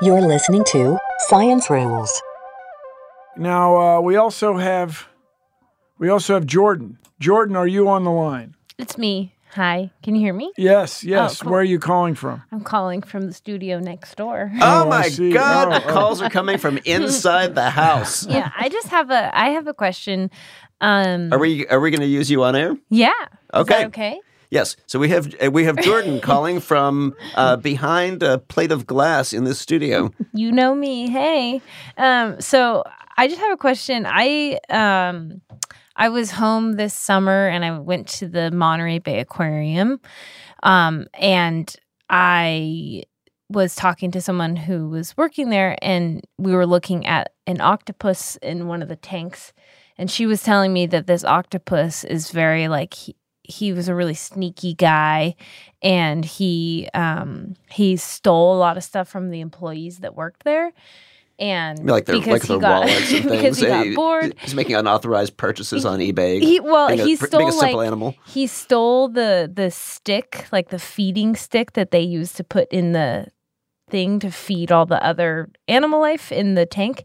You're 0.00 0.20
listening 0.20 0.64
to 0.72 0.96
Science 1.28 1.68
Rules. 1.70 2.22
Now 3.36 3.76
uh, 3.76 4.00
we 4.00 4.16
also 4.16 4.56
have 4.56 5.08
we 5.98 6.08
also 6.08 6.34
have 6.34 6.46
Jordan. 6.46 6.98
Jordan, 7.18 7.56
are 7.56 7.66
you 7.66 7.88
on 7.88 8.04
the 8.04 8.10
line? 8.10 8.54
It's 8.78 8.96
me. 8.96 9.34
Hi. 9.54 9.90
Can 10.02 10.14
you 10.14 10.20
hear 10.20 10.34
me? 10.34 10.52
Yes, 10.56 11.02
yes. 11.02 11.40
Oh, 11.40 11.42
cool. 11.44 11.52
Where 11.52 11.60
are 11.62 11.64
you 11.64 11.78
calling 11.80 12.14
from? 12.14 12.42
I'm 12.52 12.60
calling 12.60 13.02
from 13.02 13.26
the 13.26 13.32
studio 13.32 13.80
next 13.80 14.14
door. 14.16 14.52
Oh, 14.60 14.82
I 14.82 15.08
my. 15.08 15.08
God! 15.32 15.72
Oh, 15.72 15.84
oh. 15.84 15.92
calls 15.92 16.22
are 16.22 16.30
coming 16.30 16.58
from 16.58 16.78
inside 16.84 17.54
the 17.54 17.70
house. 17.70 18.26
yeah, 18.26 18.52
I 18.56 18.68
just 18.68 18.88
have 18.88 19.10
a 19.10 19.36
I 19.36 19.50
have 19.50 19.66
a 19.66 19.74
question. 19.74 20.30
Um 20.80 21.32
Are 21.32 21.38
we 21.38 21.66
are 21.66 21.80
we 21.80 21.90
going 21.90 22.02
to 22.02 22.06
use 22.06 22.30
you 22.30 22.44
on 22.44 22.54
air? 22.54 22.76
Yeah. 22.88 23.10
Is 23.54 23.60
Okay. 23.62 23.78
that 23.78 23.86
okay? 23.88 24.20
Yes. 24.50 24.76
So 24.86 24.98
we 24.98 25.10
have 25.10 25.34
uh, 25.42 25.50
we 25.50 25.64
have 25.64 25.76
Jordan 25.78 26.20
calling 26.22 26.60
from 26.60 27.14
uh, 27.34 27.56
behind 27.56 28.22
a 28.22 28.38
plate 28.38 28.72
of 28.72 28.86
glass 28.86 29.32
in 29.32 29.44
this 29.44 29.58
studio. 29.58 30.10
You 30.32 30.52
know 30.52 30.74
me. 30.74 31.10
Hey. 31.10 31.60
Um 31.96 32.40
so 32.40 32.84
I 33.16 33.28
just 33.28 33.40
have 33.40 33.52
a 33.52 33.56
question. 33.56 34.06
I 34.06 34.58
um 34.70 35.42
I 35.96 36.08
was 36.08 36.30
home 36.30 36.74
this 36.74 36.94
summer 36.94 37.48
and 37.48 37.64
I 37.64 37.78
went 37.78 38.06
to 38.08 38.28
the 38.28 38.50
Monterey 38.50 39.00
Bay 39.00 39.20
Aquarium. 39.20 40.00
Um 40.62 41.06
and 41.14 41.74
I 42.08 43.02
was 43.50 43.74
talking 43.74 44.10
to 44.12 44.20
someone 44.20 44.56
who 44.56 44.88
was 44.88 45.16
working 45.16 45.50
there 45.50 45.76
and 45.82 46.22
we 46.38 46.54
were 46.54 46.66
looking 46.66 47.06
at 47.06 47.32
an 47.46 47.60
octopus 47.60 48.36
in 48.36 48.66
one 48.66 48.82
of 48.82 48.88
the 48.88 48.96
tanks 48.96 49.52
and 49.96 50.10
she 50.10 50.26
was 50.26 50.42
telling 50.42 50.72
me 50.72 50.86
that 50.86 51.06
this 51.06 51.24
octopus 51.24 52.04
is 52.04 52.30
very 52.30 52.68
like 52.68 52.94
he, 52.94 53.16
he 53.48 53.72
was 53.72 53.88
a 53.88 53.94
really 53.94 54.14
sneaky 54.14 54.74
guy 54.74 55.34
and 55.82 56.24
he 56.24 56.88
um 56.94 57.54
he 57.70 57.96
stole 57.96 58.54
a 58.54 58.58
lot 58.58 58.76
of 58.76 58.84
stuff 58.84 59.08
from 59.08 59.30
the 59.30 59.40
employees 59.40 59.98
that 59.98 60.14
worked 60.14 60.44
there 60.44 60.70
and 61.40 61.88
Like 61.88 62.04
their 62.06 62.16
because 62.18 62.32
like 62.32 62.42
he 62.42 62.48
their 62.48 62.58
got, 62.60 62.80
wallets 62.84 63.12
and 63.12 63.24
things. 63.24 63.30
because 63.30 63.58
he 63.58 63.66
got 63.66 63.86
He- 63.86 63.94
bored 63.94 64.34
He's 64.40 64.54
making 64.54 64.76
unauthorized 64.76 65.36
purchases 65.36 65.84
on 65.86 65.98
eBay. 66.00 66.40
he 66.42 66.60
well 66.60 66.88
being 66.88 67.00
a, 67.00 67.04
he 67.04 67.16
being 67.16 67.26
stole 67.26 67.48
a 67.48 67.52
simple 67.52 67.78
like 67.78 67.86
animal. 67.86 68.14
he 68.26 68.46
stole 68.46 69.08
the 69.08 69.50
the 69.52 69.70
stick 69.70 70.46
like 70.52 70.68
the 70.68 70.78
feeding 70.78 71.34
stick 71.34 71.72
that 71.72 71.90
they 71.90 72.00
used 72.02 72.36
to 72.36 72.44
put 72.44 72.68
in 72.70 72.92
the 72.92 73.28
thing 73.88 74.18
to 74.20 74.30
feed 74.30 74.70
all 74.70 74.84
the 74.84 75.02
other 75.02 75.48
animal 75.68 76.00
life 76.00 76.30
in 76.30 76.54
the 76.54 76.66
tank 76.66 77.04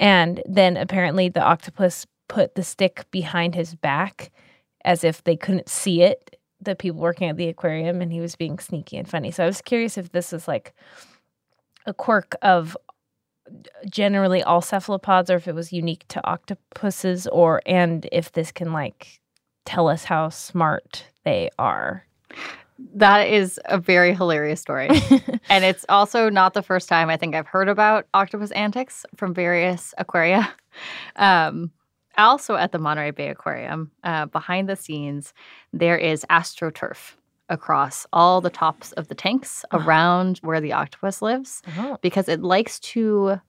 and 0.00 0.42
then 0.46 0.76
apparently 0.76 1.28
the 1.28 1.40
octopus 1.42 2.04
put 2.28 2.56
the 2.56 2.64
stick 2.64 3.04
behind 3.12 3.54
his 3.54 3.76
back 3.76 4.32
as 4.84 5.04
if 5.04 5.24
they 5.24 5.36
couldn't 5.36 5.68
see 5.68 6.02
it 6.02 6.38
the 6.64 6.74
people 6.74 7.00
working 7.00 7.28
at 7.28 7.36
the 7.36 7.48
aquarium 7.48 8.00
and 8.00 8.12
he 8.12 8.20
was 8.20 8.36
being 8.36 8.58
sneaky 8.58 8.96
and 8.96 9.08
funny. 9.08 9.30
So 9.30 9.44
I 9.44 9.46
was 9.46 9.60
curious 9.60 9.98
if 9.98 10.12
this 10.12 10.32
is 10.32 10.48
like 10.48 10.74
a 11.86 11.94
quirk 11.94 12.36
of 12.42 12.76
generally 13.90 14.42
all 14.42 14.62
cephalopods 14.62 15.30
or 15.30 15.36
if 15.36 15.46
it 15.46 15.54
was 15.54 15.72
unique 15.72 16.06
to 16.08 16.26
octopuses 16.26 17.26
or 17.26 17.60
and 17.66 18.08
if 18.10 18.32
this 18.32 18.50
can 18.50 18.72
like 18.72 19.20
tell 19.66 19.88
us 19.88 20.04
how 20.04 20.28
smart 20.30 21.06
they 21.24 21.50
are. 21.58 22.06
That 22.94 23.28
is 23.28 23.60
a 23.66 23.78
very 23.78 24.14
hilarious 24.14 24.60
story. 24.60 24.88
and 25.48 25.64
it's 25.64 25.84
also 25.88 26.28
not 26.28 26.54
the 26.54 26.62
first 26.62 26.88
time 26.88 27.08
I 27.08 27.16
think 27.16 27.34
I've 27.34 27.46
heard 27.46 27.68
about 27.68 28.06
octopus 28.14 28.50
antics 28.52 29.06
from 29.16 29.34
various 29.34 29.94
aquaria. 29.98 30.52
Um, 31.16 31.70
also 32.18 32.56
at 32.56 32.72
the 32.72 32.78
Monterey 32.78 33.10
Bay 33.10 33.28
Aquarium, 33.28 33.90
uh, 34.04 34.26
behind 34.26 34.68
the 34.68 34.76
scenes, 34.76 35.32
there 35.72 35.96
is 35.98 36.24
astroturf 36.30 37.14
across 37.48 38.06
all 38.12 38.40
the 38.40 38.50
tops 38.50 38.92
of 38.92 39.08
the 39.08 39.14
tanks 39.14 39.64
around 39.72 40.38
where 40.42 40.60
the 40.60 40.72
octopus 40.72 41.20
lives 41.20 41.60
Oh. 41.78 41.98
because 42.00 42.28
it 42.28 42.40
likes 42.42 42.80
to 42.80 43.40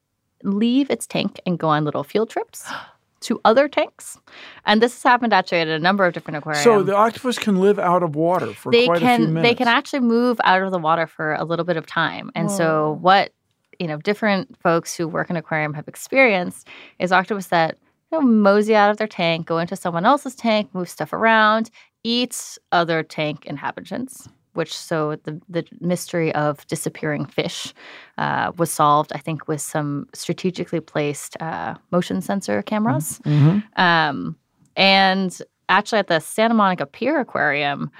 leave 0.44 0.90
its 0.92 1.08
tank 1.08 1.40
and 1.46 1.58
go 1.58 1.70
on 1.70 1.86
little 1.86 2.04
field 2.04 2.30
trips 2.30 2.70
to 3.22 3.40
other 3.46 3.68
tanks. 3.70 4.20
And 4.66 4.82
this 4.82 4.94
has 4.94 5.02
happened 5.04 5.32
actually 5.34 5.60
at 5.60 5.68
a 5.70 5.80
number 5.80 6.06
of 6.06 6.14
different 6.14 6.38
aquariums. 6.38 6.64
So 6.64 6.84
the 6.84 6.96
octopus 6.96 7.40
can 7.40 7.62
live 7.62 7.80
out 7.80 8.04
of 8.04 8.16
water 8.16 8.54
for 8.54 8.72
they 8.72 8.86
quite 8.86 8.98
a 8.98 9.00
few 9.00 9.08
can 9.08 9.34
minutes. 9.34 9.50
they 9.50 9.56
can 9.56 9.68
actually 9.70 10.02
move 10.02 10.40
out 10.44 10.62
of 10.62 10.72
the 10.72 10.78
water 10.80 11.08
for 11.08 11.34
a 11.36 11.46
little 11.46 11.66
bit 11.66 11.78
of 11.78 11.86
time. 11.86 12.32
And 12.36 12.50
Whoa. 12.50 12.58
so 12.58 12.98
what 13.02 13.32
you 13.80 13.88
know 13.88 13.98
different 13.98 14.58
folks 14.62 14.94
who 14.96 15.08
work 15.08 15.30
in 15.30 15.38
aquarium 15.38 15.74
have 15.74 15.88
experienced 15.88 16.68
is 17.00 17.12
octopus 17.14 17.48
that 17.48 17.78
you 18.16 18.22
know, 18.22 18.28
mosey 18.28 18.76
out 18.76 18.92
of 18.92 18.98
their 18.98 19.08
tank, 19.08 19.46
go 19.46 19.58
into 19.58 19.76
someone 19.76 20.06
else's 20.06 20.36
tank, 20.36 20.74
move 20.74 20.90
stuff 20.90 21.14
around, 21.14 21.70
eats 22.04 22.60
other 22.72 23.04
tank 23.04 23.46
inhabitants. 23.46 24.28
Which 24.54 24.74
so 24.74 25.18
the 25.24 25.42
the 25.50 25.66
mystery 25.82 26.34
of 26.34 26.66
disappearing 26.68 27.26
fish 27.26 27.74
uh, 28.18 28.54
was 28.56 28.72
solved, 28.72 29.12
I 29.14 29.18
think, 29.18 29.50
with 29.50 29.60
some 29.60 30.08
strategically 30.14 30.80
placed 30.80 31.36
uh, 31.42 31.76
motion 31.92 32.22
sensor 32.22 32.62
cameras. 32.62 33.20
Mhm. 33.26 33.64
Um, 33.78 34.38
and 34.78 35.38
actually, 35.68 36.00
at 36.00 36.08
the 36.08 36.20
Santa 36.22 36.54
Monica 36.54 36.86
Pier 36.86 37.20
Aquarium, 37.20 37.92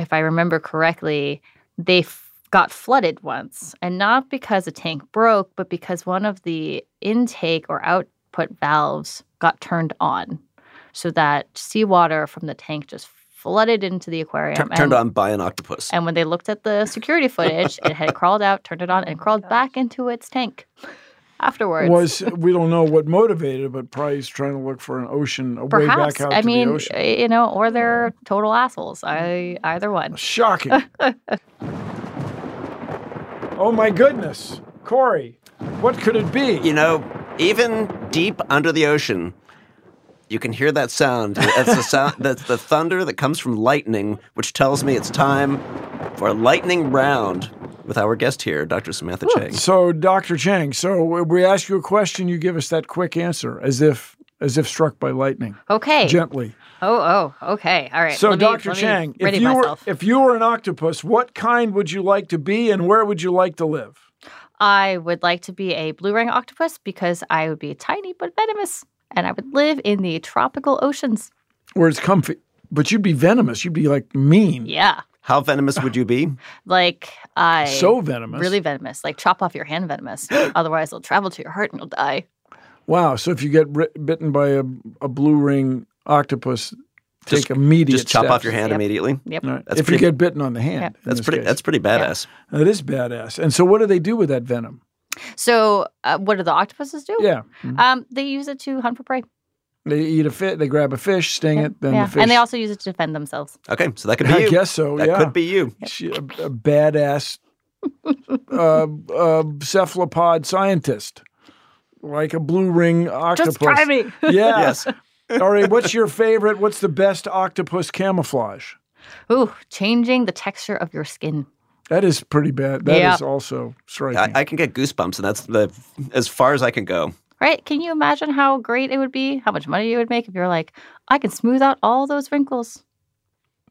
if 0.00 0.12
I 0.12 0.18
remember 0.18 0.58
correctly, 0.58 1.40
they 1.78 2.00
f- 2.00 2.32
got 2.50 2.72
flooded 2.72 3.22
once, 3.22 3.76
and 3.80 3.96
not 3.96 4.30
because 4.30 4.66
a 4.66 4.72
tank 4.72 5.02
broke, 5.12 5.52
but 5.54 5.70
because 5.70 6.04
one 6.04 6.24
of 6.24 6.42
the 6.42 6.84
intake 7.00 7.66
or 7.68 7.84
output 8.30 8.56
valves 8.60 9.22
got 9.38 9.60
turned 9.60 9.92
on, 10.00 10.38
so 10.92 11.10
that 11.12 11.46
seawater 11.54 12.26
from 12.26 12.46
the 12.46 12.54
tank 12.54 12.86
just 12.86 13.08
flooded 13.30 13.82
into 13.82 14.10
the 14.10 14.20
aquarium. 14.20 14.56
Tur- 14.56 14.74
turned 14.74 14.92
and- 14.92 15.00
on 15.00 15.10
by 15.10 15.30
an 15.30 15.40
octopus. 15.40 15.90
And 15.92 16.04
when 16.04 16.14
they 16.14 16.24
looked 16.24 16.48
at 16.48 16.62
the 16.62 16.86
security 16.86 17.28
footage, 17.28 17.78
it 17.84 17.92
had 17.94 18.14
crawled 18.14 18.42
out, 18.42 18.64
turned 18.64 18.82
it 18.82 18.90
on, 18.90 19.04
and 19.04 19.18
oh 19.18 19.22
crawled 19.22 19.48
back 19.48 19.76
into 19.76 20.08
its 20.08 20.28
tank 20.28 20.66
afterwards. 21.40 21.90
was 21.90 22.22
we 22.36 22.52
don't 22.52 22.70
know 22.70 22.84
what 22.84 23.06
motivated 23.08 23.66
it, 23.66 23.72
but 23.72 23.90
probably 23.90 24.16
he's 24.16 24.28
trying 24.28 24.52
to 24.52 24.58
look 24.58 24.80
for 24.80 24.98
an 25.00 25.08
ocean 25.10 25.56
a 25.58 25.64
way 25.64 25.86
back 25.86 25.96
Perhaps. 25.96 26.20
out 26.20 26.32
I 26.34 26.40
to 26.42 26.46
mean, 26.46 26.68
the 26.68 26.74
ocean. 26.74 26.96
Eh, 26.96 27.20
you 27.22 27.28
know, 27.28 27.48
or 27.50 27.70
they're 27.70 28.12
total 28.26 28.52
assholes. 28.52 29.02
I 29.02 29.56
either 29.64 29.90
one. 29.90 30.14
Shocking. 30.16 30.72
oh 33.58 33.72
my 33.72 33.90
goodness, 33.90 34.60
Corey, 34.84 35.38
what 35.80 35.98
could 35.98 36.14
it 36.16 36.30
be? 36.30 36.58
You 36.62 36.74
know, 36.74 37.02
even 37.40 37.86
deep 38.10 38.40
under 38.50 38.70
the 38.72 38.86
ocean, 38.86 39.34
you 40.28 40.38
can 40.38 40.52
hear 40.52 40.70
that 40.72 40.90
sound. 40.90 41.36
That's 41.36 41.74
the 41.74 41.82
sound. 41.82 42.14
That's 42.18 42.42
the 42.46 42.58
thunder 42.58 43.04
that 43.04 43.14
comes 43.14 43.38
from 43.38 43.56
lightning, 43.56 44.18
which 44.34 44.52
tells 44.52 44.84
me 44.84 44.94
it's 44.94 45.10
time 45.10 45.58
for 46.16 46.28
a 46.28 46.34
lightning 46.34 46.92
round 46.92 47.50
with 47.84 47.98
our 47.98 48.14
guest 48.14 48.42
here, 48.42 48.64
Dr. 48.66 48.92
Samantha 48.92 49.26
Cheng. 49.34 49.52
So, 49.54 49.90
Dr. 49.90 50.36
Cheng, 50.36 50.72
so 50.72 51.02
we 51.24 51.44
ask 51.44 51.68
you 51.68 51.76
a 51.76 51.82
question, 51.82 52.28
you 52.28 52.38
give 52.38 52.56
us 52.56 52.68
that 52.68 52.86
quick 52.86 53.16
answer, 53.16 53.60
as 53.60 53.80
if 53.80 54.16
as 54.42 54.56
if 54.56 54.66
struck 54.66 54.98
by 54.98 55.10
lightning, 55.10 55.54
Okay. 55.68 56.06
gently. 56.06 56.54
Oh, 56.80 56.96
oh, 57.42 57.52
okay. 57.54 57.90
All 57.92 58.02
right. 58.02 58.14
So, 58.16 58.30
Let 58.30 58.38
me- 58.38 58.44
Dr. 58.46 58.70
me 58.70 58.74
Cheng, 58.76 59.16
if 59.18 59.38
you 59.38 59.48
myself. 59.52 59.84
were 59.86 59.90
if 59.92 60.02
you 60.02 60.18
were 60.20 60.34
an 60.34 60.40
octopus, 60.42 61.04
what 61.04 61.34
kind 61.34 61.74
would 61.74 61.92
you 61.92 62.02
like 62.02 62.28
to 62.28 62.38
be, 62.38 62.70
and 62.70 62.86
where 62.86 63.04
would 63.04 63.20
you 63.20 63.32
like 63.32 63.56
to 63.56 63.66
live? 63.66 64.09
I 64.60 64.98
would 64.98 65.22
like 65.22 65.40
to 65.42 65.52
be 65.52 65.72
a 65.74 65.92
blue 65.92 66.12
ring 66.14 66.28
octopus 66.28 66.78
because 66.78 67.24
I 67.30 67.48
would 67.48 67.58
be 67.58 67.74
tiny 67.74 68.12
but 68.12 68.34
venomous, 68.36 68.84
and 69.16 69.26
I 69.26 69.32
would 69.32 69.52
live 69.54 69.80
in 69.84 70.02
the 70.02 70.18
tropical 70.20 70.78
oceans. 70.82 71.30
Where 71.74 71.88
it's 71.88 72.00
comfy, 72.00 72.36
but 72.70 72.90
you'd 72.90 73.02
be 73.02 73.12
venomous. 73.14 73.64
You'd 73.64 73.74
be 73.74 73.88
like 73.88 74.14
mean. 74.14 74.66
Yeah. 74.66 75.00
How 75.22 75.40
venomous 75.40 75.78
would 75.82 75.96
you 75.96 76.04
be? 76.04 76.28
Like 76.66 77.08
I 77.36 77.66
So 77.66 78.00
venomous. 78.00 78.40
really 78.40 78.60
venomous. 78.60 79.04
Like 79.04 79.16
chop 79.16 79.42
off 79.42 79.54
your 79.54 79.64
hand 79.64 79.88
venomous. 79.88 80.28
Otherwise, 80.54 80.88
it'll 80.88 81.00
travel 81.00 81.30
to 81.30 81.42
your 81.42 81.52
heart 81.52 81.72
and 81.72 81.80
you'll 81.80 81.88
die. 81.88 82.24
Wow. 82.86 83.16
So 83.16 83.30
if 83.30 83.42
you 83.42 83.48
get 83.50 83.66
ri- 83.70 83.88
bitten 84.04 84.32
by 84.32 84.48
a, 84.50 84.62
a 85.00 85.08
blue 85.08 85.36
ring 85.36 85.86
octopus, 86.06 86.74
take 87.26 87.50
immediate 87.50 87.96
Just 87.96 88.08
chop 88.08 88.26
off 88.30 88.42
your 88.44 88.52
hand 88.52 88.72
immediately. 88.72 89.18
Yep. 89.24 89.44
All 89.44 89.50
right. 89.50 89.64
That's 89.66 89.80
if 89.80 89.86
pretty- 89.86 90.04
you 90.04 90.10
get 90.10 90.18
bitten 90.18 90.40
on 90.40 90.52
the 90.54 90.60
hand. 90.62 90.82
Yep. 90.82 90.96
That's 91.04 91.16
this 91.18 91.24
pretty. 91.26 91.38
case. 91.38 91.46
That's 91.46 91.62
pretty 91.62 91.78
badass. 91.80 92.26
That 92.50 92.66
is 92.66 92.82
badass. 92.82 93.38
And 93.38 93.52
so, 93.52 93.64
what 93.64 93.78
do 93.78 93.86
they 93.86 93.98
do 93.98 94.16
with 94.16 94.28
that 94.30 94.42
venom? 94.42 94.82
So, 95.36 95.86
uh, 96.04 96.18
what 96.18 96.36
do 96.38 96.42
the 96.44 96.52
octopuses 96.52 97.04
do? 97.04 97.16
Yeah, 97.20 97.42
Um, 97.76 98.06
they 98.10 98.22
use 98.22 98.48
it 98.48 98.58
to 98.60 98.80
hunt 98.80 98.96
for 98.96 99.02
prey. 99.02 99.22
they 99.84 100.00
eat 100.00 100.24
a 100.26 100.30
fish. 100.30 100.56
They 100.58 100.68
grab 100.68 100.92
a 100.92 100.96
fish, 100.96 101.32
sting 101.34 101.58
it, 101.58 101.80
then 101.80 101.94
yeah, 101.94 102.04
the 102.06 102.12
fish. 102.12 102.22
and 102.22 102.30
they 102.30 102.36
also 102.36 102.56
use 102.56 102.70
it 102.70 102.80
to 102.80 102.90
defend 102.92 103.14
themselves. 103.14 103.58
Okay, 103.68 103.88
so 103.96 104.08
that 104.08 104.16
could 104.16 104.28
be 104.28 104.32
I 104.34 104.38
you. 104.38 104.50
guess 104.50 104.70
so. 104.70 104.96
That 104.98 105.08
yeah, 105.08 105.18
could 105.18 105.32
be 105.32 105.42
you. 105.42 105.74
She, 105.86 106.08
a, 106.08 106.14
a 106.14 106.50
badass 106.50 107.38
uh, 108.52 108.86
uh, 109.14 109.42
cephalopod 109.62 110.46
scientist, 110.46 111.22
like 112.02 112.32
a 112.34 112.40
blue 112.40 112.70
ring 112.70 113.08
octopus. 113.08 113.54
Just 113.56 113.60
try 113.60 113.84
me. 113.84 114.04
Yeah. 114.22 114.60
Yes. 114.60 114.86
All 115.30 115.50
right. 115.50 115.68
What's 115.70 115.94
your 115.94 116.06
favorite? 116.06 116.58
What's 116.58 116.80
the 116.80 116.88
best 116.88 117.28
octopus 117.28 117.90
camouflage? 117.90 118.74
Ooh, 119.30 119.52
changing 119.70 120.24
the 120.26 120.32
texture 120.32 120.76
of 120.76 120.92
your 120.92 121.04
skin. 121.04 121.46
That 121.88 122.04
is 122.04 122.22
pretty 122.22 122.50
bad. 122.50 122.84
That 122.86 122.96
is 122.96 123.20
Yeah. 123.20 123.26
also 123.26 123.74
striking. 123.86 124.18
I, 124.36 124.40
I 124.40 124.44
can 124.44 124.56
get 124.56 124.74
goosebumps, 124.74 125.16
and 125.16 125.24
that's 125.24 125.42
the 125.42 125.72
as 126.12 126.28
far 126.28 126.54
as 126.54 126.62
I 126.62 126.70
can 126.70 126.84
go. 126.84 127.12
Right? 127.40 127.64
Can 127.64 127.80
you 127.80 127.90
imagine 127.90 128.30
how 128.30 128.58
great 128.58 128.90
it 128.90 128.98
would 128.98 129.10
be? 129.12 129.38
How 129.38 129.50
much 129.50 129.66
money 129.66 129.90
you 129.90 129.96
would 129.98 130.10
make 130.10 130.28
if 130.28 130.34
you're 130.34 130.46
like, 130.48 130.72
I 131.08 131.18
can 131.18 131.30
smooth 131.30 131.62
out 131.62 131.78
all 131.82 132.06
those 132.06 132.30
wrinkles 132.30 132.84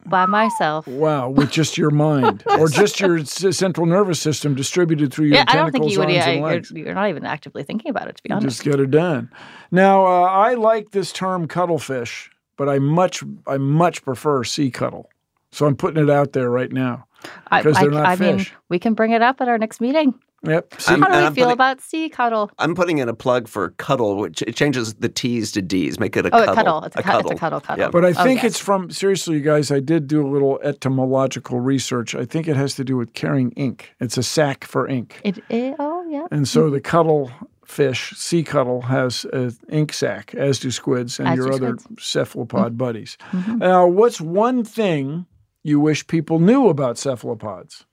by 0.05 0.25
myself. 0.25 0.87
Wow, 0.87 1.29
with 1.29 1.51
just 1.51 1.77
your 1.77 1.89
mind 1.91 2.43
or 2.57 2.67
just 2.69 2.99
your 2.99 3.23
central 3.25 3.85
nervous 3.85 4.19
system 4.19 4.55
distributed 4.55 5.13
through 5.13 5.25
your 5.27 5.35
Yeah, 5.35 5.45
I 5.47 5.55
don't 5.55 5.65
tentacles, 5.65 5.81
think 5.81 5.91
you 5.93 5.99
would. 5.99 6.09
Yeah, 6.09 6.29
and 6.29 6.39
you're, 6.39 6.49
legs. 6.49 6.71
you're 6.71 6.93
not 6.93 7.09
even 7.09 7.25
actively 7.25 7.63
thinking 7.63 7.89
about 7.91 8.07
it, 8.07 8.15
to 8.17 8.23
be 8.23 8.29
You 8.29 8.35
honest. 8.35 8.57
just 8.57 8.63
get 8.63 8.79
it 8.79 8.91
done. 8.91 9.29
Now, 9.71 10.05
uh, 10.05 10.21
I 10.23 10.53
like 10.55 10.91
this 10.91 11.11
term 11.11 11.47
cuttlefish, 11.47 12.31
but 12.57 12.69
I 12.69 12.79
much 12.79 13.23
I 13.47 13.57
much 13.57 14.03
prefer 14.03 14.43
sea 14.43 14.71
cuttle. 14.71 15.09
So 15.51 15.65
I'm 15.65 15.75
putting 15.75 16.01
it 16.03 16.09
out 16.09 16.33
there 16.33 16.49
right 16.49 16.71
now 16.71 17.05
I, 17.47 17.61
because 17.61 17.77
I, 17.77 17.81
they're 17.81 17.91
not 17.91 18.05
I 18.05 18.15
mean, 18.15 18.37
fish. 18.39 18.53
we 18.69 18.77
can 18.79 18.93
bring 18.93 19.11
it 19.11 19.21
up 19.21 19.41
at 19.41 19.47
our 19.47 19.57
next 19.57 19.81
meeting. 19.81 20.13
Yep. 20.43 20.73
Sea, 20.79 20.91
How 20.91 20.95
do 20.97 21.01
we 21.11 21.17
I'm 21.17 21.33
feel 21.33 21.45
putting- 21.45 21.53
about 21.53 21.81
sea 21.81 22.09
cuddle? 22.09 22.49
I'm 22.59 22.75
putting 22.75 22.97
in 22.99 23.09
a 23.09 23.13
plug 23.13 23.47
for 23.47 23.69
cuddle, 23.71 24.17
which 24.17 24.41
it 24.43 24.55
changes 24.55 24.93
the 24.95 25.09
T's 25.09 25.51
to 25.53 25.61
D's, 25.61 25.99
make 25.99 26.15
it 26.17 26.25
a 26.25 26.31
cuddle. 26.31 26.49
Oh, 26.49 26.51
a 26.51 26.55
cuddle. 26.55 26.73
cuddle. 26.81 26.83
It's 26.85 26.95
a, 26.95 27.03
cu- 27.03 27.19
It's 27.19 27.31
a 27.31 27.35
cuddle, 27.35 27.61
cuddle. 27.61 27.83
Yeah. 27.85 27.89
but 27.91 28.05
I 28.05 28.09
Oh, 28.09 28.23
think 28.23 28.43
yes. 28.43 28.51
it's 28.51 28.59
from 28.59 28.89
seriously, 28.91 29.35
you 29.37 29.41
guys. 29.41 29.71
I 29.71 29.79
did 29.79 30.07
do 30.07 30.25
a 30.25 30.29
little 30.29 30.59
etymological 30.63 31.59
research. 31.59 32.15
I 32.15 32.25
think 32.25 32.47
it 32.47 32.55
has 32.55 32.75
to 32.75 32.83
do 32.83 32.97
with 32.97 33.13
carrying 33.13 33.51
ink. 33.51 33.93
It's 33.99 34.17
a 34.17 34.23
sack 34.23 34.63
for 34.65 34.87
ink, 34.87 35.21
It, 35.23 35.39
it, 35.49 35.75
oh, 35.79 36.05
yeah. 36.09 36.27
and 36.31 36.47
so 36.47 36.69
the 36.69 36.81
cuttle 36.81 37.31
fish, 37.65 38.13
sea 38.17 38.41
cuddle, 38.43 38.81
has 38.81 39.25
an 39.31 39.55
ink 39.69 39.93
sac, 39.93 40.33
as 40.33 40.59
do 40.59 40.71
squids 40.71 41.19
and 41.19 41.27
As 41.29 41.35
your 41.37 41.53
other 41.53 41.77
squids. 41.77 42.03
cephalopod 42.03 42.77
buddies. 42.77 43.15
Mhm. 43.31 43.57
Now, 43.59 43.85
what's 43.87 44.19
one 44.19 44.63
thing 44.63 45.27
you 45.63 45.79
wish 45.79 46.07
people 46.07 46.39
knew 46.39 46.67
about 46.69 46.97
cephalopods? 46.97 47.85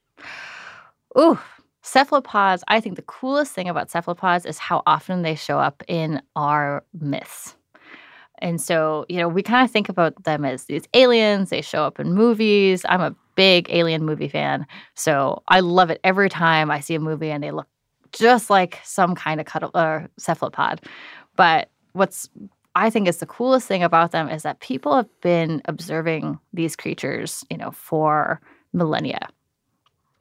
Ooh, 1.19 1.39
cephalopods. 1.87 2.64
I 2.66 2.80
think 2.80 2.97
the 2.97 3.03
coolest 3.03 3.53
thing 3.53 3.68
about 3.68 3.91
cephalopods 3.91 4.45
is 4.45 4.59
how 4.59 4.82
often 4.87 5.22
they 5.22 5.37
show 5.37 5.59
up 5.59 5.84
in 5.87 6.20
our 6.34 6.84
myths. 7.01 7.57
And 8.39 8.61
so, 8.61 9.07
you 9.09 9.18
know, 9.18 9.28
we 9.28 9.43
kind 9.43 9.64
of 9.64 9.70
think 9.70 9.89
about 9.89 10.24
them 10.24 10.45
as 10.45 10.64
these 10.64 10.82
aliens. 10.95 11.51
They 11.51 11.62
show 11.62 11.84
up 11.84 12.01
in 12.01 12.12
movies. 12.12 12.84
I'm 12.89 13.01
a 13.01 13.14
big 13.37 13.68
alien 13.70 14.05
movie 14.05 14.28
fan. 14.28 14.66
So 14.95 15.43
I 15.49 15.61
love 15.61 15.91
it 15.91 16.01
every 16.03 16.28
time 16.28 16.70
I 16.70 16.80
see 16.80 16.97
a 16.97 17.01
movie 17.01 17.30
and 17.30 17.43
they 17.43 17.53
look 17.53 17.68
just 18.12 18.51
like 18.51 18.80
some 18.82 19.14
kind 19.14 19.41
of 19.41 19.47
cuddle, 19.47 19.70
or 19.74 20.09
cephalopod. 20.18 20.80
But 21.37 21.70
what's 21.93 22.28
I 22.74 22.91
think 22.91 23.09
is 23.09 23.18
the 23.18 23.26
coolest 23.26 23.68
thing 23.68 23.82
about 23.82 24.11
them 24.11 24.28
is 24.28 24.43
that 24.43 24.61
people 24.61 24.95
have 24.97 25.09
been 25.22 25.62
observing 25.64 26.39
these 26.53 26.76
creatures, 26.76 27.45
you 27.49 27.57
know, 27.57 27.70
for 27.70 28.41
millennia 28.74 29.28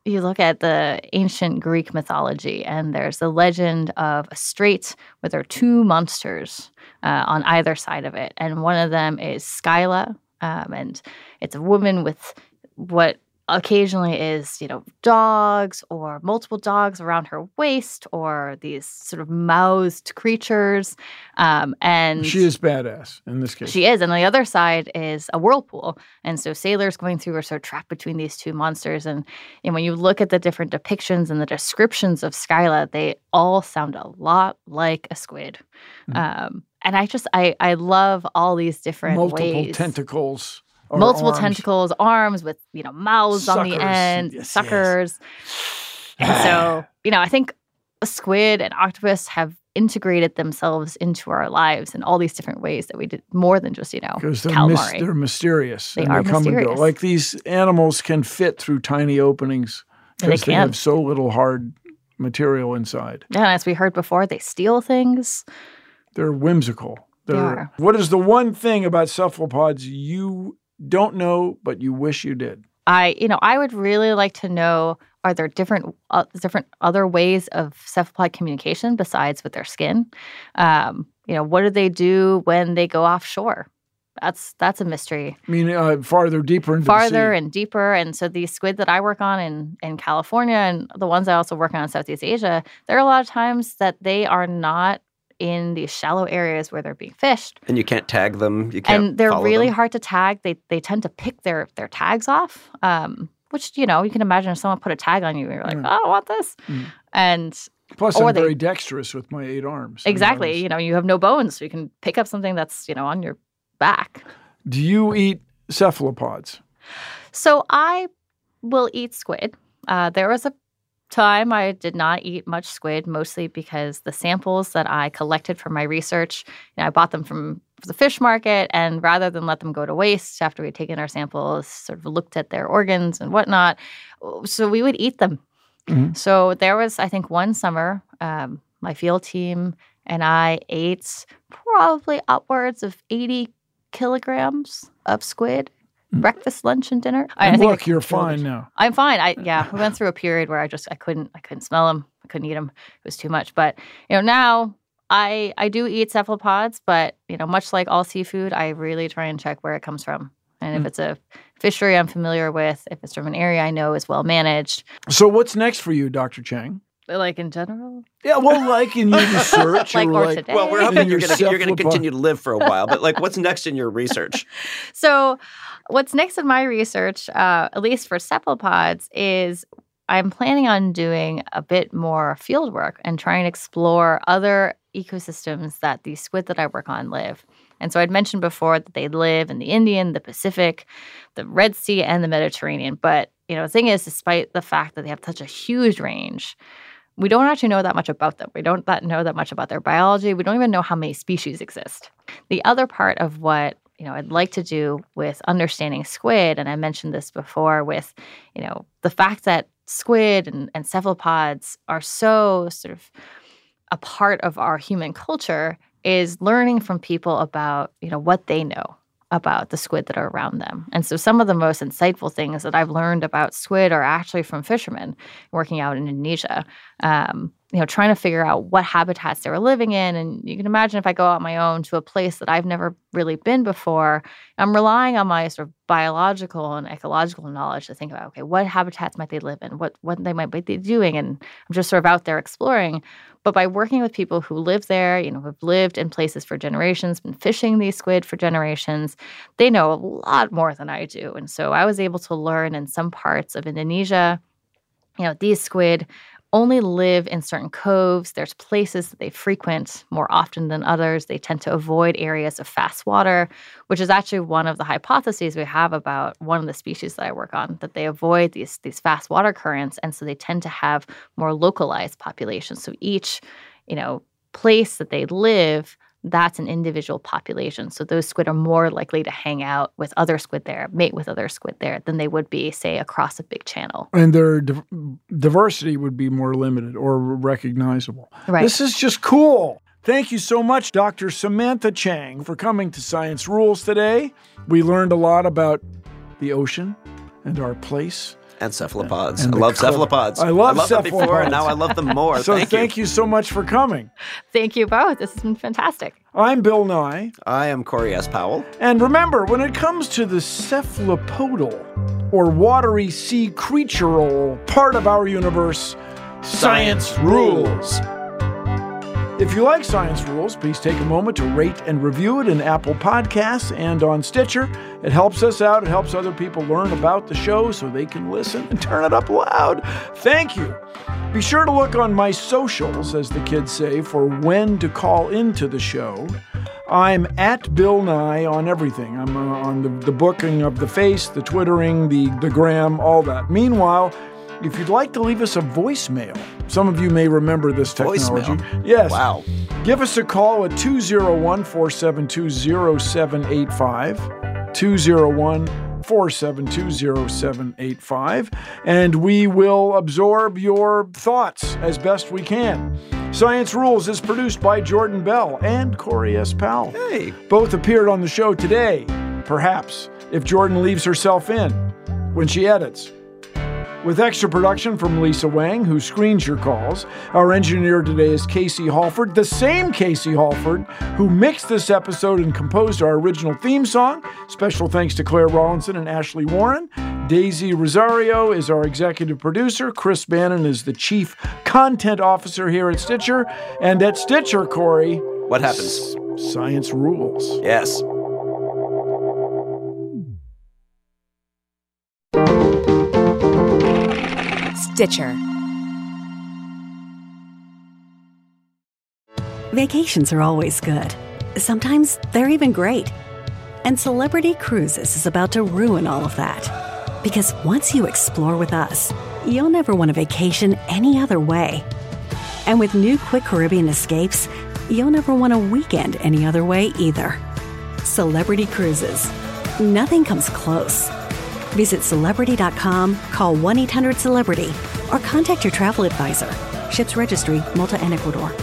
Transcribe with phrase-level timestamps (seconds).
[0.06, 5.30] you look at the ancient Greek mythology, and there's the legend of a strait where
[5.30, 8.34] there are two monsters uh, on either side of it.
[8.38, 11.02] And one of them is Scylla, um, and
[11.42, 12.36] it's a woman with
[12.76, 13.18] what
[13.48, 19.30] occasionally is, you know, dogs or multiple dogs around her waist or these sort of
[19.30, 20.96] mouthed creatures.
[21.38, 23.70] Um, and She is badass in this case.
[23.70, 24.02] she is.
[24.02, 25.98] And the other side is a whirlpool.
[26.24, 29.06] And so sailors going through are sort of trapped between these two monsters.
[29.06, 29.24] And,
[29.64, 33.62] and when you look at the different depictions and the descriptions of Scylla, they all
[33.62, 35.60] sound a lot like a squid.
[36.08, 36.18] Hmm.
[36.18, 39.76] Um, and I just, I, I love all these different Multiple ways.
[39.76, 40.62] tentacles.
[40.90, 41.40] Or Multiple arms.
[41.40, 44.50] tentacles, arms with, you know, mouths on the end, Yes, yes.
[44.50, 45.20] suckers.
[46.20, 47.54] And so, you know, I think
[48.02, 52.88] a squid and octopus have integrated themselves into our lives in all these different ways
[52.88, 55.94] that we did more than just, you know, Because they're, mis- they're mysterious.
[55.96, 56.52] They are they come and go.
[56.60, 56.80] mysterious.
[56.80, 59.84] Like these animals can fit through tiny openings
[60.22, 61.74] And they because they, have so little hard
[62.18, 63.26] material inside.
[63.32, 65.44] Yeah, and as we heard before, they steal things.
[66.14, 67.10] They're whimsical.
[67.26, 67.72] They They're, are.
[67.78, 70.58] What is the one thing about cephalopods you
[70.88, 72.66] don't know but you wish you did?
[72.88, 77.08] I, you know, I would really like to know are there different uh, different other
[77.08, 80.06] ways of cephalopod communication besides with their skin?
[80.54, 83.68] Um, you know, what do they do when they go offshore?
[84.22, 85.36] That's that's a mystery.
[85.48, 87.38] I mean, uh, farther deeper into Farther the sea.
[87.38, 91.08] and deeper, and so these squid that I work on in in California and the
[91.08, 93.98] ones I also work on in Southeast Asia, there are a lot of times that
[94.00, 95.02] they are not
[95.40, 98.72] in these shallow areas where they're being fished And you can't tag them.
[98.72, 99.04] You can't.
[99.04, 99.76] and they're really them.
[99.76, 100.40] hard to tag.
[100.44, 104.22] They they tend to pick their their tags off, um, which you know you can
[104.22, 105.86] imagine if someone put a tag on you, you're like, Mm.
[105.86, 106.86] oh, I don't want this, Mm.
[107.14, 107.60] and
[107.98, 110.04] Plus, I'm they- very dexterous with my eight arms.
[110.06, 112.18] I mean, I exactly, was- you know, you have no bones, so you can pick
[112.18, 113.38] up something that's you know on your
[113.78, 114.24] back.
[114.68, 116.62] Do you eat cephalopods?
[117.32, 118.08] So I
[118.62, 119.54] will eat squid.
[119.88, 120.54] Uh, there was a
[121.10, 125.70] time I did not eat much squid, mostly because the samples that I collected for
[125.70, 129.60] my research, you know, I bought them from the fish market, and rather than let
[129.60, 133.22] them go to waste after we'd taken our samples, sort of looked at their organs
[133.22, 133.78] and whatnot,
[134.46, 135.40] so we would eat them.
[135.88, 136.18] Mhm.
[136.18, 139.76] So there was, I think, one summer, um, my field team
[140.08, 143.50] and I ate probably upwards of 80
[143.92, 145.70] kilograms of squid,
[146.22, 147.28] breakfast, lunch, and dinner.
[147.38, 148.70] I- I And think I look, you're fine now.
[148.78, 149.20] I'm fine.
[149.20, 151.88] I yeah, we went through a period where I just I couldn't I couldn't smell
[151.88, 152.06] them.
[152.24, 152.72] I couldn't eat them.
[152.76, 153.54] It was too much.
[153.56, 153.78] But
[154.10, 154.76] you know now
[155.10, 159.26] I I do eat cephalopods, but you know much like all seafood, I really try
[159.26, 160.32] and check where it comes from.
[160.62, 160.88] And if Mm.
[160.88, 161.18] it's a
[161.60, 165.28] fishery I'm familiar with, if it's from an area I know is well managed, So,
[165.28, 166.42] what's next for you, Dr.
[166.42, 166.82] Cheng?
[167.08, 170.54] Like in general, Yeah, well, like in your research, Like, or or like, today.
[170.54, 172.88] Well, we're hoping you're going to you're going to continue to live for a while.
[172.88, 174.46] But like, what's next in your research?
[174.94, 175.38] So,
[175.90, 179.66] what's next in my research, uh, at least for cephalopods, is
[180.08, 185.80] I'm planning on doing a bit more field work and trying to explore other ecosystems
[185.80, 187.46] that the squid that I work on live.
[187.80, 190.86] And so I'd mentioned before that they live in the Indian, the Pacific,
[191.36, 192.96] the Red Sea, and the Mediterranean.
[192.96, 196.00] But you know, the thing is, despite the fact that they have such a huge
[196.00, 196.58] range,
[197.18, 198.52] we don't actually know that much about them.
[198.54, 200.34] We don't that know that much about their biology.
[200.34, 202.10] We don't even know how many species exist.
[202.50, 206.68] The other part of what you know I'd like to do with understanding squid, and
[206.68, 208.14] I mentioned this before with
[208.56, 213.12] you know the fact that squid and, and cephalopods are so sort of
[213.92, 218.64] a part of our human culture is learning from people about you know what they
[218.64, 218.98] know
[219.32, 220.86] about the squid that are around them.
[220.92, 224.44] And so some of the most insightful things that I've learned about squid are actually
[224.44, 225.16] from fishermen
[225.52, 226.66] working out in Indonesia.
[227.02, 230.16] Um, you know, trying to figure out what habitats they were living in.
[230.16, 232.48] And you can imagine if I go out on my own to a place that
[232.48, 234.24] I've never really been before,
[234.58, 238.66] I'm relying on my sort of biological and ecological knowledge to think about, okay, what
[238.66, 239.78] habitats might they live in?
[239.78, 241.18] What what they might be doing?
[241.18, 243.04] And I'm just sort of out there exploring.
[243.44, 246.58] But by working with people who live there, you know, who've lived in places for
[246.58, 249.18] generations, been fishing these squid for generations,
[249.58, 250.00] they know a
[250.30, 251.34] lot more than I do.
[251.34, 254.40] And so I was able to learn in some parts of Indonesia,
[255.18, 256.08] you know, these squid
[256.56, 258.32] only live in certain coves.
[258.32, 261.26] There's places that they frequent more often than others.
[261.26, 263.50] They tend to avoid areas of fast water,
[263.88, 267.26] which is actually one of the hypotheses we have about one of the species that
[267.26, 270.00] I work on, that they avoid these, these fast water currents.
[270.02, 272.82] And so they tend to have more localized populations.
[272.82, 273.42] So each,
[273.88, 275.98] you know, place that they live,
[276.30, 277.92] that's an individual population.
[277.92, 281.30] So those squid are more likely to hang out with other squid there, mate with
[281.30, 284.10] other squid there, than they would be, say, across a big channel.
[284.14, 284.84] and their div-
[285.38, 288.32] diversity would be more limited or recognizable.
[288.48, 288.64] Right.
[288.64, 289.82] This is just cool.
[290.04, 291.30] Thank you so much, Dr.
[291.32, 294.34] Samantha Cheng, for coming to Science Rules today.
[294.68, 295.82] We learned a lot about
[296.40, 296.96] the ocean
[297.44, 298.38] and our place.
[298.60, 299.44] And cephalopods.
[299.44, 300.40] And I the love cl- cephalopods.
[300.40, 302.40] I love them before, and now I love them more.
[302.42, 303.06] So thank, thank, you.
[303.06, 304.10] so much for coming.
[304.54, 305.20] Thank you both.
[305.20, 306.16] This has been fantastic.
[306.34, 307.32] I'm Bill Nye.
[307.46, 308.28] I am Corey S.
[308.28, 308.66] Powell.
[308.80, 315.28] And remember, when it comes to the cephalopodal or watery sea creatural part of our
[315.28, 315.96] universe,
[316.42, 318.00] science rules.
[319.38, 322.62] If you like Science Rules, please take a moment to rate and review it in
[322.62, 324.70] Apple Podcasts and on Stitcher.
[325.04, 325.84] It helps us out.
[325.84, 329.12] It helps other people learn about the show so they can listen and turn it
[329.12, 329.84] up loud.
[330.20, 330.74] Thank you.
[331.34, 335.28] Be sure to look on my socials, as the kids say, for when to call
[335.28, 336.26] into the show.
[336.90, 339.18] I'm at Bill Nye on everything.
[339.18, 343.22] I'm uh, on the, the booking of the face, the twittering, the, the gram, all
[343.24, 343.50] that.
[343.50, 344.14] Meanwhile,
[344.64, 346.38] if you'd like to leave us a voicemail,
[346.70, 348.54] some of you may remember this technology.
[348.54, 348.86] Voicemail?
[348.86, 349.12] Yes.
[349.12, 349.44] Wow.
[349.84, 352.50] Give us a call at 201 472
[353.00, 354.74] 0785.
[354.74, 355.68] 201
[356.04, 356.92] 472
[357.30, 358.52] 0785.
[358.86, 362.98] And we will absorb your thoughts as best we can.
[363.34, 366.54] Science Rules is produced by Jordan Bell and Corey S.
[366.54, 366.92] Powell.
[366.92, 367.32] Hey.
[367.50, 369.06] Both appeared on the show today,
[369.46, 371.72] perhaps, if Jordan leaves herself in
[372.34, 373.12] when she edits.
[374.06, 377.08] With extra production from Lisa Wang, who screens your calls.
[377.34, 380.84] Our engineer today is Casey Halford, the same Casey Halford
[381.18, 384.24] who mixed this episode and composed our original theme song.
[384.48, 386.88] Special thanks to Claire Rawlinson and Ashley Warren.
[387.28, 389.92] Daisy Rosario is our executive producer.
[389.92, 393.48] Chris Bannon is the chief content officer here at Stitcher.
[393.82, 395.16] And at Stitcher, Corey.
[395.48, 396.16] What happens?
[396.38, 397.60] s- science rules.
[397.64, 398.04] Yes.
[404.96, 405.36] Stitcher.
[409.74, 411.14] Vacations are always good.
[411.58, 413.12] Sometimes they're even great.
[413.84, 417.22] And Celebrity Cruises is about to ruin all of that.
[417.24, 419.12] Because once you explore with us,
[419.46, 421.84] you'll never want a vacation any other way.
[422.66, 424.48] And with new Quick Caribbean escapes,
[424.90, 427.38] you'll never want a weekend any other way either.
[428.06, 429.30] Celebrity Cruises.
[429.78, 431.10] Nothing comes close.
[431.76, 434.72] Visit celebrity.com, call 1 800 Celebrity,
[435.12, 436.52] or contact your travel advisor.
[436.90, 438.54] Ships registry, Malta and Ecuador.